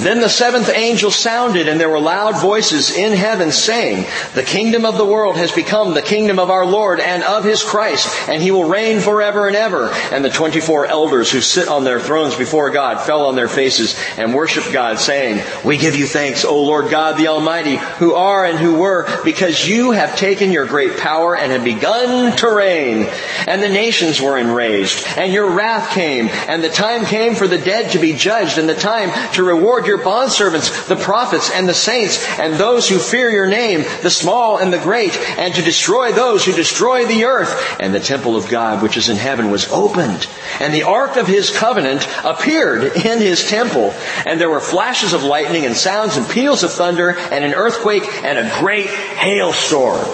Then 0.00 0.20
the 0.20 0.28
seventh 0.30 0.70
angel 0.70 1.10
sounded 1.10 1.68
and 1.68 1.78
there 1.78 1.90
were 1.90 2.00
loud 2.00 2.40
voices 2.40 2.90
in 2.96 3.12
heaven 3.12 3.52
saying, 3.52 4.06
The 4.34 4.42
kingdom 4.42 4.86
of 4.86 4.96
the 4.96 5.04
world 5.04 5.36
has 5.36 5.52
become 5.52 5.92
the 5.92 6.00
kingdom 6.00 6.38
of 6.38 6.48
our 6.48 6.64
Lord 6.64 7.00
and 7.00 7.22
of 7.22 7.44
his 7.44 7.62
Christ, 7.62 8.08
and 8.28 8.42
he 8.42 8.50
will 8.50 8.64
reign 8.64 9.00
forever 9.00 9.46
and 9.46 9.54
ever. 9.54 9.90
And 10.10 10.24
the 10.24 10.30
24 10.30 10.86
elders 10.86 11.30
who 11.30 11.42
sit 11.42 11.68
on 11.68 11.84
their 11.84 12.00
thrones 12.00 12.34
before 12.34 12.70
God 12.70 13.00
fell 13.02 13.26
on 13.26 13.36
their 13.36 13.48
faces 13.48 13.94
and 14.16 14.34
worshiped 14.34 14.72
God 14.72 14.98
saying, 14.98 15.44
We 15.66 15.76
give 15.76 15.96
you 15.96 16.06
thanks, 16.06 16.46
O 16.46 16.62
Lord 16.62 16.90
God 16.90 17.18
the 17.18 17.28
Almighty, 17.28 17.76
who 17.76 18.14
are 18.14 18.46
and 18.46 18.58
who 18.58 18.76
were, 18.76 19.06
because 19.22 19.68
you 19.68 19.90
have 19.90 20.16
taken 20.16 20.50
your 20.50 20.66
great 20.66 20.96
power 20.96 21.36
and 21.36 21.52
have 21.52 21.64
begun 21.64 22.34
to 22.38 22.50
reign. 22.50 23.06
And 23.46 23.62
the 23.62 23.68
nations 23.68 24.20
were 24.20 24.38
enraged, 24.38 25.04
and 25.18 25.30
your 25.30 25.50
wrath 25.50 25.92
came, 25.92 26.28
and 26.28 26.64
the 26.64 26.70
time 26.70 27.04
came 27.04 27.34
for 27.34 27.46
the 27.46 27.58
dead 27.58 27.92
to 27.92 27.98
be 27.98 28.14
judged, 28.14 28.56
and 28.56 28.68
the 28.68 28.74
time 28.74 29.10
to 29.34 29.42
reward 29.42 29.86
your 29.90 29.98
bondservants, 29.98 30.86
the 30.86 30.96
prophets 30.96 31.50
and 31.50 31.68
the 31.68 31.74
saints, 31.74 32.24
and 32.38 32.54
those 32.54 32.88
who 32.88 32.98
fear 32.98 33.28
your 33.28 33.48
name, 33.48 33.82
the 34.02 34.10
small 34.10 34.58
and 34.58 34.72
the 34.72 34.78
great, 34.78 35.16
and 35.36 35.52
to 35.54 35.62
destroy 35.62 36.12
those 36.12 36.44
who 36.44 36.52
destroy 36.52 37.04
the 37.06 37.24
earth. 37.24 37.76
And 37.80 37.92
the 37.92 38.00
temple 38.00 38.36
of 38.36 38.48
God 38.48 38.82
which 38.82 38.96
is 38.96 39.08
in 39.08 39.16
heaven 39.16 39.50
was 39.50 39.70
opened, 39.70 40.26
and 40.60 40.72
the 40.72 40.84
ark 40.84 41.16
of 41.16 41.26
his 41.26 41.50
covenant 41.50 42.06
appeared 42.24 42.96
in 42.96 43.18
his 43.18 43.48
temple. 43.48 43.92
And 44.24 44.40
there 44.40 44.48
were 44.48 44.60
flashes 44.60 45.12
of 45.12 45.24
lightning 45.24 45.66
and 45.66 45.76
sounds 45.76 46.16
and 46.16 46.28
peals 46.28 46.62
of 46.62 46.72
thunder 46.72 47.10
and 47.10 47.44
an 47.44 47.54
earthquake 47.54 48.04
and 48.24 48.38
a 48.38 48.58
great 48.60 48.86
hailstorm. 48.86 50.06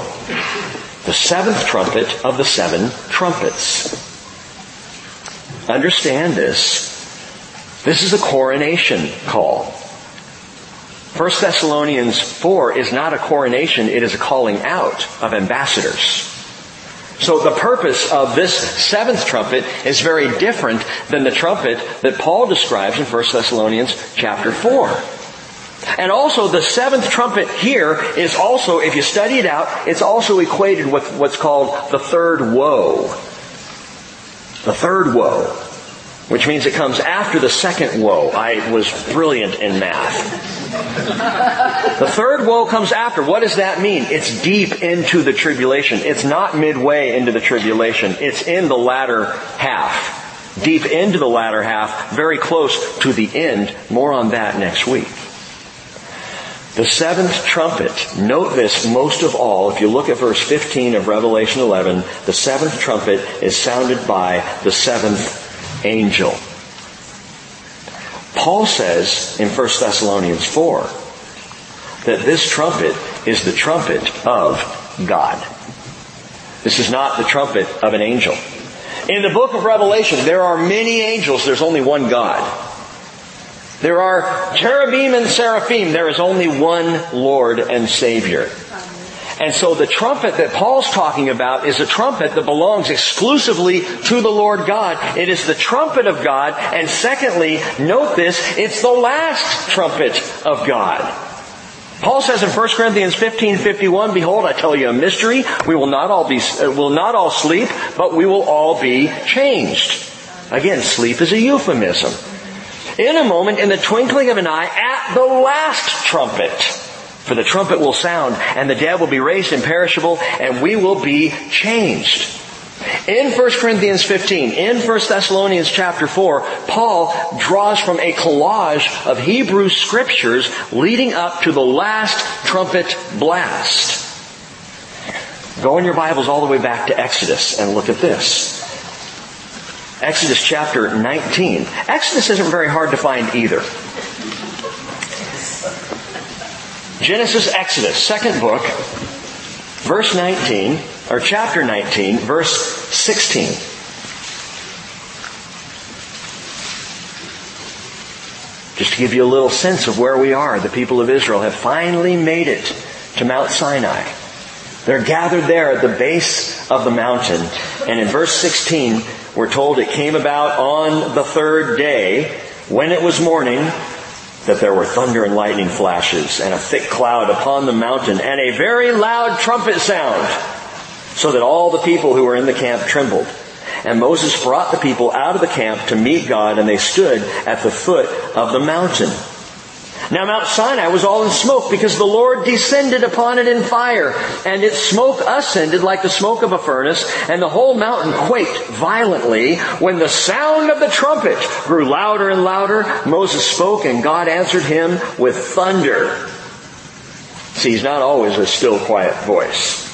The 1.04 1.12
seventh 1.12 1.66
trumpet 1.66 2.24
of 2.24 2.38
the 2.38 2.44
seven 2.44 2.90
trumpets. 3.10 3.94
Understand 5.68 6.34
this 6.34 6.95
this 7.86 8.02
is 8.02 8.12
a 8.12 8.18
coronation 8.18 9.08
call. 9.26 9.62
1 11.16 11.30
Thessalonians 11.40 12.20
4 12.20 12.76
is 12.76 12.92
not 12.92 13.14
a 13.14 13.18
coronation, 13.18 13.88
it 13.88 14.02
is 14.02 14.12
a 14.12 14.18
calling 14.18 14.58
out 14.62 15.06
of 15.22 15.32
ambassadors. 15.32 16.24
So 17.20 17.38
the 17.38 17.52
purpose 17.52 18.10
of 18.10 18.34
this 18.34 18.54
seventh 18.54 19.24
trumpet 19.24 19.64
is 19.86 20.00
very 20.00 20.36
different 20.40 20.84
than 21.10 21.22
the 21.22 21.30
trumpet 21.30 21.78
that 22.02 22.18
Paul 22.18 22.48
describes 22.48 22.98
in 22.98 23.04
1 23.04 23.24
Thessalonians 23.32 24.14
chapter 24.16 24.50
4. 24.50 24.88
And 25.96 26.10
also 26.10 26.48
the 26.48 26.62
seventh 26.62 27.08
trumpet 27.08 27.48
here 27.48 28.02
is 28.16 28.34
also, 28.34 28.80
if 28.80 28.96
you 28.96 29.02
study 29.02 29.34
it 29.38 29.46
out, 29.46 29.86
it's 29.86 30.02
also 30.02 30.40
equated 30.40 30.90
with 30.90 31.16
what's 31.16 31.36
called 31.36 31.92
the 31.92 32.00
third 32.00 32.52
woe. 32.52 33.02
The 34.64 34.74
third 34.74 35.14
woe 35.14 35.62
which 36.28 36.48
means 36.48 36.66
it 36.66 36.74
comes 36.74 36.98
after 36.98 37.38
the 37.38 37.48
second 37.48 38.02
woe. 38.02 38.30
I 38.30 38.72
was 38.72 38.90
brilliant 39.12 39.60
in 39.60 39.78
math. 39.78 40.66
The 42.00 42.08
third 42.08 42.46
woe 42.46 42.66
comes 42.66 42.90
after. 42.90 43.22
What 43.22 43.40
does 43.40 43.56
that 43.56 43.80
mean? 43.80 44.02
It's 44.04 44.42
deep 44.42 44.82
into 44.82 45.22
the 45.22 45.32
tribulation. 45.32 46.00
It's 46.00 46.24
not 46.24 46.56
midway 46.56 47.16
into 47.16 47.30
the 47.30 47.40
tribulation. 47.40 48.16
It's 48.18 48.42
in 48.46 48.68
the 48.68 48.76
latter 48.76 49.26
half. 49.58 50.24
Deep 50.62 50.86
into 50.86 51.18
the 51.18 51.28
latter 51.28 51.62
half, 51.62 52.12
very 52.16 52.38
close 52.38 52.98
to 53.00 53.12
the 53.12 53.30
end. 53.34 53.74
More 53.90 54.12
on 54.12 54.30
that 54.30 54.58
next 54.58 54.86
week. 54.86 55.08
The 56.76 56.84
seventh 56.84 57.44
trumpet, 57.46 58.18
note 58.18 58.54
this 58.54 58.86
most 58.86 59.22
of 59.22 59.34
all, 59.34 59.70
if 59.70 59.80
you 59.80 59.88
look 59.88 60.08
at 60.08 60.18
verse 60.18 60.40
15 60.40 60.94
of 60.94 61.08
Revelation 61.08 61.62
11, 61.62 62.02
the 62.26 62.32
seventh 62.32 62.78
trumpet 62.80 63.20
is 63.42 63.56
sounded 63.56 64.06
by 64.06 64.44
the 64.62 64.72
seventh 64.72 65.45
angel. 65.86 66.34
Paul 68.34 68.66
says 68.66 69.40
in 69.40 69.48
1 69.48 69.56
Thessalonians 69.56 70.44
4 70.46 70.82
that 72.04 72.24
this 72.24 72.48
trumpet 72.48 72.94
is 73.26 73.44
the 73.44 73.52
trumpet 73.52 74.26
of 74.26 74.60
God. 75.06 75.42
This 76.62 76.78
is 76.78 76.90
not 76.90 77.18
the 77.18 77.24
trumpet 77.24 77.66
of 77.82 77.94
an 77.94 78.02
angel. 78.02 78.34
In 79.08 79.22
the 79.22 79.30
book 79.30 79.54
of 79.54 79.64
Revelation, 79.64 80.24
there 80.24 80.42
are 80.42 80.56
many 80.56 81.00
angels, 81.00 81.44
there's 81.44 81.62
only 81.62 81.80
one 81.80 82.08
God. 82.08 82.42
There 83.80 84.00
are 84.00 84.54
cherubim 84.56 85.14
and 85.14 85.26
seraphim, 85.26 85.92
there 85.92 86.08
is 86.08 86.18
only 86.18 86.48
one 86.48 87.14
Lord 87.14 87.60
and 87.60 87.88
Savior. 87.88 88.50
And 89.38 89.54
so 89.54 89.74
the 89.74 89.86
trumpet 89.86 90.38
that 90.38 90.54
Paul's 90.54 90.90
talking 90.90 91.28
about 91.28 91.66
is 91.66 91.78
a 91.80 91.86
trumpet 91.86 92.34
that 92.34 92.46
belongs 92.46 92.88
exclusively 92.88 93.82
to 93.82 94.20
the 94.22 94.30
Lord 94.30 94.66
God. 94.66 95.18
It 95.18 95.28
is 95.28 95.46
the 95.46 95.54
trumpet 95.54 96.06
of 96.06 96.24
God. 96.24 96.54
And 96.74 96.88
secondly, 96.88 97.60
note 97.78 98.16
this, 98.16 98.56
it's 98.56 98.80
the 98.80 98.88
last 98.88 99.70
trumpet 99.70 100.16
of 100.46 100.66
God. 100.66 101.00
Paul 102.00 102.22
says 102.22 102.42
in 102.42 102.50
1 102.50 102.68
Corinthians 102.70 103.14
15, 103.14 103.58
51, 103.58 104.14
Behold, 104.14 104.46
I 104.46 104.52
tell 104.52 104.76
you 104.76 104.88
a 104.88 104.92
mystery. 104.92 105.44
We 105.66 105.74
will 105.74 105.86
not 105.86 106.10
all 106.10 106.28
be, 106.28 106.40
uh, 106.40 106.70
will 106.70 106.90
not 106.90 107.14
all 107.14 107.30
sleep, 107.30 107.68
but 107.96 108.14
we 108.14 108.26
will 108.26 108.42
all 108.42 108.80
be 108.80 109.10
changed. 109.26 110.12
Again, 110.50 110.80
sleep 110.80 111.20
is 111.20 111.32
a 111.32 111.40
euphemism. 111.40 112.12
In 112.98 113.16
a 113.16 113.24
moment, 113.24 113.58
in 113.58 113.68
the 113.68 113.76
twinkling 113.76 114.30
of 114.30 114.36
an 114.38 114.46
eye, 114.46 114.66
at 114.66 115.14
the 115.14 115.24
last 115.24 116.04
trumpet. 116.06 116.85
For 117.26 117.34
the 117.34 117.42
trumpet 117.42 117.80
will 117.80 117.92
sound, 117.92 118.36
and 118.36 118.70
the 118.70 118.76
dead 118.76 119.00
will 119.00 119.08
be 119.08 119.18
raised 119.18 119.52
imperishable, 119.52 120.18
and 120.20 120.62
we 120.62 120.76
will 120.76 121.02
be 121.02 121.30
changed. 121.50 122.40
In 123.08 123.32
1 123.32 123.50
Corinthians 123.58 124.04
15, 124.04 124.52
in 124.52 124.76
1 124.76 124.86
Thessalonians 125.08 125.68
chapter 125.68 126.06
4, 126.06 126.42
Paul 126.68 127.12
draws 127.40 127.80
from 127.80 127.98
a 127.98 128.12
collage 128.12 129.06
of 129.06 129.18
Hebrew 129.18 129.68
scriptures 129.70 130.54
leading 130.72 131.14
up 131.14 131.42
to 131.42 131.50
the 131.50 131.60
last 131.60 132.46
trumpet 132.46 132.96
blast. 133.18 134.04
Go 135.62 135.78
in 135.78 135.84
your 135.84 135.94
Bibles 135.94 136.28
all 136.28 136.46
the 136.46 136.52
way 136.52 136.58
back 136.58 136.86
to 136.88 136.96
Exodus 136.98 137.58
and 137.58 137.74
look 137.74 137.88
at 137.88 137.98
this. 137.98 138.62
Exodus 140.00 140.40
chapter 140.40 140.94
19. 140.94 141.66
Exodus 141.88 142.30
isn't 142.30 142.50
very 142.52 142.68
hard 142.68 142.92
to 142.92 142.96
find 142.96 143.34
either. 143.34 143.62
Genesis, 147.06 147.54
Exodus, 147.54 147.96
second 147.96 148.40
book, 148.40 148.66
verse 149.84 150.12
19, 150.16 150.80
or 151.08 151.20
chapter 151.20 151.64
19, 151.64 152.18
verse 152.18 152.50
16. 152.50 153.44
Just 158.76 158.94
to 158.94 158.98
give 158.98 159.14
you 159.14 159.22
a 159.22 159.24
little 159.24 159.50
sense 159.50 159.86
of 159.86 160.00
where 160.00 160.18
we 160.18 160.32
are, 160.32 160.58
the 160.58 160.68
people 160.68 161.00
of 161.00 161.08
Israel 161.08 161.42
have 161.42 161.54
finally 161.54 162.16
made 162.16 162.48
it 162.48 162.74
to 163.18 163.24
Mount 163.24 163.50
Sinai. 163.50 164.02
They're 164.84 165.04
gathered 165.04 165.44
there 165.44 165.70
at 165.70 165.82
the 165.82 165.96
base 165.96 166.68
of 166.72 166.82
the 166.82 166.90
mountain. 166.90 167.40
And 167.88 168.00
in 168.00 168.08
verse 168.08 168.32
16, 168.32 169.02
we're 169.36 169.48
told 169.48 169.78
it 169.78 169.90
came 169.90 170.16
about 170.16 170.58
on 170.58 171.14
the 171.14 171.22
third 171.22 171.78
day, 171.78 172.40
when 172.68 172.90
it 172.90 173.00
was 173.00 173.20
morning, 173.20 173.64
that 174.46 174.60
there 174.60 174.74
were 174.74 174.84
thunder 174.84 175.24
and 175.24 175.34
lightning 175.34 175.68
flashes 175.68 176.40
and 176.40 176.54
a 176.54 176.58
thick 176.58 176.84
cloud 176.84 177.30
upon 177.30 177.66
the 177.66 177.72
mountain 177.72 178.20
and 178.20 178.40
a 178.40 178.56
very 178.56 178.92
loud 178.92 179.38
trumpet 179.38 179.78
sound 179.80 180.26
so 181.14 181.32
that 181.32 181.42
all 181.42 181.70
the 181.70 181.78
people 181.78 182.14
who 182.14 182.24
were 182.24 182.36
in 182.36 182.46
the 182.46 182.54
camp 182.54 182.82
trembled. 182.86 183.26
And 183.84 184.00
Moses 184.00 184.42
brought 184.42 184.72
the 184.72 184.78
people 184.78 185.12
out 185.12 185.34
of 185.34 185.40
the 185.40 185.46
camp 185.46 185.88
to 185.88 185.96
meet 185.96 186.28
God 186.28 186.58
and 186.58 186.68
they 186.68 186.76
stood 186.76 187.22
at 187.46 187.62
the 187.62 187.70
foot 187.70 188.06
of 188.36 188.52
the 188.52 188.60
mountain. 188.60 189.10
Now 190.10 190.24
Mount 190.24 190.46
Sinai 190.46 190.88
was 190.88 191.04
all 191.04 191.24
in 191.24 191.30
smoke 191.30 191.70
because 191.70 191.98
the 191.98 192.04
Lord 192.04 192.44
descended 192.44 193.02
upon 193.02 193.38
it 193.38 193.48
in 193.48 193.62
fire, 193.62 194.14
and 194.44 194.62
its 194.62 194.78
smoke 194.78 195.20
ascended 195.26 195.82
like 195.82 196.02
the 196.02 196.08
smoke 196.08 196.42
of 196.42 196.52
a 196.52 196.58
furnace, 196.58 197.04
and 197.28 197.42
the 197.42 197.48
whole 197.48 197.74
mountain 197.74 198.12
quaked 198.12 198.66
violently 198.68 199.56
when 199.80 199.98
the 199.98 200.08
sound 200.08 200.70
of 200.70 200.78
the 200.78 200.88
trumpet 200.88 201.38
grew 201.64 201.88
louder 201.88 202.30
and 202.30 202.44
louder. 202.44 202.84
Moses 203.06 203.44
spoke 203.44 203.84
and 203.84 204.02
God 204.02 204.28
answered 204.28 204.62
him 204.62 204.92
with 205.18 205.36
thunder. 205.36 206.28
See, 207.54 207.70
he's 207.70 207.82
not 207.82 208.02
always 208.02 208.38
a 208.38 208.46
still 208.46 208.78
quiet 208.78 209.16
voice. 209.24 209.86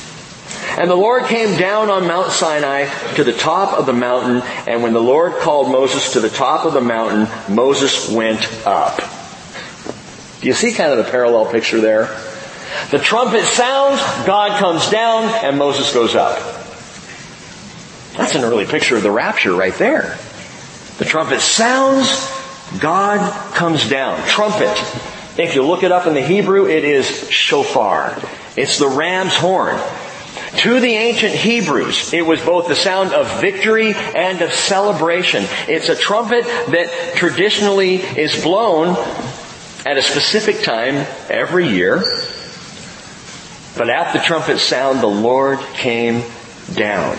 And 0.79 0.91
the 0.91 0.97
Lord 0.97 1.25
came 1.25 1.59
down 1.59 1.91
on 1.91 2.07
Mount 2.07 2.33
Sinai 2.33 2.87
to 3.15 3.25
the 3.25 3.33
top 3.33 3.79
of 3.79 3.87
the 3.87 3.93
mountain, 3.93 4.43
and 4.67 4.83
when 4.83 4.93
the 4.93 5.01
Lord 5.01 5.35
called 5.35 5.71
Moses 5.71 6.13
to 6.15 6.21
the 6.21 6.29
top 6.29 6.67
of 6.67 6.73
the 6.73 6.81
mountain, 6.81 7.29
Moses 7.55 8.11
went 8.11 8.41
up. 8.67 9.01
Do 10.43 10.49
you 10.49 10.55
see 10.55 10.73
kind 10.73 10.91
of 10.91 10.99
the 10.99 11.09
parallel 11.09 11.47
picture 11.47 11.81
there? 11.81 12.07
The 12.91 12.99
trumpet 12.99 13.45
sounds, 13.45 14.01
God 14.27 14.59
comes 14.59 14.91
down, 14.91 15.25
and 15.45 15.57
Moses 15.57 15.95
goes 15.95 16.17
up. 16.17 16.37
That's 18.17 18.35
an 18.35 18.43
early 18.43 18.67
picture 18.67 18.97
of 18.97 19.05
the 19.05 19.11
rapture 19.13 19.55
right 19.55 19.75
there. 19.75 20.19
The 20.99 21.05
trumpet 21.05 21.41
sounds, 21.41 22.29
God 22.81 23.55
comes 23.55 23.89
down. 23.89 24.21
Trumpet. 24.27 24.77
If 25.39 25.55
you 25.55 25.65
look 25.65 25.85
it 25.85 25.93
up 25.93 26.09
in 26.09 26.15
the 26.15 26.21
Hebrew, 26.21 26.67
it 26.67 26.83
is 26.83 27.31
shofar. 27.31 28.21
It's 28.57 28.81
the 28.81 28.89
ram's 28.89 29.37
horn. 29.37 29.81
To 30.59 30.81
the 30.81 30.95
ancient 30.95 31.35
Hebrews, 31.35 32.13
it 32.13 32.27
was 32.27 32.41
both 32.41 32.67
the 32.67 32.75
sound 32.75 33.13
of 33.13 33.41
victory 33.41 33.95
and 33.95 34.43
of 34.43 34.53
celebration. 34.53 35.45
It's 35.69 35.89
a 35.89 35.95
trumpet 35.95 36.45
that 36.45 37.15
traditionally 37.15 37.97
is 37.97 38.43
blown 38.43 38.97
at 39.85 39.97
a 39.97 40.03
specific 40.03 40.63
time 40.63 41.07
every 41.29 41.69
year. 41.69 42.03
But 43.77 43.89
at 43.89 44.13
the 44.13 44.19
trumpet 44.19 44.59
sound, 44.59 45.01
the 45.01 45.07
Lord 45.07 45.59
came 45.75 46.25
down. 46.75 47.17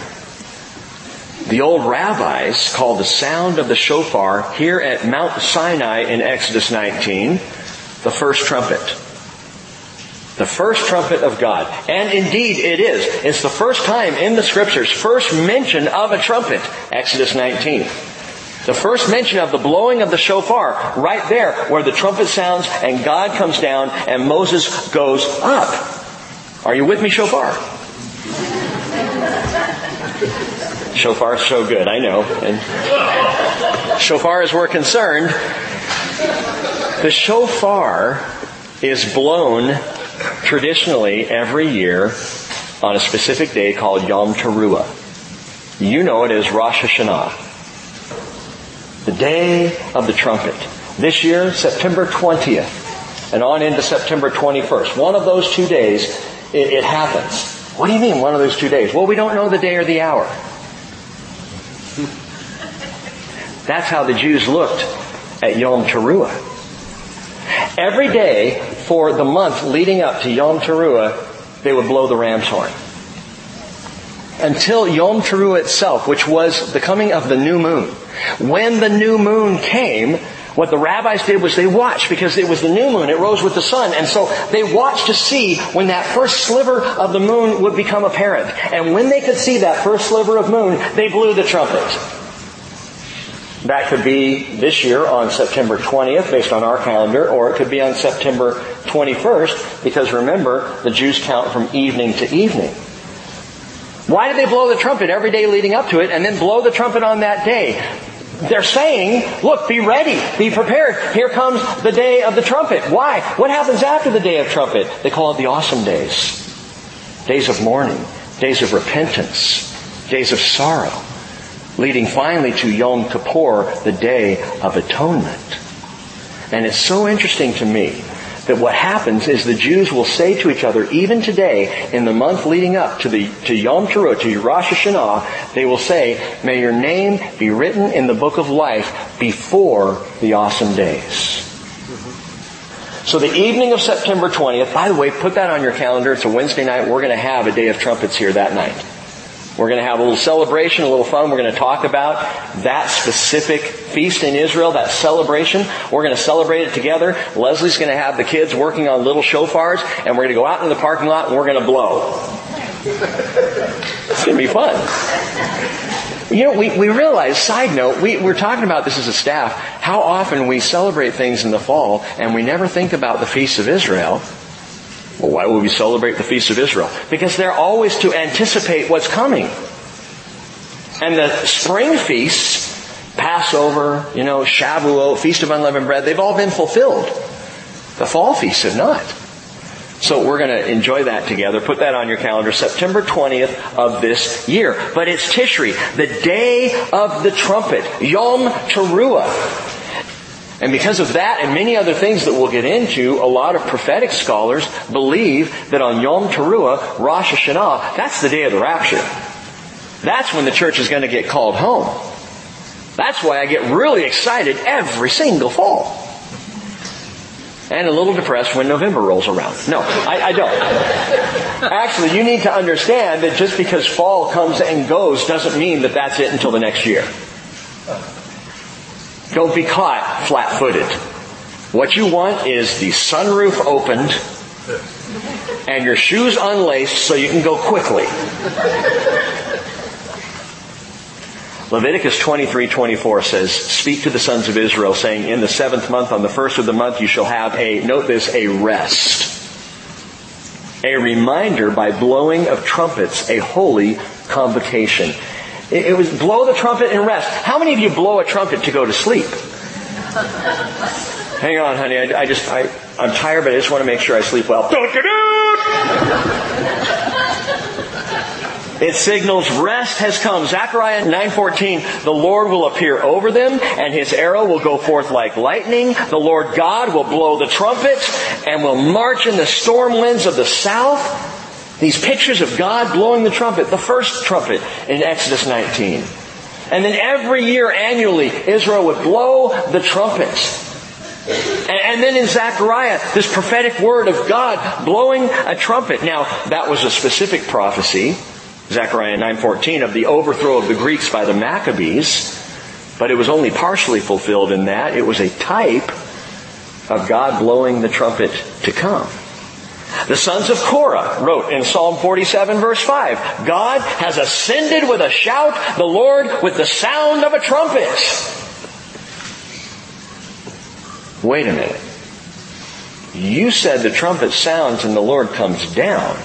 The 1.49 1.61
old 1.61 1.86
rabbis 1.86 2.74
called 2.74 2.99
the 2.99 3.05
sound 3.05 3.59
of 3.59 3.68
the 3.68 3.76
shofar 3.76 4.53
here 4.53 4.80
at 4.80 5.05
Mount 5.05 5.41
Sinai 5.41 6.01
in 6.01 6.22
Exodus 6.22 6.72
19 6.72 7.39
the 8.03 8.11
first 8.11 8.45
trumpet. 8.45 8.82
The 10.38 10.45
first 10.45 10.88
trumpet 10.88 11.22
of 11.24 11.39
God. 11.39 11.68
And 11.89 12.11
indeed 12.14 12.57
it 12.57 12.80
is. 12.80 13.24
It's 13.24 13.41
the 13.41 13.49
first 13.49 13.86
time 13.86 14.14
in 14.16 14.36
the 14.36 14.43
scriptures, 14.43 14.91
first 14.91 15.34
mention 15.34 15.88
of 15.88 16.11
a 16.11 16.18
trumpet, 16.18 16.61
Exodus 16.91 17.34
19. 17.34 17.88
The 18.66 18.74
first 18.74 19.11
mention 19.11 19.39
of 19.39 19.51
the 19.51 19.57
blowing 19.57 20.01
of 20.01 20.09
the 20.09 20.18
shofar, 20.18 20.93
right 20.95 21.28
there, 21.28 21.53
where 21.66 21.84
the 21.84 21.91
trumpet 21.91 22.28
sounds 22.28 22.66
and 22.82 23.03
God 23.03 23.38
comes 23.38 23.59
down 23.59 23.89
and 23.89 24.26
Moses 24.26 24.88
goes 24.93 25.26
up. 25.41 25.99
Are 26.66 26.74
you 26.74 26.86
with 26.86 27.01
me, 27.01 27.09
shofar? 27.09 27.51
Shofar 30.95 31.36
is 31.36 31.41
so 31.41 31.68
good, 31.68 31.89
I 31.89 31.99
know. 31.99 32.24
And 32.24 34.01
shofar, 34.01 34.43
as 34.43 34.53
we're 34.53 34.70
concerned, 34.70 35.30
the 37.01 37.11
shofar 37.11 38.26
is 38.82 39.14
blown 39.14 39.78
traditionally 40.45 41.26
every 41.26 41.68
year 41.68 42.14
on 42.82 42.95
a 42.95 42.99
specific 43.01 43.51
day 43.51 43.74
called 43.74 44.07
Yom 44.07 44.34
Teruah. 44.36 45.01
You 45.82 46.03
know 46.03 46.24
it 46.24 46.32
as 46.32 46.49
Rosh 46.49 46.80
Hashanah 46.80 47.52
the 49.05 49.11
day 49.11 49.77
of 49.93 50.07
the 50.07 50.13
trumpet. 50.13 50.55
This 50.97 51.23
year, 51.23 51.53
September 51.53 52.05
20th, 52.05 53.33
and 53.33 53.43
on 53.43 53.61
into 53.61 53.81
September 53.81 54.29
21st. 54.29 54.97
One 54.97 55.15
of 55.15 55.25
those 55.25 55.51
two 55.51 55.67
days, 55.67 56.09
it, 56.53 56.71
it 56.71 56.83
happens. 56.83 57.51
What 57.73 57.87
do 57.87 57.93
you 57.93 57.99
mean, 57.99 58.21
one 58.21 58.35
of 58.35 58.39
those 58.39 58.55
two 58.55 58.69
days? 58.69 58.93
Well, 58.93 59.07
we 59.07 59.15
don't 59.15 59.33
know 59.33 59.49
the 59.49 59.57
day 59.57 59.75
or 59.75 59.83
the 59.83 60.01
hour. 60.01 60.25
That's 63.65 63.87
how 63.87 64.03
the 64.03 64.13
Jews 64.13 64.47
looked 64.47 64.83
at 65.41 65.57
Yom 65.57 65.85
Teruah. 65.85 66.51
Every 67.77 68.07
day 68.07 68.61
for 68.85 69.13
the 69.13 69.25
month 69.25 69.63
leading 69.63 70.01
up 70.01 70.21
to 70.21 70.29
Yom 70.29 70.59
Teruah, 70.59 71.61
they 71.63 71.73
would 71.73 71.87
blow 71.87 72.07
the 72.07 72.15
ram's 72.15 72.47
horn. 72.47 72.71
Until 74.39 74.87
Yom 74.87 75.21
Teruah 75.21 75.61
itself, 75.61 76.07
which 76.07 76.27
was 76.27 76.73
the 76.73 76.79
coming 76.79 77.13
of 77.13 77.29
the 77.29 77.37
new 77.37 77.57
moon. 77.57 77.95
When 78.39 78.80
the 78.80 78.89
new 78.89 79.18
moon 79.18 79.57
came, 79.57 80.20
What 80.55 80.70
the 80.70 80.78
rabbis 80.78 81.26
did 81.26 81.41
was 81.41 81.55
they 81.55 81.66
watched 81.66 82.09
because 82.09 82.38
it 82.38 82.47
was 82.47 82.61
the 82.61 82.70
new 82.70 82.91
moon. 82.91 83.09
It 83.09 83.18
rose 83.18 83.41
with 83.41 83.55
the 83.55 83.61
sun. 83.61 83.93
And 83.93 84.07
so 84.07 84.28
they 84.51 84.61
watched 84.61 85.07
to 85.07 85.14
see 85.14 85.57
when 85.74 85.88
that 85.88 86.05
first 86.05 86.45
sliver 86.45 86.82
of 86.82 87.11
the 87.11 87.20
moon 87.20 87.64
would 87.64 87.76
become 87.76 88.03
apparent. 88.03 88.51
And 88.72 88.93
when 88.93 89.09
they 89.09 89.22
could 89.22 89.38
see 89.38 89.59
that 89.59 89.84
first 89.84 90.09
sliver 90.09 90.38
of 90.38 90.51
moon, 90.51 90.80
they 90.95 91.09
blew 91.09 91.34
the 91.34 91.43
trumpet. 91.43 91.82
That 93.66 93.88
could 93.89 94.03
be 94.03 94.57
this 94.57 94.84
year 94.84 95.07
on 95.07 95.32
September 95.32 95.78
20th 95.78 96.30
based 96.30 96.51
on 96.51 96.64
our 96.64 96.78
calendar, 96.84 97.30
or 97.30 97.51
it 97.51 97.55
could 97.55 97.70
be 97.70 97.82
on 97.82 97.95
September 97.95 98.55
21st 98.84 99.84
because 99.84 100.11
remember, 100.11 100.82
the 100.84 100.91
Jews 100.91 101.24
count 101.24 101.49
from 101.51 101.70
evening 101.74 102.14
to 102.16 102.36
evening. 102.36 102.76
Why 104.14 104.28
did 104.28 104.38
they 104.38 104.47
blow 104.47 104.70
the 104.70 104.76
trumpet 104.76 105.09
every 105.09 105.32
day 105.32 105.47
leading 105.47 105.74
up 105.74 105.89
to 105.89 105.99
it 105.99 106.11
and 106.11 106.24
then 106.24 106.38
blow 106.38 106.61
the 106.61 106.70
trumpet 106.70 107.01
on 107.01 107.22
that 107.22 107.45
day? 107.45 107.82
They're 108.47 108.61
saying, 108.61 109.41
look, 109.41 109.68
be 109.68 109.80
ready, 109.80 110.22
be 110.38 110.53
prepared. 110.53 111.16
Here 111.16 111.30
comes 111.30 111.59
the 111.82 111.91
day 111.91 112.22
of 112.22 112.36
the 112.36 112.43
trumpet. 112.43 112.91
Why? 112.91 113.22
What 113.38 113.49
happens 113.49 113.82
after 113.82 114.11
the 114.11 114.20
day 114.20 114.38
of 114.38 114.49
trumpet? 114.49 114.88
They 115.01 115.09
call 115.09 115.32
it 115.32 115.38
the 115.38 115.47
awesome 115.47 115.84
days. 115.84 117.26
Days 117.26 117.49
of 117.49 117.59
mourning, 117.64 118.05
days 118.39 118.61
of 118.61 118.74
repentance, 118.74 119.72
days 120.11 120.32
of 120.32 120.39
sorrow, 120.39 120.93
leading 121.80 122.05
finally 122.05 122.51
to 122.51 122.72
Yom 122.72 123.09
Kippur, 123.09 123.74
the 123.84 123.93
day 123.93 124.43
of 124.61 124.78
atonement. 124.78 125.59
And 126.51 126.68
it's 126.68 126.78
so 126.78 127.07
interesting 127.07 127.53
to 127.53 127.66
me 127.66 128.03
that 128.47 128.57
what 128.57 128.75
happens 128.75 129.27
is 129.27 129.45
the 129.45 129.53
Jews 129.53 129.91
will 129.91 130.05
say 130.05 130.39
to 130.41 130.49
each 130.49 130.63
other, 130.63 130.89
even 130.91 131.21
today, 131.21 131.89
in 131.91 132.05
the 132.05 132.13
month 132.13 132.45
leading 132.45 132.75
up 132.75 132.99
to 133.01 133.09
the 133.09 133.29
to 133.45 133.55
Yom 133.55 133.87
Teruah, 133.87 134.19
to 134.19 134.41
Rosh 134.41 134.69
Hashanah, 134.69 135.53
they 135.53 135.65
will 135.65 135.77
say, 135.77 136.19
"May 136.43 136.59
your 136.59 136.73
name 136.73 137.19
be 137.39 137.49
written 137.49 137.91
in 137.91 138.07
the 138.07 138.13
book 138.13 138.37
of 138.37 138.49
life 138.49 139.17
before 139.19 140.01
the 140.19 140.33
awesome 140.33 140.75
days." 140.75 141.49
So 143.05 143.19
the 143.19 143.33
evening 143.33 143.73
of 143.73 143.81
September 143.81 144.29
20th, 144.29 144.73
by 144.73 144.87
the 144.87 144.95
way, 144.95 145.11
put 145.11 145.35
that 145.35 145.49
on 145.49 145.61
your 145.61 145.73
calendar. 145.73 146.13
It's 146.13 146.23
a 146.23 146.29
Wednesday 146.29 146.63
night. 146.65 146.87
We're 146.87 147.01
going 147.01 147.09
to 147.09 147.17
have 147.17 147.47
a 147.47 147.51
day 147.51 147.67
of 147.67 147.77
trumpets 147.77 148.15
here 148.15 148.31
that 148.31 148.53
night. 148.53 148.73
We're 149.57 149.69
going 149.69 149.81
to 149.81 149.87
have 149.87 149.99
a 149.99 150.01
little 150.01 150.17
celebration, 150.17 150.83
a 150.83 150.89
little 150.89 151.05
fun. 151.05 151.29
We're 151.29 151.37
going 151.37 151.51
to 151.51 151.57
talk 151.57 151.83
about 151.83 152.15
that 152.63 152.87
specific 152.87 153.61
feast 153.61 154.23
in 154.23 154.35
Israel, 154.35 154.71
that 154.71 154.89
celebration. 154.89 155.67
We're 155.91 156.03
going 156.03 156.15
to 156.15 156.21
celebrate 156.21 156.63
it 156.63 156.73
together. 156.73 157.15
Leslie's 157.35 157.77
going 157.77 157.91
to 157.91 157.97
have 157.97 158.17
the 158.17 158.23
kids 158.23 158.55
working 158.55 158.87
on 158.87 159.03
little 159.03 159.21
shofars, 159.21 159.83
and 160.05 160.17
we're 160.17 160.23
going 160.23 160.29
to 160.29 160.33
go 160.35 160.47
out 160.47 160.63
in 160.63 160.69
the 160.69 160.75
parking 160.75 161.07
lot 161.07 161.27
and 161.27 161.37
we're 161.37 161.45
going 161.45 161.59
to 161.59 161.65
blow. 161.65 162.19
It's 162.85 164.25
going 164.25 164.37
to 164.37 164.43
be 164.43 164.47
fun. 164.47 164.73
You 166.35 166.45
know, 166.45 166.57
we, 166.57 166.75
we 166.75 166.89
realize, 166.89 167.37
side 167.37 167.75
note, 167.75 168.01
we, 168.01 168.17
we're 168.17 168.33
talking 168.33 168.63
about 168.63 168.85
this 168.85 168.97
as 168.97 169.07
a 169.07 169.13
staff, 169.13 169.53
how 169.53 170.01
often 170.01 170.47
we 170.47 170.61
celebrate 170.61 171.11
things 171.11 171.45
in 171.45 171.51
the 171.51 171.59
fall 171.59 172.01
and 172.17 172.33
we 172.33 172.41
never 172.41 172.67
think 172.67 172.91
about 172.91 173.19
the 173.19 173.27
Feast 173.27 173.59
of 173.59 173.67
Israel 173.67 174.19
well, 175.20 175.32
why 175.32 175.45
would 175.45 175.61
we 175.61 175.70
celebrate 175.70 176.18
the 176.18 176.24
Feast 176.24 176.49
of 176.49 176.59
Israel? 176.59 176.89
Because 177.09 177.38
they're 177.38 177.51
always 177.51 177.97
to 177.99 178.14
anticipate 178.14 178.89
what's 178.89 179.07
coming. 179.07 179.49
And 181.01 181.16
the 181.16 181.30
spring 181.45 181.97
feasts, 181.97 182.72
Passover, 183.16 184.09
you 184.16 184.24
know, 184.24 184.43
Shavuot, 184.43 185.20
Feast 185.20 185.43
of 185.43 185.51
Unleavened 185.51 185.86
Bread, 185.86 186.05
they've 186.05 186.20
all 186.20 186.36
been 186.36 186.49
fulfilled. 186.49 187.05
The 187.05 188.05
fall 188.05 188.34
feasts 188.34 188.64
have 188.64 188.78
not. 188.78 189.03
So 190.01 190.28
we're 190.28 190.38
going 190.38 190.49
to 190.49 190.70
enjoy 190.70 191.05
that 191.05 191.30
together. 191.30 191.61
Put 191.61 191.80
that 191.80 191.95
on 191.95 192.09
your 192.09 192.18
calendar, 192.18 192.51
September 192.51 193.01
20th 193.01 193.78
of 193.78 194.01
this 194.01 194.49
year. 194.49 194.74
But 194.93 195.07
it's 195.07 195.32
Tishri, 195.32 195.74
the 195.95 196.07
day 196.07 196.74
of 196.91 197.24
the 197.24 197.32
trumpet, 197.32 197.86
Yom 198.01 198.51
Teruah. 198.68 199.72
And 200.64 200.72
because 200.72 201.01
of 201.01 201.11
that 201.11 201.41
and 201.41 201.53
many 201.53 201.76
other 201.76 201.93
things 201.93 202.24
that 202.24 202.32
we'll 202.32 202.49
get 202.49 202.64
into, 202.64 203.22
a 203.22 203.28
lot 203.28 203.57
of 203.57 203.64
prophetic 203.64 204.11
scholars 204.11 204.66
believe 204.89 205.53
that 205.72 205.82
on 205.82 206.01
Yom 206.01 206.30
Teruah, 206.30 206.99
Rosh 206.99 207.34
Hashanah, 207.34 207.97
that's 207.97 208.22
the 208.22 208.30
day 208.30 208.43
of 208.43 208.53
the 208.53 208.59
rapture. 208.59 209.01
That's 210.07 210.34
when 210.34 210.45
the 210.45 210.51
church 210.51 210.80
is 210.80 210.88
going 210.88 211.01
to 211.01 211.09
get 211.09 211.28
called 211.28 211.55
home. 211.55 211.88
That's 212.95 213.22
why 213.22 213.41
I 213.41 213.45
get 213.45 213.76
really 213.76 214.05
excited 214.05 214.55
every 214.55 215.09
single 215.09 215.49
fall. 215.49 215.99
And 217.70 217.86
a 217.86 217.91
little 217.91 218.14
depressed 218.14 218.55
when 218.55 218.70
November 218.70 219.01
rolls 219.01 219.28
around. 219.28 219.68
No, 219.68 219.82
I, 219.82 220.28
I 220.28 220.32
don't. 220.32 221.74
Actually, 221.74 222.16
you 222.16 222.24
need 222.24 222.43
to 222.43 222.53
understand 222.53 223.24
that 223.24 223.36
just 223.36 223.57
because 223.57 223.86
fall 223.86 224.32
comes 224.32 224.61
and 224.61 224.88
goes 224.88 225.26
doesn't 225.26 225.59
mean 225.59 225.82
that 225.82 225.93
that's 225.93 226.22
it 226.22 226.32
until 226.32 226.51
the 226.51 226.59
next 226.59 226.86
year. 226.86 227.05
Don't 229.34 229.55
be 229.55 229.63
caught 229.63 230.27
flat-footed. 230.27 230.86
What 231.73 231.95
you 231.95 232.07
want 232.11 232.45
is 232.45 232.79
the 232.79 232.89
sunroof 232.89 233.65
opened 233.65 234.13
and 235.67 235.84
your 235.84 235.95
shoes 235.95 236.38
unlaced 236.39 237.05
so 237.05 237.15
you 237.15 237.29
can 237.29 237.43
go 237.43 237.57
quickly. 237.57 238.05
Leviticus 241.71 242.19
23:24 242.19 243.23
says, 243.23 243.51
"Speak 243.51 244.03
to 244.03 244.11
the 244.11 244.19
sons 244.19 244.47
of 244.47 244.57
Israel, 244.57 244.93
saying, 244.93 245.27
In 245.27 245.41
the 245.41 245.47
seventh 245.47 245.89
month, 245.89 246.11
on 246.11 246.21
the 246.21 246.29
first 246.29 246.59
of 246.59 246.67
the 246.67 246.73
month, 246.73 247.01
you 247.01 247.07
shall 247.07 247.25
have 247.25 247.55
a 247.55 247.79
note 247.79 248.05
this 248.05 248.29
a 248.36 248.45
rest, 248.45 249.41
a 250.84 250.95
reminder 250.97 251.71
by 251.71 251.89
blowing 251.89 252.47
of 252.47 252.63
trumpets, 252.63 253.27
a 253.31 253.39
holy 253.39 253.97
convocation." 254.27 255.15
It, 255.72 255.88
it 255.88 255.97
was 255.97 256.09
blow 256.20 256.45
the 256.45 256.53
trumpet 256.53 256.91
and 256.91 257.05
rest. 257.05 257.30
How 257.43 257.59
many 257.59 257.74
of 257.74 257.80
you 257.80 257.89
blow 257.89 258.20
a 258.20 258.26
trumpet 258.26 258.64
to 258.64 258.72
go 258.72 258.86
to 258.86 258.93
sleep? 258.93 259.26
Hang 261.39 261.59
on, 261.59 261.78
honey. 261.78 261.97
I, 261.97 262.22
I 262.22 262.26
just, 262.26 262.47
I, 262.49 262.61
I'm 262.99 263.14
tired, 263.14 263.43
but 263.43 263.53
I 263.53 263.55
just 263.55 263.72
want 263.72 263.82
to 263.82 263.86
make 263.86 263.99
sure 263.99 264.16
I 264.16 264.22
sleep 264.22 264.47
well. 264.47 264.70
It 268.84 268.95
signals 268.95 269.49
rest 269.51 269.99
has 269.99 270.20
come. 270.20 270.45
Zechariah 270.45 271.05
9:14, 271.05 272.03
the 272.03 272.11
Lord 272.11 272.49
will 272.49 272.68
appear 272.68 273.01
over 273.01 273.32
them 273.32 273.59
and 273.61 273.93
his 273.93 274.11
arrow 274.11 274.45
will 274.45 274.59
go 274.59 274.78
forth 274.78 275.09
like 275.09 275.38
lightning. 275.38 275.93
The 276.09 276.18
Lord 276.18 276.55
God 276.55 276.93
will 276.93 277.05
blow 277.05 277.39
the 277.39 277.47
trumpet 277.47 277.97
and 278.45 278.61
will 278.61 278.76
march 278.76 279.26
in 279.26 279.38
the 279.38 279.45
storm 279.45 279.93
winds 279.93 280.26
of 280.26 280.36
the 280.36 280.43
south. 280.43 280.99
These 281.84 282.01
pictures 282.01 282.39
of 282.39 282.57
God 282.57 282.93
blowing 282.93 283.25
the 283.25 283.29
trumpet, 283.29 283.69
the 283.69 283.77
first 283.77 284.23
trumpet 284.23 284.61
in 284.88 285.03
Exodus 285.03 285.45
19. 285.45 286.01
And 286.71 286.86
then 286.86 286.97
every 286.97 287.43
year 287.43 287.69
annually, 287.69 288.27
Israel 288.27 288.86
would 288.86 289.03
blow 289.03 289.49
the 289.69 289.81
trumpet. 289.81 290.29
And, 291.27 292.01
then 292.01 292.15
in 292.15 292.27
Zechariah, 292.27 293.01
this 293.13 293.31
prophetic 293.31 293.81
word 293.81 294.07
of 294.07 294.29
God 294.29 294.86
blowing 294.86 295.25
a 295.25 295.57
trumpet. 295.57 296.03
Now, 296.03 296.23
that 296.47 296.69
was 296.69 296.86
a 296.86 296.89
specific 296.89 297.41
prophecy, 297.41 298.15
Zechariah 298.69 299.17
9.14, 299.17 299.84
of 299.84 299.91
the 299.91 300.05
overthrow 300.05 300.59
of 300.59 300.69
the 300.69 300.75
Greeks 300.75 301.09
by 301.09 301.25
the 301.25 301.34
Maccabees. 301.34 302.39
But 302.97 303.11
it 303.11 303.15
was 303.15 303.27
only 303.27 303.51
partially 303.51 303.99
fulfilled 303.99 304.53
in 304.53 304.65
that. 304.65 304.95
It 304.95 305.05
was 305.05 305.19
a 305.19 305.29
type 305.29 305.89
of 306.89 307.09
God 307.09 307.41
blowing 307.41 307.81
the 307.81 307.89
trumpet 307.89 308.31
to 308.63 308.71
come. 308.71 309.09
The 310.07 310.17
sons 310.17 310.49
of 310.49 310.57
Korah 310.57 311.23
wrote 311.23 311.53
in 311.53 311.63
Psalm 311.63 311.97
47 311.97 312.57
verse 312.57 312.81
5, 312.81 313.47
God 313.47 313.81
has 313.81 314.17
ascended 314.17 314.89
with 314.89 315.01
a 315.01 315.09
shout, 315.09 315.77
the 315.77 315.85
Lord 315.85 316.43
with 316.43 316.57
the 316.57 316.65
sound 316.65 317.23
of 317.23 317.33
a 317.33 317.39
trumpet. 317.39 317.89
Wait 321.23 321.47
a 321.47 321.53
minute. 321.53 321.79
You 323.13 323.51
said 323.51 323.81
the 323.81 323.91
trumpet 323.91 324.31
sounds 324.31 324.83
and 324.83 324.95
the 324.95 325.01
Lord 325.01 325.29
comes 325.29 325.73
down. 325.73 326.17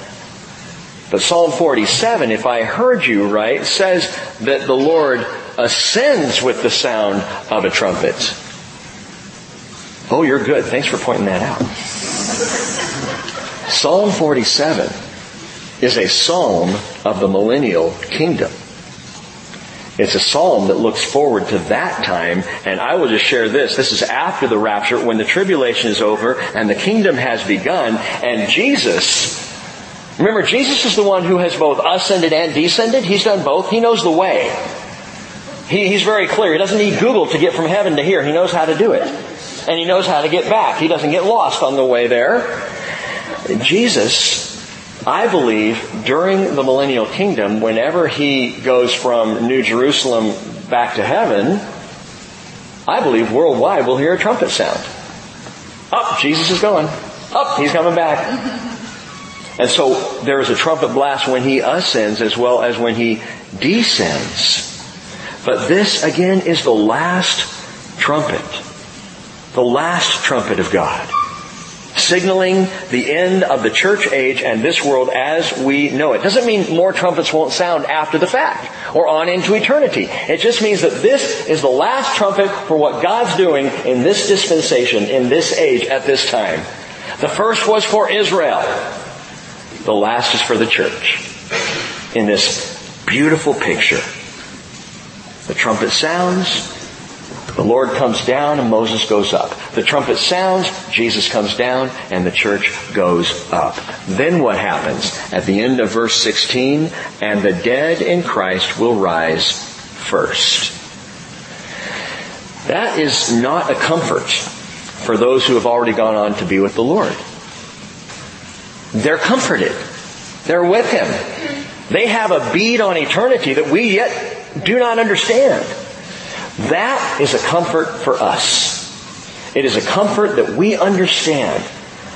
But 1.11 1.23
Psalm 1.23 1.53
47, 1.53 2.33
if 2.33 2.45
I 2.47 2.65
heard 2.65 3.07
you 3.07 3.29
right, 3.29 3.65
says 3.65 4.15
that 4.41 4.67
the 4.67 4.75
Lord 4.75 5.25
ascends 5.57 6.43
with 6.43 6.63
the 6.63 6.71
sound 6.71 7.23
of 7.51 7.65
a 7.65 7.71
trumpet. 7.71 8.17
Oh, 10.11 10.23
you're 10.23 10.43
good. 10.43 10.65
Thanks 10.65 10.89
for 10.89 10.99
pointing 10.99 11.27
that 11.27 11.43
out. 11.43 11.61
Psalm 13.69 14.11
47 14.11 14.91
is 15.83 15.97
a 15.97 16.09
psalm 16.09 16.71
of 17.05 17.21
the 17.21 17.29
millennial 17.29 17.93
kingdom. 18.03 18.51
It's 19.99 20.15
a 20.15 20.21
psalm 20.21 20.69
that 20.69 20.75
looks 20.77 21.03
forward 21.03 21.49
to 21.49 21.59
that 21.59 22.05
time, 22.05 22.45
and 22.65 22.81
I 22.81 22.95
will 22.95 23.09
just 23.09 23.25
share 23.25 23.49
this. 23.49 23.77
This 23.77 23.93
is 23.93 24.03
after 24.03 24.47
the 24.47 24.57
rapture, 24.57 25.05
when 25.05 25.19
the 25.19 25.25
tribulation 25.25 25.91
is 25.91 26.01
over 26.01 26.41
and 26.41 26.71
the 26.71 26.75
kingdom 26.75 27.17
has 27.17 27.45
begun, 27.47 27.97
and 27.97 28.49
Jesus, 28.49 29.37
remember, 30.19 30.43
Jesus 30.43 30.85
is 30.85 30.95
the 30.95 31.03
one 31.03 31.25
who 31.25 31.39
has 31.39 31.57
both 31.57 31.81
ascended 31.85 32.33
and 32.33 32.55
descended. 32.55 33.05
He's 33.05 33.25
done 33.25 33.45
both. 33.45 33.71
He 33.71 33.81
knows 33.81 34.03
the 34.05 34.11
way. 34.11 34.55
He, 35.69 35.89
he's 35.89 36.05
very 36.05 36.29
clear. 36.29 36.53
He 36.53 36.59
doesn't 36.59 36.79
need 36.79 36.99
Google 37.01 37.27
to 37.27 37.39
get 37.39 37.53
from 37.53 37.67
heaven 37.67 37.97
to 37.97 38.03
here. 38.03 38.25
He 38.25 38.33
knows 38.33 38.53
how 38.53 38.65
to 38.65 38.79
do 38.79 38.93
it. 38.93 39.03
And 39.03 39.79
he 39.79 39.85
knows 39.85 40.07
how 40.07 40.23
to 40.23 40.29
get 40.29 40.49
back. 40.49 40.81
He 40.81 40.89
doesn't 40.89 41.11
get 41.11 41.25
lost 41.25 41.63
on 41.63 41.75
the 41.75 41.85
way 41.85 42.07
there. 42.07 42.39
Jesus, 43.47 45.07
I 45.07 45.29
believe, 45.31 46.05
during 46.05 46.55
the 46.55 46.63
millennial 46.63 47.07
kingdom, 47.07 47.61
whenever 47.61 48.09
he 48.09 48.61
goes 48.61 48.93
from 48.93 49.47
New 49.47 49.63
Jerusalem 49.63 50.35
back 50.69 50.97
to 50.97 51.05
heaven, 51.05 51.61
I 52.87 53.01
believe 53.03 53.33
worldwide 53.33 53.87
we'll 53.87 53.97
hear 53.97 54.15
a 54.15 54.19
trumpet 54.19 54.51
sound. 54.51 54.79
Up, 55.93 56.19
Jesus 56.19 56.51
is 56.51 56.61
going. 56.61 56.87
Up, 57.33 57.59
he's 57.59 57.73
coming 57.73 57.95
back. 57.95 58.19
And 59.59 59.69
so 59.69 60.21
there 60.23 60.41
is 60.41 60.51
a 60.51 60.55
trumpet 60.55 60.89
blast 60.89 61.27
when 61.27 61.43
he 61.43 61.61
ascends 61.61 62.21
as 62.21 62.37
well 62.37 62.63
as 62.63 62.79
when 62.79 62.95
he 62.95 63.23
descends. 63.59 64.75
But 65.45 65.69
this 65.69 66.03
again 66.03 66.47
is 66.47 66.65
the 66.65 66.71
last 66.71 67.99
trumpet. 67.99 68.45
The 69.55 69.63
last 69.63 70.25
trumpet 70.25 70.61
of 70.61 70.71
God 70.71 71.09
signaling 71.99 72.69
the 72.91 73.13
end 73.13 73.45
of 73.45 73.63
the 73.63 73.71
church 73.71 74.07
age 74.13 74.43
and 74.43 74.63
this 74.63 74.85
world 74.85 75.09
as 75.09 75.59
we 75.59 75.91
know 75.91 76.13
it. 76.13 76.23
Doesn't 76.23 76.47
mean 76.47 76.75
more 76.75 76.93
trumpets 76.93 77.33
won't 77.33 77.53
sound 77.53 77.87
after 77.87 78.19
the 78.19 78.27
fact 78.27 78.71
or 78.95 79.09
on 79.09 79.29
into 79.29 79.55
eternity. 79.55 80.05
It 80.05 80.41
just 80.41 80.63
means 80.63 80.83
that 80.83 81.03
this 81.03 81.47
is 81.49 81.63
the 81.63 81.69
last 81.69 82.17
trumpet 82.17 82.49
for 82.67 82.77
what 82.77 83.03
God's 83.03 83.37
doing 83.37 83.67
in 83.67 84.03
this 84.03 84.29
dispensation, 84.29 85.05
in 85.05 85.29
this 85.29 85.53
age, 85.53 85.87
at 85.87 86.07
this 86.07 86.31
time. 86.31 86.61
The 87.21 87.29
first 87.29 87.67
was 87.67 87.85
for 87.85 88.11
Israel. 88.11 88.63
The 89.85 89.95
last 89.95 90.35
is 90.35 90.43
for 90.43 90.57
the 90.57 90.67
church. 90.67 91.25
In 92.15 92.27
this 92.27 93.05
beautiful 93.07 93.55
picture. 93.55 94.01
The 95.47 95.55
trumpet 95.55 95.91
sounds, 95.91 96.78
the 97.59 97.65
Lord 97.65 97.91
comes 97.91 98.25
down 98.25 98.61
and 98.61 98.71
Moses 98.71 99.11
goes 99.11 99.35
up. 99.35 99.53
The 99.73 99.83
trumpet 99.83 100.19
sounds, 100.19 100.71
Jesus 100.93 101.29
comes 101.29 101.57
down, 101.57 101.91
and 102.09 102.25
the 102.25 102.31
church 102.31 102.73
goes 102.95 103.51
up. 103.51 103.77
Then 104.07 104.45
what 104.45 104.57
happens? 104.57 105.13
At 105.33 105.45
the 105.45 105.59
end 105.59 105.81
of 105.81 105.91
verse 105.91 106.15
16, 106.23 106.93
and 107.21 107.43
the 107.43 107.51
dead 107.51 108.01
in 108.01 108.23
Christ 108.23 108.79
will 108.79 108.95
rise 108.95 109.51
first. 109.51 110.73
That 112.69 113.01
is 113.01 113.33
not 113.33 113.73
a 113.73 113.75
comfort 113.75 114.31
for 114.31 115.17
those 115.17 115.45
who 115.45 115.55
have 115.55 115.67
already 115.67 115.95
gone 115.95 116.15
on 116.15 116.35
to 116.37 116.45
be 116.45 116.61
with 116.61 116.77
the 116.77 116.85
Lord. 116.85 117.13
They're 119.03 119.19
comforted. 119.19 119.73
They're 120.45 120.65
with 120.65 120.89
Him. 120.93 121.09
They 121.93 122.07
have 122.07 122.31
a 122.31 122.53
bead 122.53 122.81
on 122.81 122.97
eternity 122.97 123.55
that 123.55 123.69
we 123.69 123.97
yet 123.97 124.65
do 124.65 124.79
not 124.79 125.01
understand. 125.01 125.67
That 126.59 127.19
is 127.21 127.35
a 127.35 127.39
comfort 127.39 127.87
for 127.87 128.15
us. 128.15 128.87
It 129.55 129.65
is 129.65 129.77
a 129.77 129.81
comfort 129.81 130.37
that 130.37 130.57
we 130.57 130.77
understand 130.77 131.63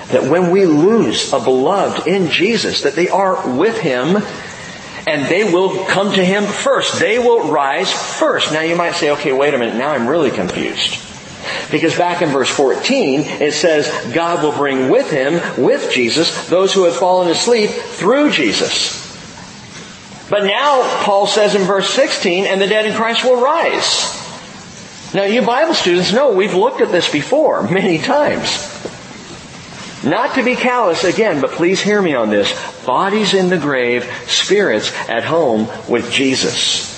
that 0.09 0.25
when 0.25 0.51
we 0.51 0.67
lose 0.67 1.33
a 1.33 1.41
beloved 1.41 2.07
in 2.07 2.29
Jesus, 2.29 2.83
that 2.83 2.95
they 2.95 3.09
are 3.09 3.57
with 3.57 3.79
Him 3.81 4.23
and 5.07 5.27
they 5.27 5.45
will 5.45 5.85
come 5.87 6.13
to 6.15 6.25
Him 6.25 6.45
first. 6.45 7.01
They 7.01 7.19
will 7.19 7.51
rise 7.51 7.93
first. 7.93 8.53
Now 8.53 8.61
you 8.61 8.77
might 8.77 8.95
say, 8.95 9.11
okay, 9.13 9.33
wait 9.33 9.55
a 9.55 9.59
minute, 9.59 9.77
now 9.77 9.91
I'm 9.91 10.07
really 10.07 10.31
confused. 10.31 11.01
Because 11.71 11.97
back 11.97 12.23
in 12.23 12.29
verse 12.29 12.49
14, 12.49 13.21
it 13.21 13.53
says, 13.53 13.89
God 14.15 14.45
will 14.45 14.53
bring 14.53 14.91
with 14.91 15.11
Him, 15.11 15.35
with 15.63 15.91
Jesus, 15.91 16.49
those 16.49 16.73
who 16.73 16.85
have 16.85 16.95
fallen 16.95 17.29
asleep 17.31 17.71
through 17.71 18.31
Jesus. 18.31 19.01
But 20.31 20.45
now, 20.45 20.83
Paul 21.03 21.27
says 21.27 21.55
in 21.55 21.63
verse 21.63 21.91
16, 21.91 22.47
and 22.47 22.61
the 22.61 22.69
dead 22.69 22.87
in 22.87 22.95
Christ 22.95 23.25
will 23.25 23.43
rise. 23.43 24.22
Now 25.15 25.25
you 25.25 25.43
Bible 25.43 25.75
students 25.75 26.13
know 26.13 26.33
we've 26.33 26.55
looked 26.55 26.81
at 26.81 26.91
this 26.91 27.11
before 27.11 27.63
many 27.71 27.99
times. 27.99 28.71
Not 30.05 30.35
to 30.35 30.43
be 30.43 30.57
callous 30.57 31.05
again, 31.05 31.41
but 31.41 31.53
please 31.53 31.81
hear 31.81 32.01
me 32.01 32.15
on 32.15 32.31
this. 32.31 32.53
Bodies 32.85 33.35
in 33.35 33.51
the 33.51 33.59
grave, 33.59 34.05
spirits 34.27 34.93
at 35.09 35.23
home 35.23 35.69
with 35.89 36.11
Jesus. 36.11 36.91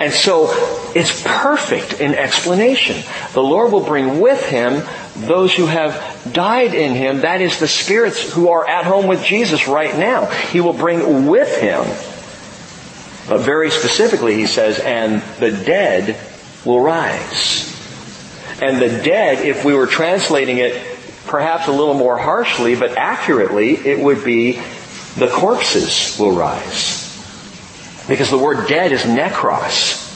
And 0.00 0.12
so 0.12 0.48
it's 0.96 1.22
perfect 1.22 2.00
in 2.00 2.14
explanation. 2.14 2.96
The 3.34 3.42
Lord 3.42 3.70
will 3.70 3.84
bring 3.84 4.18
with 4.18 4.48
Him 4.48 4.82
those 5.28 5.54
who 5.54 5.66
have 5.66 6.32
died 6.32 6.74
in 6.74 6.94
Him. 6.94 7.20
That 7.20 7.42
is 7.42 7.60
the 7.60 7.68
spirits 7.68 8.32
who 8.32 8.48
are 8.48 8.66
at 8.66 8.86
home 8.86 9.06
with 9.06 9.22
Jesus 9.22 9.68
right 9.68 9.96
now. 9.96 10.24
He 10.26 10.60
will 10.62 10.72
bring 10.72 11.26
with 11.26 11.54
Him. 11.60 11.84
But 13.28 13.44
very 13.44 13.70
specifically, 13.70 14.34
He 14.34 14.46
says, 14.46 14.78
and 14.80 15.22
the 15.38 15.50
dead 15.50 16.18
will 16.64 16.80
rise. 16.80 17.66
And 18.62 18.80
the 18.80 18.88
dead, 18.88 19.46
if 19.46 19.64
we 19.64 19.74
were 19.74 19.86
translating 19.86 20.58
it 20.58 20.80
perhaps 21.26 21.68
a 21.68 21.72
little 21.72 21.94
more 21.94 22.18
harshly, 22.18 22.74
but 22.74 22.96
accurately, 22.96 23.74
it 23.74 23.98
would 23.98 24.24
be 24.24 24.60
the 25.16 25.28
corpses 25.32 26.18
will 26.18 26.32
rise. 26.32 27.06
Because 28.08 28.30
the 28.30 28.38
word 28.38 28.68
dead 28.68 28.92
is 28.92 29.02
necros. 29.02 30.08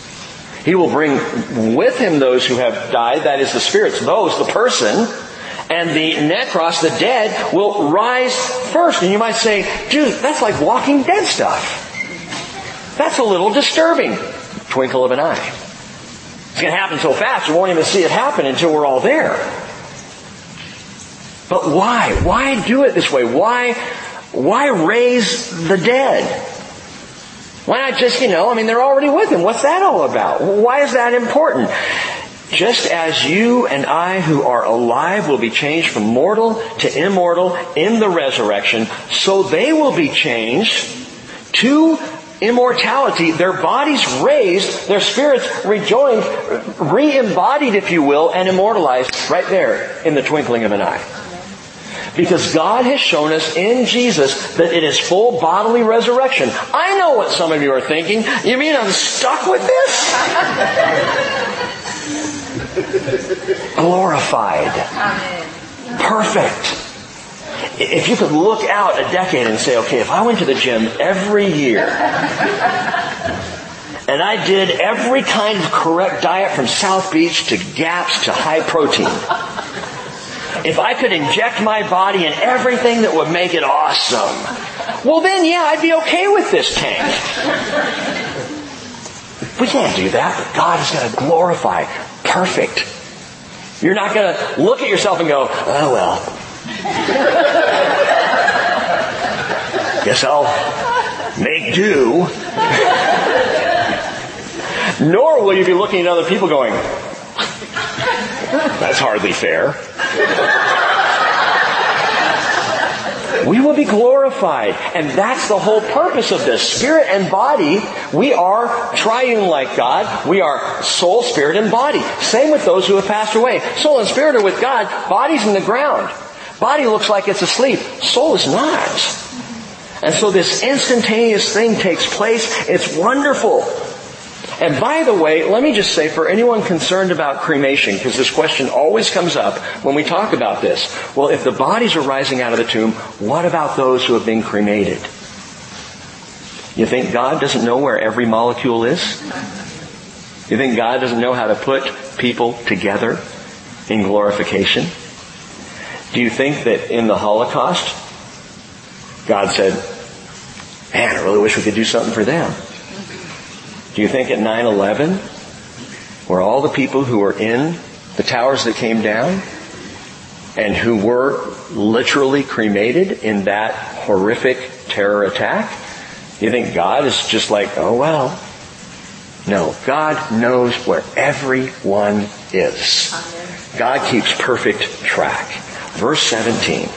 He 0.64 0.74
will 0.74 0.90
bring 0.90 1.76
with 1.76 1.99
him 1.99 2.18
those 2.18 2.47
who 2.47 2.57
have 2.57 2.90
died, 2.90 3.24
that 3.24 3.40
is 3.40 3.53
the 3.53 3.61
spirits, 3.61 4.01
those, 4.01 4.38
the 4.38 4.51
person, 4.53 5.07
and 5.70 5.90
the 5.90 6.12
necros, 6.34 6.80
the 6.80 6.97
dead, 6.99 7.55
will 7.55 7.90
rise 7.90 8.34
first. 8.72 9.03
And 9.03 9.12
you 9.12 9.18
might 9.18 9.36
say, 9.36 9.62
dude, 9.90 10.14
that's 10.14 10.42
like 10.42 10.61
walking 10.61 11.03
dead 11.03 11.26
stuff. 11.26 11.82
That's 12.97 13.18
a 13.18 13.24
little 13.24 13.53
disturbing. 13.53 14.16
Twinkle 14.70 15.05
of 15.05 15.11
an 15.11 15.20
eye. 15.20 15.74
It's 16.55 16.62
going 16.62 16.72
to 16.72 16.78
happen 16.78 17.00
so 17.00 17.12
fast 17.12 17.48
we 17.48 17.57
won't 17.57 17.72
even 17.72 17.82
see 17.82 18.05
it 18.05 18.12
happen 18.12 18.46
until 18.46 18.72
we're 18.72 18.86
all 18.86 19.00
there. 19.00 19.32
But 21.48 21.68
why? 21.68 22.14
Why 22.22 22.64
do 22.64 22.84
it 22.84 22.94
this 22.94 23.11
way? 23.11 23.24
Why, 23.24 23.72
why 24.30 24.68
raise 24.68 25.50
the 25.66 25.76
dead? 25.76 26.22
Why 27.66 27.90
not 27.90 27.98
just, 27.98 28.22
you 28.22 28.28
know, 28.28 28.52
I 28.52 28.55
mean, 28.55 28.66
they're 28.66 28.84
already 28.84 29.09
with 29.09 29.32
him. 29.32 29.42
What's 29.42 29.62
that 29.62 29.82
all 29.82 30.09
about? 30.09 30.42
Why 30.42 30.82
is 30.82 30.92
that 30.92 31.12
important? 31.12 31.70
Just 32.50 32.88
as 32.88 33.24
you 33.24 33.66
and 33.66 33.84
I 33.84 34.20
who 34.20 34.44
are 34.44 34.64
alive 34.64 35.28
will 35.28 35.38
be 35.38 35.50
changed 35.50 35.88
from 35.88 36.05
mortal 36.05 36.62
to 36.78 37.05
immortal 37.05 37.57
in 37.74 37.98
the 37.98 38.09
resurrection, 38.09 38.86
so 39.11 39.42
they 39.42 39.72
will 39.72 39.96
be 39.96 40.09
changed 40.09 40.86
to 41.55 41.98
immortality, 42.41 43.30
their 43.32 43.53
bodies 43.53 44.05
raised, 44.20 44.89
their 44.89 45.01
spirits 45.01 45.64
rejoined, 45.64 46.24
re-embodied, 46.78 47.74
if 47.74 47.91
you 47.91 48.03
will, 48.03 48.30
and 48.32 48.49
immortalized 48.49 49.11
right 49.30 49.47
there 49.49 50.03
in 50.07 50.14
the 50.14 50.22
twinkling 50.22 50.64
of 50.64 50.72
an 50.72 50.82
eye. 50.82 51.03
Because 52.16 52.55
God 52.55 52.85
has 52.85 53.01
shown 53.01 53.32
us 53.32 53.57
in 53.57 53.87
Jesus 53.87 54.57
that 54.57 54.72
it 54.72 54.85
is 54.85 54.99
full 54.99 55.41
bodily 55.41 55.82
resurrection. 55.82 56.49
I 56.72 56.97
know 56.97 57.14
what 57.14 57.32
some 57.32 57.51
of 57.51 57.61
you 57.61 57.72
are 57.72 57.80
thinking. 57.80 58.22
You 58.49 58.57
mean 58.57 58.76
I'm 58.76 58.93
stuck 58.93 59.51
with 59.51 59.66
this? 59.66 60.14
Glorified. 63.76 64.72
Perfect 66.01 66.84
if 67.79 68.09
you 68.09 68.16
could 68.16 68.33
look 68.33 68.64
out 68.64 68.99
a 68.99 69.03
decade 69.12 69.47
and 69.47 69.59
say, 69.59 69.77
okay, 69.79 70.01
if 70.01 70.11
I 70.11 70.22
went 70.22 70.39
to 70.39 70.45
the 70.45 70.55
gym 70.55 70.89
every 71.01 71.53
year 71.53 71.89
and 74.07 74.22
I 74.22 74.45
did 74.47 74.81
every 74.81 75.22
kind 75.22 75.59
of 75.59 75.64
correct 75.72 76.22
diet 76.22 76.53
from 76.53 76.66
South 76.66 77.12
Beach 77.12 77.49
to 77.49 77.57
gaps 77.57 78.25
to 78.27 78.33
high 78.33 78.61
protein, 78.61 79.09
if 80.64 80.79
I 80.79 80.95
could 80.95 81.12
inject 81.12 81.62
my 81.62 81.89
body 81.89 82.25
in 82.27 82.33
everything 82.33 83.03
that 83.03 83.14
would 83.14 83.31
make 83.31 83.55
it 83.55 83.64
awesome, 83.64 84.37
well 85.05 85.20
then 85.20 85.45
yeah, 85.45 85.64
I'd 85.66 85.83
be 85.83 85.95
okay 85.95 86.29
with 86.29 86.51
this 86.51 86.75
tank. 86.75 87.03
We 89.61 89.66
can't 89.66 89.95
do 89.97 90.11
that, 90.11 90.37
but 90.37 90.57
God 90.57 90.81
is 90.81 90.91
going 90.91 91.11
to 91.11 91.16
glorify 91.16 91.85
perfect. 92.25 92.87
You're 93.83 93.95
not 93.95 94.14
going 94.14 94.35
to 94.35 94.62
look 94.62 94.81
at 94.81 94.89
yourself 94.89 95.20
and 95.20 95.29
go, 95.29 95.49
oh 95.51 95.93
well, 95.93 96.43
Guess 100.05 100.22
I'll 100.22 100.45
make 101.43 101.74
do. 101.74 102.28
Nor 105.01 105.43
will 105.43 105.55
you 105.55 105.64
be 105.64 105.72
looking 105.72 106.01
at 106.01 106.07
other 106.07 106.28
people 106.28 106.49
going, 106.49 106.74
that's 108.80 108.99
hardly 108.99 109.32
fair. 109.32 109.74
We 113.47 113.61
will 113.61 113.74
be 113.74 113.85
glorified. 113.85 114.74
And 114.95 115.11
that's 115.11 115.49
the 115.49 115.59
whole 115.59 115.80
purpose 115.80 116.32
of 116.32 116.45
this. 116.45 116.62
Spirit 116.62 117.07
and 117.09 117.30
body, 117.30 117.80
we 118.12 118.32
are 118.32 118.95
triune 118.95 119.49
like 119.49 119.76
God. 119.76 120.26
We 120.26 120.41
are 120.41 120.82
soul, 120.82 121.22
spirit, 121.22 121.57
and 121.57 121.70
body. 121.70 122.01
Same 122.20 122.51
with 122.51 122.64
those 122.64 122.87
who 122.87 122.97
have 122.97 123.07
passed 123.07 123.35
away. 123.35 123.61
Soul 123.76 124.01
and 124.01 124.09
spirit 124.09 124.37
are 124.37 124.43
with 124.43 124.61
God. 124.61 124.89
Body's 125.09 125.47
in 125.47 125.53
the 125.53 125.61
ground. 125.61 126.11
Body 126.61 126.86
looks 126.86 127.09
like 127.09 127.28
it's 127.28 127.42
asleep. 127.42 127.78
Soul 127.78 128.34
is 128.34 128.46
not. 128.46 128.88
And 130.02 130.14
so 130.14 130.30
this 130.30 130.62
instantaneous 130.62 131.52
thing 131.52 131.76
takes 131.76 132.07
place. 132.14 132.68
It's 132.68 132.96
wonderful. 132.96 133.62
And 134.61 134.80
by 134.80 135.02
the 135.02 135.14
way, 135.14 135.48
let 135.48 135.62
me 135.62 135.72
just 135.72 135.94
say 135.94 136.09
for 136.09 136.28
anyone 136.28 136.62
concerned 136.62 137.11
about 137.11 137.40
cremation, 137.40 137.96
because 137.96 138.16
this 138.16 138.30
question 138.30 138.68
always 138.68 139.11
comes 139.11 139.34
up 139.34 139.59
when 139.84 139.94
we 139.94 140.05
talk 140.05 140.32
about 140.32 140.62
this. 140.62 140.94
Well, 141.16 141.28
if 141.28 141.42
the 141.42 141.50
bodies 141.50 141.96
are 141.96 142.02
rising 142.02 142.40
out 142.40 142.52
of 142.52 142.59
the 142.59 142.64
tomb, 142.64 142.92
what 143.18 143.46
about 143.46 143.76
those 143.76 144.05
who 144.05 144.14
have 144.14 144.24
been 144.26 144.42
cremated? 144.42 144.98
You 146.76 146.86
think 146.86 147.12
God 147.12 147.40
doesn't 147.40 147.64
know 147.64 147.78
where 147.78 147.98
every 147.98 148.26
molecule 148.26 148.84
is? 148.84 149.20
You 150.50 150.57
think 150.57 150.76
God 150.76 151.00
doesn't 151.00 151.20
know 151.20 151.32
how 151.32 151.46
to 151.46 151.55
put 151.55 151.90
people 152.18 152.52
together 152.66 153.18
in 153.88 154.02
glorification? 154.02 154.86
Do 156.14 156.20
you 156.20 156.30
think 156.30 156.62
that 156.64 156.92
in 156.92 157.08
the 157.08 157.18
Holocaust, 157.18 157.92
God 159.26 159.50
said, 159.50 159.72
man, 160.94 161.16
I 161.16 161.20
really 161.24 161.40
wish 161.40 161.56
we 161.56 161.64
could 161.64 161.74
do 161.74 161.84
something 161.84 162.14
for 162.14 162.24
them? 162.24 162.52
Do 163.96 164.02
you 164.02 164.06
think 164.06 164.30
at 164.30 164.38
9-11, 164.38 165.16
where 166.28 166.40
all 166.40 166.62
the 166.62 166.68
people 166.68 167.02
who 167.02 167.18
were 167.18 167.32
in 167.36 167.76
the 168.16 168.22
towers 168.22 168.62
that 168.62 168.76
came 168.76 169.02
down 169.02 169.42
and 170.56 170.76
who 170.76 171.04
were 171.04 171.52
literally 171.72 172.44
cremated 172.44 173.24
in 173.24 173.46
that 173.46 173.74
horrific 173.74 174.70
terror 174.86 175.24
attack, 175.24 175.68
you 176.40 176.48
think 176.52 176.76
God 176.76 177.06
is 177.06 177.26
just 177.26 177.50
like, 177.50 177.76
oh 177.76 177.96
well. 177.96 178.40
No, 179.48 179.74
God 179.84 180.32
knows 180.32 180.76
where 180.86 181.02
everyone 181.16 182.28
is. 182.52 183.10
God 183.76 184.08
keeps 184.08 184.32
perfect 184.40 184.82
track. 185.02 185.74
Verse 185.95 186.22
17 186.22 186.88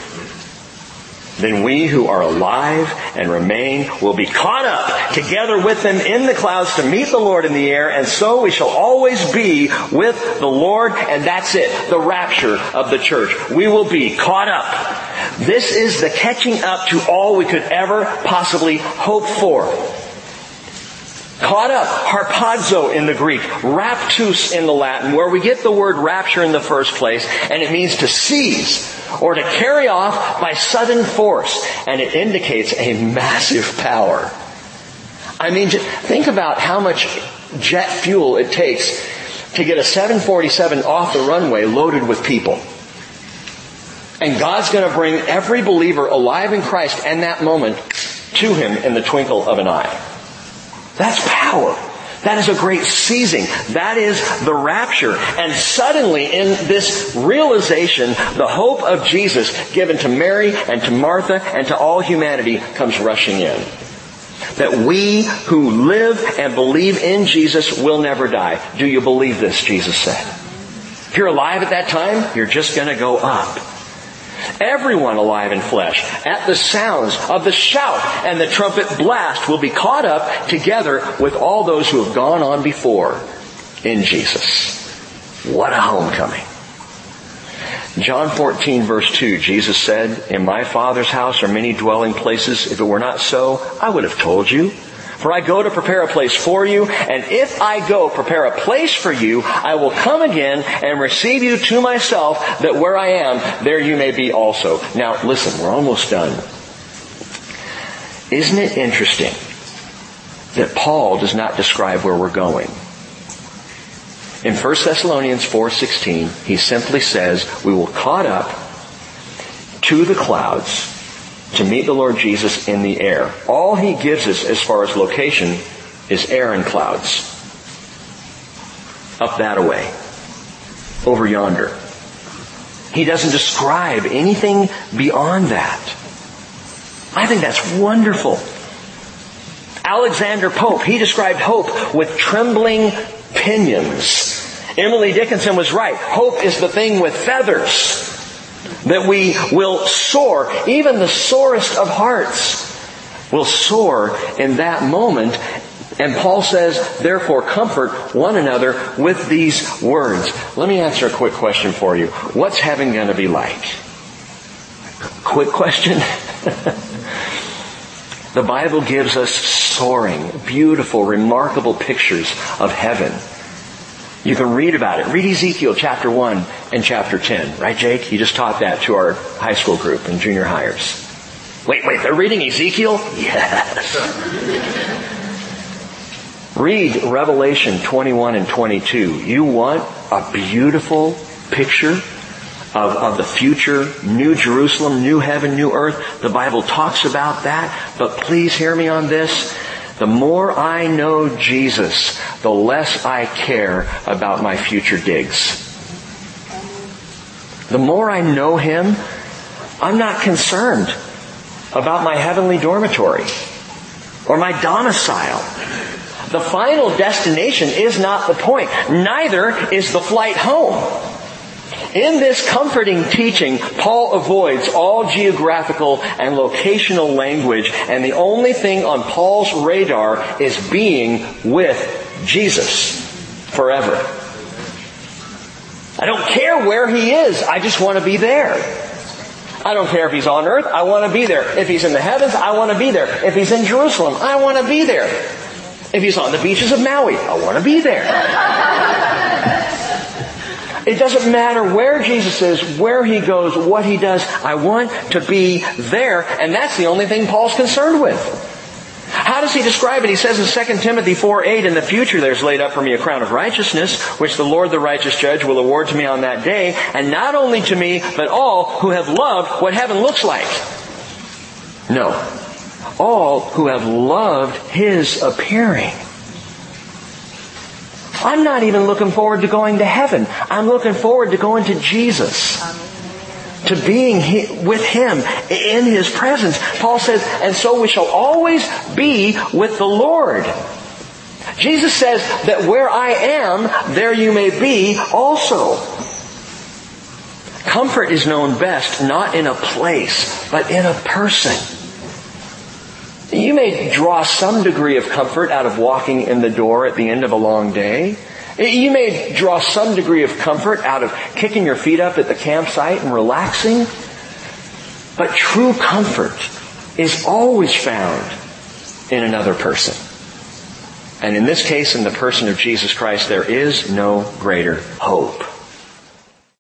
then 1.38 1.62
we 1.64 1.86
who 1.86 2.08
are 2.08 2.22
alive 2.22 2.92
and 3.16 3.30
remain 3.30 3.90
will 4.02 4.16
be 4.16 4.26
caught 4.26 4.66
up 4.66 5.14
together 5.14 5.64
with 5.64 5.84
them 5.84 5.98
in 5.98 6.26
the 6.26 6.34
clouds 6.34 6.76
to 6.76 6.84
meet 6.84 7.10
the 7.10 7.20
Lord 7.20 7.46
in 7.46 7.54
the 7.54 7.70
air, 7.70 7.92
and 7.92 8.08
so 8.08 8.42
we 8.42 8.52
shall 8.52 8.70
always 8.70 9.32
be 9.32 9.70
with 9.92 10.40
the 10.40 10.48
Lord, 10.48 10.94
and 10.94 11.24
that's 11.24 11.54
it, 11.56 11.90
the 11.90 12.00
rapture 12.00 12.58
of 12.58 12.90
the 12.90 12.98
church. 12.98 13.50
We 13.52 13.68
will 13.68 13.88
be 13.88 14.16
caught 14.16 14.48
up. 14.48 14.66
This 15.38 15.76
is 15.76 16.02
the 16.02 16.10
catching 16.10 16.64
up 16.64 16.88
to 16.88 17.02
all 17.08 17.38
we 17.38 17.46
could 17.46 17.62
ever 17.62 18.06
possibly 18.24 18.78
hope 18.78 19.28
for. 19.28 19.66
Caught 21.40 21.70
up, 21.70 21.88
harpazo 21.88 22.96
in 22.96 23.06
the 23.06 23.14
Greek, 23.14 23.42
raptus 23.42 24.58
in 24.58 24.66
the 24.66 24.74
Latin, 24.74 25.14
where 25.14 25.30
we 25.30 25.40
get 25.40 25.62
the 25.62 25.72
word 25.72 25.98
rapture 25.98 26.44
in 26.44 26.52
the 26.52 26.60
first 26.60 26.96
place, 26.96 27.28
and 27.52 27.62
it 27.62 27.72
means 27.72 27.98
to 27.98 28.08
seize 28.08 29.00
or 29.22 29.36
to 29.36 29.44
carry 29.44 29.88
off 29.88 30.42
by 30.42 30.54
sudden 30.54 31.06
force, 31.06 31.64
and 31.86 32.02
it 32.02 32.16
indicates 32.16 32.74
a 32.74 33.14
massive 33.14 33.78
power. 33.78 34.32
I 35.40 35.52
mean, 35.52 35.70
think 35.70 36.26
about 36.26 36.58
how 36.58 36.80
much 36.80 37.08
jet 37.60 37.88
fuel 38.02 38.38
it 38.38 38.52
takes 38.52 39.06
to 39.54 39.64
get 39.64 39.78
a 39.78 39.84
747 39.84 40.80
off 40.80 41.14
the 41.14 41.20
runway 41.20 41.66
loaded 41.66 42.08
with 42.08 42.24
people. 42.24 42.60
And 44.20 44.40
God's 44.40 44.72
going 44.72 44.90
to 44.90 44.96
bring 44.96 45.14
every 45.14 45.62
believer 45.62 46.08
alive 46.08 46.54
in 46.54 46.64
Christ 46.64 47.06
and 47.06 47.22
that 47.22 47.44
moment 47.44 47.78
to 47.78 48.56
Him 48.56 48.76
in 48.84 48.96
the 48.96 49.04
twinkle 49.04 49.48
of 49.48 49.60
an 49.60 49.68
eye. 49.68 50.17
That's 50.98 51.22
power. 51.26 51.76
That 52.24 52.40
is 52.40 52.50
a 52.50 52.60
great 52.60 52.84
seizing. 52.84 53.46
That 53.74 53.98
is 53.98 54.20
the 54.44 54.54
rapture. 54.54 55.16
And 55.16 55.54
suddenly 55.54 56.26
in 56.26 56.48
this 56.68 57.16
realization, 57.16 58.10
the 58.36 58.48
hope 58.48 58.82
of 58.82 59.06
Jesus 59.06 59.72
given 59.72 59.98
to 60.00 60.10
Mary 60.10 60.56
and 60.56 60.82
to 60.82 60.92
Martha 60.92 61.42
and 61.42 61.68
to 61.68 61.78
all 61.78 62.02
humanity 62.02 62.58
comes 62.58 63.00
rushing 63.00 63.40
in. 63.40 63.64
That 64.56 64.86
we 64.86 65.24
who 65.46 65.88
live 65.88 66.22
and 66.40 66.56
believe 66.56 66.98
in 66.98 67.28
Jesus 67.28 67.80
will 67.80 68.00
never 68.00 68.28
die. 68.28 68.60
Do 68.78 68.88
you 68.88 69.02
believe 69.02 69.40
this? 69.40 69.64
Jesus 69.64 69.96
said. 69.96 70.20
If 70.20 71.16
you're 71.16 71.28
alive 71.28 71.62
at 71.62 71.70
that 71.70 71.88
time, 71.88 72.36
you're 72.36 72.48
just 72.48 72.76
gonna 72.76 72.98
go 72.98 73.18
up. 73.18 73.77
Everyone 74.60 75.18
alive 75.18 75.52
in 75.52 75.62
flesh, 75.62 76.04
at 76.26 76.46
the 76.48 76.56
sounds 76.56 77.16
of 77.30 77.44
the 77.44 77.52
shout 77.52 78.04
and 78.26 78.40
the 78.40 78.48
trumpet 78.48 78.98
blast, 78.98 79.48
will 79.48 79.58
be 79.58 79.70
caught 79.70 80.06
up 80.06 80.48
together 80.48 81.16
with 81.20 81.36
all 81.36 81.64
those 81.64 81.90
who 81.90 82.04
have 82.04 82.16
gone 82.16 82.42
on 82.42 82.64
before 82.64 83.22
in 83.84 84.04
Jesus. 84.04 84.86
What 85.46 85.74
a 85.74 85.80
homecoming. 85.80 86.44
John 88.00 88.30
14 88.30 88.84
verse 88.84 89.12
2, 89.12 89.40
Jesus 89.40 89.78
said, 89.78 90.32
In 90.32 90.46
my 90.46 90.64
Father's 90.64 91.10
house 91.10 91.42
are 91.42 91.48
many 91.48 91.74
dwelling 91.74 92.14
places. 92.14 92.72
If 92.72 92.80
it 92.80 92.84
were 92.84 93.00
not 93.00 93.20
so, 93.20 93.58
I 93.82 93.90
would 93.90 94.04
have 94.04 94.20
told 94.20 94.52
you. 94.52 94.72
For 95.18 95.34
I 95.34 95.42
go 95.42 95.64
to 95.64 95.72
prepare 95.72 96.04
a 96.04 96.08
place 96.08 96.36
for 96.36 96.64
you, 96.64 96.86
and 96.86 97.24
if 97.32 97.60
I 97.60 97.88
go 97.88 98.08
prepare 98.08 98.46
a 98.46 98.60
place 98.60 98.94
for 98.94 99.12
you, 99.12 99.42
I 99.44 99.74
will 99.74 99.90
come 99.90 100.22
again 100.22 100.62
and 100.62 101.00
receive 101.00 101.42
you 101.42 101.58
to 101.58 101.82
myself, 101.82 102.38
that 102.60 102.76
where 102.76 102.96
I 102.96 103.08
am, 103.08 103.64
there 103.64 103.80
you 103.80 103.98
may 103.98 104.12
be 104.12 104.32
also. 104.32 104.80
Now 104.96 105.26
listen, 105.26 105.60
we're 105.60 105.72
almost 105.72 106.12
done. 106.12 106.38
Isn't 108.30 108.60
it 108.60 108.78
interesting 108.78 109.34
that 110.54 110.76
Paul 110.76 111.18
does 111.18 111.34
not 111.34 111.58
describe 111.58 112.04
where 112.04 112.16
we're 112.16 112.30
going? 112.30 112.68
In 114.44 114.54
1 114.54 114.86
Thessalonians 114.86 115.44
4:16, 115.44 116.30
he 116.46 116.58
simply 116.58 117.00
says, 117.00 117.48
"We 117.64 117.74
will 117.74 117.88
caught 117.88 118.28
up 118.28 118.52
to 119.82 120.06
the 120.06 120.14
clouds 120.14 120.97
to 121.58 121.64
meet 121.64 121.86
the 121.86 121.94
Lord 121.94 122.18
Jesus 122.18 122.68
in 122.68 122.82
the 122.82 123.00
air. 123.00 123.34
All 123.48 123.76
he 123.76 123.96
gives 123.96 124.28
us 124.28 124.46
as 124.46 124.62
far 124.62 124.84
as 124.84 124.96
location 124.96 125.60
is 126.10 126.30
air 126.30 126.54
and 126.54 126.66
clouds. 126.66 127.34
Up 129.20 129.38
that 129.38 129.60
way. 129.60 129.92
Over 131.06 131.28
yonder. 131.28 131.78
He 132.94 133.04
doesn't 133.06 133.32
describe 133.32 134.06
anything 134.06 134.70
beyond 134.96 135.48
that. 135.48 135.82
I 137.16 137.26
think 137.26 137.42
that's 137.42 137.74
wonderful. 137.74 138.40
Alexander 139.84 140.50
Pope, 140.50 140.84
he 140.84 140.98
described 140.98 141.40
hope 141.40 141.96
with 141.96 142.18
trembling 142.18 142.92
pinions. 143.34 144.44
Emily 144.78 145.14
Dickinson 145.14 145.56
was 145.56 145.72
right. 145.72 145.96
Hope 145.96 146.44
is 146.44 146.60
the 146.60 146.68
thing 146.68 147.00
with 147.00 147.16
feathers. 147.16 148.17
That 148.86 149.08
we 149.08 149.36
will 149.52 149.86
soar, 149.86 150.52
even 150.68 151.00
the 151.00 151.08
sorest 151.08 151.78
of 151.78 151.90
hearts 151.90 152.76
will 153.32 153.46
soar 153.46 154.18
in 154.40 154.58
that 154.58 154.84
moment. 154.84 155.38
And 156.00 156.16
Paul 156.16 156.44
says, 156.44 157.00
therefore 157.00 157.42
comfort 157.42 158.14
one 158.14 158.36
another 158.38 158.74
with 158.98 159.28
these 159.30 159.82
words. 159.82 160.32
Let 160.56 160.70
me 160.70 160.80
answer 160.80 161.08
a 161.08 161.12
quick 161.12 161.34
question 161.34 161.72
for 161.72 161.98
you. 161.98 162.08
What's 162.08 162.60
heaven 162.60 162.94
gonna 162.94 163.16
be 163.16 163.28
like? 163.28 163.76
Quick 165.24 165.50
question. 165.50 165.98
the 168.34 168.44
Bible 168.44 168.82
gives 168.82 169.18
us 169.18 169.32
soaring, 169.32 170.32
beautiful, 170.46 171.06
remarkable 171.06 171.74
pictures 171.74 172.32
of 172.60 172.72
heaven. 172.72 173.12
You 174.28 174.36
can 174.36 174.52
read 174.52 174.76
about 174.76 175.00
it. 175.00 175.08
Read 175.08 175.24
Ezekiel 175.24 175.74
chapter 175.74 176.12
1 176.12 176.44
and 176.74 176.84
chapter 176.84 177.18
10. 177.18 177.62
Right, 177.62 177.78
Jake? 177.78 178.12
You 178.12 178.18
just 178.18 178.36
taught 178.36 178.60
that 178.60 178.82
to 178.82 178.96
our 178.96 179.14
high 179.14 179.54
school 179.54 179.78
group 179.78 180.06
and 180.10 180.20
junior 180.20 180.44
hires. 180.44 181.02
Wait, 181.66 181.86
wait, 181.86 182.04
they're 182.04 182.14
reading 182.14 182.44
Ezekiel? 182.44 182.96
Yes. 183.16 183.96
Read 186.58 187.04
Revelation 187.06 187.80
21 187.80 188.36
and 188.36 188.46
22. 188.50 189.22
You 189.22 189.46
want 189.46 189.84
a 190.12 190.30
beautiful 190.34 191.16
picture 191.50 191.94
of, 191.94 192.98
of 192.98 193.16
the 193.16 193.24
future, 193.24 193.90
new 194.04 194.36
Jerusalem, 194.36 195.04
new 195.04 195.20
heaven, 195.22 195.56
new 195.56 195.72
earth. 195.72 196.22
The 196.22 196.28
Bible 196.28 196.64
talks 196.64 197.06
about 197.06 197.44
that, 197.46 197.96
but 197.98 198.18
please 198.18 198.54
hear 198.54 198.76
me 198.76 198.90
on 198.90 199.08
this. 199.08 199.58
The 200.00 200.08
more 200.08 200.52
I 200.52 200.88
know 200.88 201.36
Jesus, 201.38 202.20
the 202.42 202.52
less 202.52 203.04
I 203.06 203.26
care 203.26 203.88
about 204.06 204.44
my 204.44 204.56
future 204.56 205.00
digs. 205.00 205.64
The 207.70 207.80
more 207.80 208.10
I 208.10 208.22
know 208.22 208.58
Him, 208.58 208.96
I'm 209.82 209.98
not 209.98 210.22
concerned 210.22 210.94
about 211.74 212.04
my 212.04 212.16
heavenly 212.16 212.58
dormitory 212.58 213.26
or 214.28 214.38
my 214.38 214.60
domicile. 214.62 215.40
The 216.30 216.42
final 216.42 216.96
destination 216.98 217.70
is 217.70 218.00
not 218.00 218.28
the 218.28 218.34
point. 218.34 218.70
Neither 218.90 219.50
is 219.74 219.94
the 219.94 220.02
flight 220.02 220.38
home. 220.38 221.17
In 221.94 222.20
this 222.20 222.48
comforting 222.50 223.04
teaching, 223.06 223.58
Paul 223.58 224.14
avoids 224.14 224.68
all 224.70 225.10
geographical 225.10 226.02
and 226.02 226.36
locational 226.36 227.16
language, 227.16 227.72
and 227.72 228.04
the 228.04 228.14
only 228.14 228.54
thing 228.54 228.84
on 228.84 229.04
Paul's 229.04 229.54
radar 229.54 230.42
is 230.42 230.70
being 230.70 231.26
with 231.44 232.22
Jesus 232.26 233.00
forever. 233.52 233.96
I 236.00 236.06
don't 236.06 236.28
care 236.28 236.68
where 236.68 236.88
he 236.88 237.14
is, 237.14 237.42
I 237.42 237.60
just 237.60 237.80
want 237.82 237.98
to 237.98 238.04
be 238.06 238.18
there. 238.18 238.54
I 239.66 239.74
don't 239.74 239.88
care 239.88 240.06
if 240.08 240.14
he's 240.14 240.28
on 240.28 240.46
earth, 240.46 240.66
I 240.66 240.84
want 240.84 241.06
to 241.06 241.12
be 241.12 241.26
there. 241.26 241.58
If 241.58 241.68
he's 241.68 241.84
in 241.84 241.94
the 241.94 242.02
heavens, 242.02 242.36
I 242.36 242.58
want 242.58 242.72
to 242.72 242.78
be 242.78 242.92
there. 242.92 243.26
If 243.26 243.34
he's 243.34 243.52
in 243.52 243.66
Jerusalem, 243.66 244.16
I 244.16 244.42
want 244.42 244.58
to 244.58 244.68
be 244.68 244.86
there. 244.86 245.08
If 245.94 246.04
he's 246.04 246.18
on 246.18 246.32
the 246.32 246.38
beaches 246.38 246.72
of 246.72 246.82
Maui, 246.82 247.16
I 247.16 247.42
want 247.42 247.58
to 247.58 247.64
be 247.64 247.80
there. 247.80 248.04
It 250.88 251.00
doesn't 251.00 251.30
matter 251.30 251.62
where 251.76 252.02
Jesus 252.02 252.42
is, 252.42 252.80
where 252.80 253.04
he 253.04 253.20
goes, 253.20 253.58
what 253.58 253.84
he 253.84 253.98
does. 253.98 254.26
I 254.42 254.56
want 254.56 254.90
to 255.12 255.20
be 255.20 255.66
there, 255.78 256.22
and 256.22 256.54
that's 256.54 256.78
the 256.78 256.86
only 256.86 257.06
thing 257.08 257.28
Paul's 257.28 257.56
concerned 257.56 258.02
with. 258.02 258.18
How 259.10 259.42
does 259.42 259.54
he 259.54 259.64
describe 259.64 260.06
it? 260.06 260.10
He 260.10 260.16
says 260.16 260.40
in 260.40 260.66
2 260.66 260.82
Timothy 260.82 261.14
4, 261.14 261.44
8, 261.44 261.66
in 261.66 261.74
the 261.74 261.82
future 261.82 262.22
there's 262.22 262.42
laid 262.42 262.62
up 262.62 262.72
for 262.72 262.82
me 262.82 262.94
a 262.94 262.98
crown 262.98 263.22
of 263.22 263.34
righteousness, 263.34 264.02
which 264.18 264.38
the 264.38 264.46
Lord 264.46 264.72
the 264.72 264.80
righteous 264.80 265.20
judge 265.20 265.44
will 265.44 265.60
award 265.60 265.90
to 265.90 265.96
me 265.96 266.06
on 266.06 266.22
that 266.22 266.46
day, 266.46 266.74
and 266.94 267.12
not 267.12 267.36
only 267.36 267.60
to 267.64 267.76
me, 267.76 268.02
but 268.16 268.30
all 268.30 268.80
who 268.80 268.92
have 268.92 269.10
loved 269.10 269.62
what 269.62 269.74
heaven 269.74 269.98
looks 269.98 270.24
like. 270.24 270.48
No. 271.90 272.12
All 272.98 273.42
who 273.42 273.68
have 273.68 273.86
loved 273.86 274.56
his 274.70 275.22
appearing. 275.22 275.92
I'm 278.28 278.44
not 278.44 278.64
even 278.64 278.88
looking 278.88 279.12
forward 279.12 279.40
to 279.42 279.48
going 279.48 279.78
to 279.78 279.86
heaven. 279.86 280.28
I'm 280.50 280.68
looking 280.68 280.94
forward 280.94 281.32
to 281.32 281.38
going 281.38 281.64
to 281.64 281.80
Jesus. 281.80 282.60
To 283.68 283.76
being 283.88 284.66
with 284.66 284.86
Him 284.86 285.20
in 285.50 285.86
His 285.86 286.10
presence. 286.10 286.60
Paul 286.80 287.00
says, 287.00 287.24
and 287.42 287.56
so 287.56 287.82
we 287.82 287.88
shall 287.88 288.08
always 288.08 288.68
be 288.96 289.38
with 289.54 289.78
the 289.78 289.88
Lord. 289.88 290.46
Jesus 291.58 291.94
says 291.94 292.20
that 292.48 292.68
where 292.68 292.90
I 292.90 293.12
am, 293.12 293.64
there 293.96 294.12
you 294.12 294.34
may 294.34 294.50
be 294.50 295.00
also. 295.14 295.78
Comfort 297.64 298.12
is 298.12 298.28
known 298.28 298.60
best 298.60 299.02
not 299.02 299.36
in 299.36 299.48
a 299.48 299.54
place, 299.54 300.52
but 300.52 300.70
in 300.70 300.86
a 300.86 300.94
person. 300.94 301.77
You 303.32 303.54
may 303.54 303.92
draw 303.94 304.24
some 304.24 304.64
degree 304.64 304.98
of 304.98 305.10
comfort 305.10 305.52
out 305.52 305.66
of 305.66 305.78
walking 305.78 306.22
in 306.22 306.42
the 306.42 306.50
door 306.50 306.86
at 306.86 306.96
the 306.96 307.10
end 307.10 307.24
of 307.24 307.32
a 307.32 307.36
long 307.36 307.74
day. 307.74 308.16
You 308.58 308.92
may 308.92 309.34
draw 309.34 309.60
some 309.60 309.96
degree 309.96 310.24
of 310.24 310.38
comfort 310.38 310.80
out 310.80 311.04
of 311.04 311.14
kicking 311.36 311.66
your 311.66 311.76
feet 311.76 312.00
up 312.00 312.18
at 312.18 312.28
the 312.28 312.36
campsite 312.36 313.02
and 313.04 313.14
relaxing. 313.14 313.86
But 315.18 315.36
true 315.36 315.74
comfort 315.74 316.40
is 316.98 317.26
always 317.26 317.76
found 317.76 318.24
in 319.12 319.24
another 319.24 319.54
person. 319.54 319.96
And 321.22 321.36
in 321.36 321.46
this 321.46 321.68
case, 321.68 321.96
in 321.96 322.04
the 322.04 322.12
person 322.12 322.48
of 322.48 322.58
Jesus 322.58 322.94
Christ, 322.94 323.28
there 323.28 323.44
is 323.44 323.92
no 323.92 324.32
greater 324.40 324.76
hope. 325.00 325.44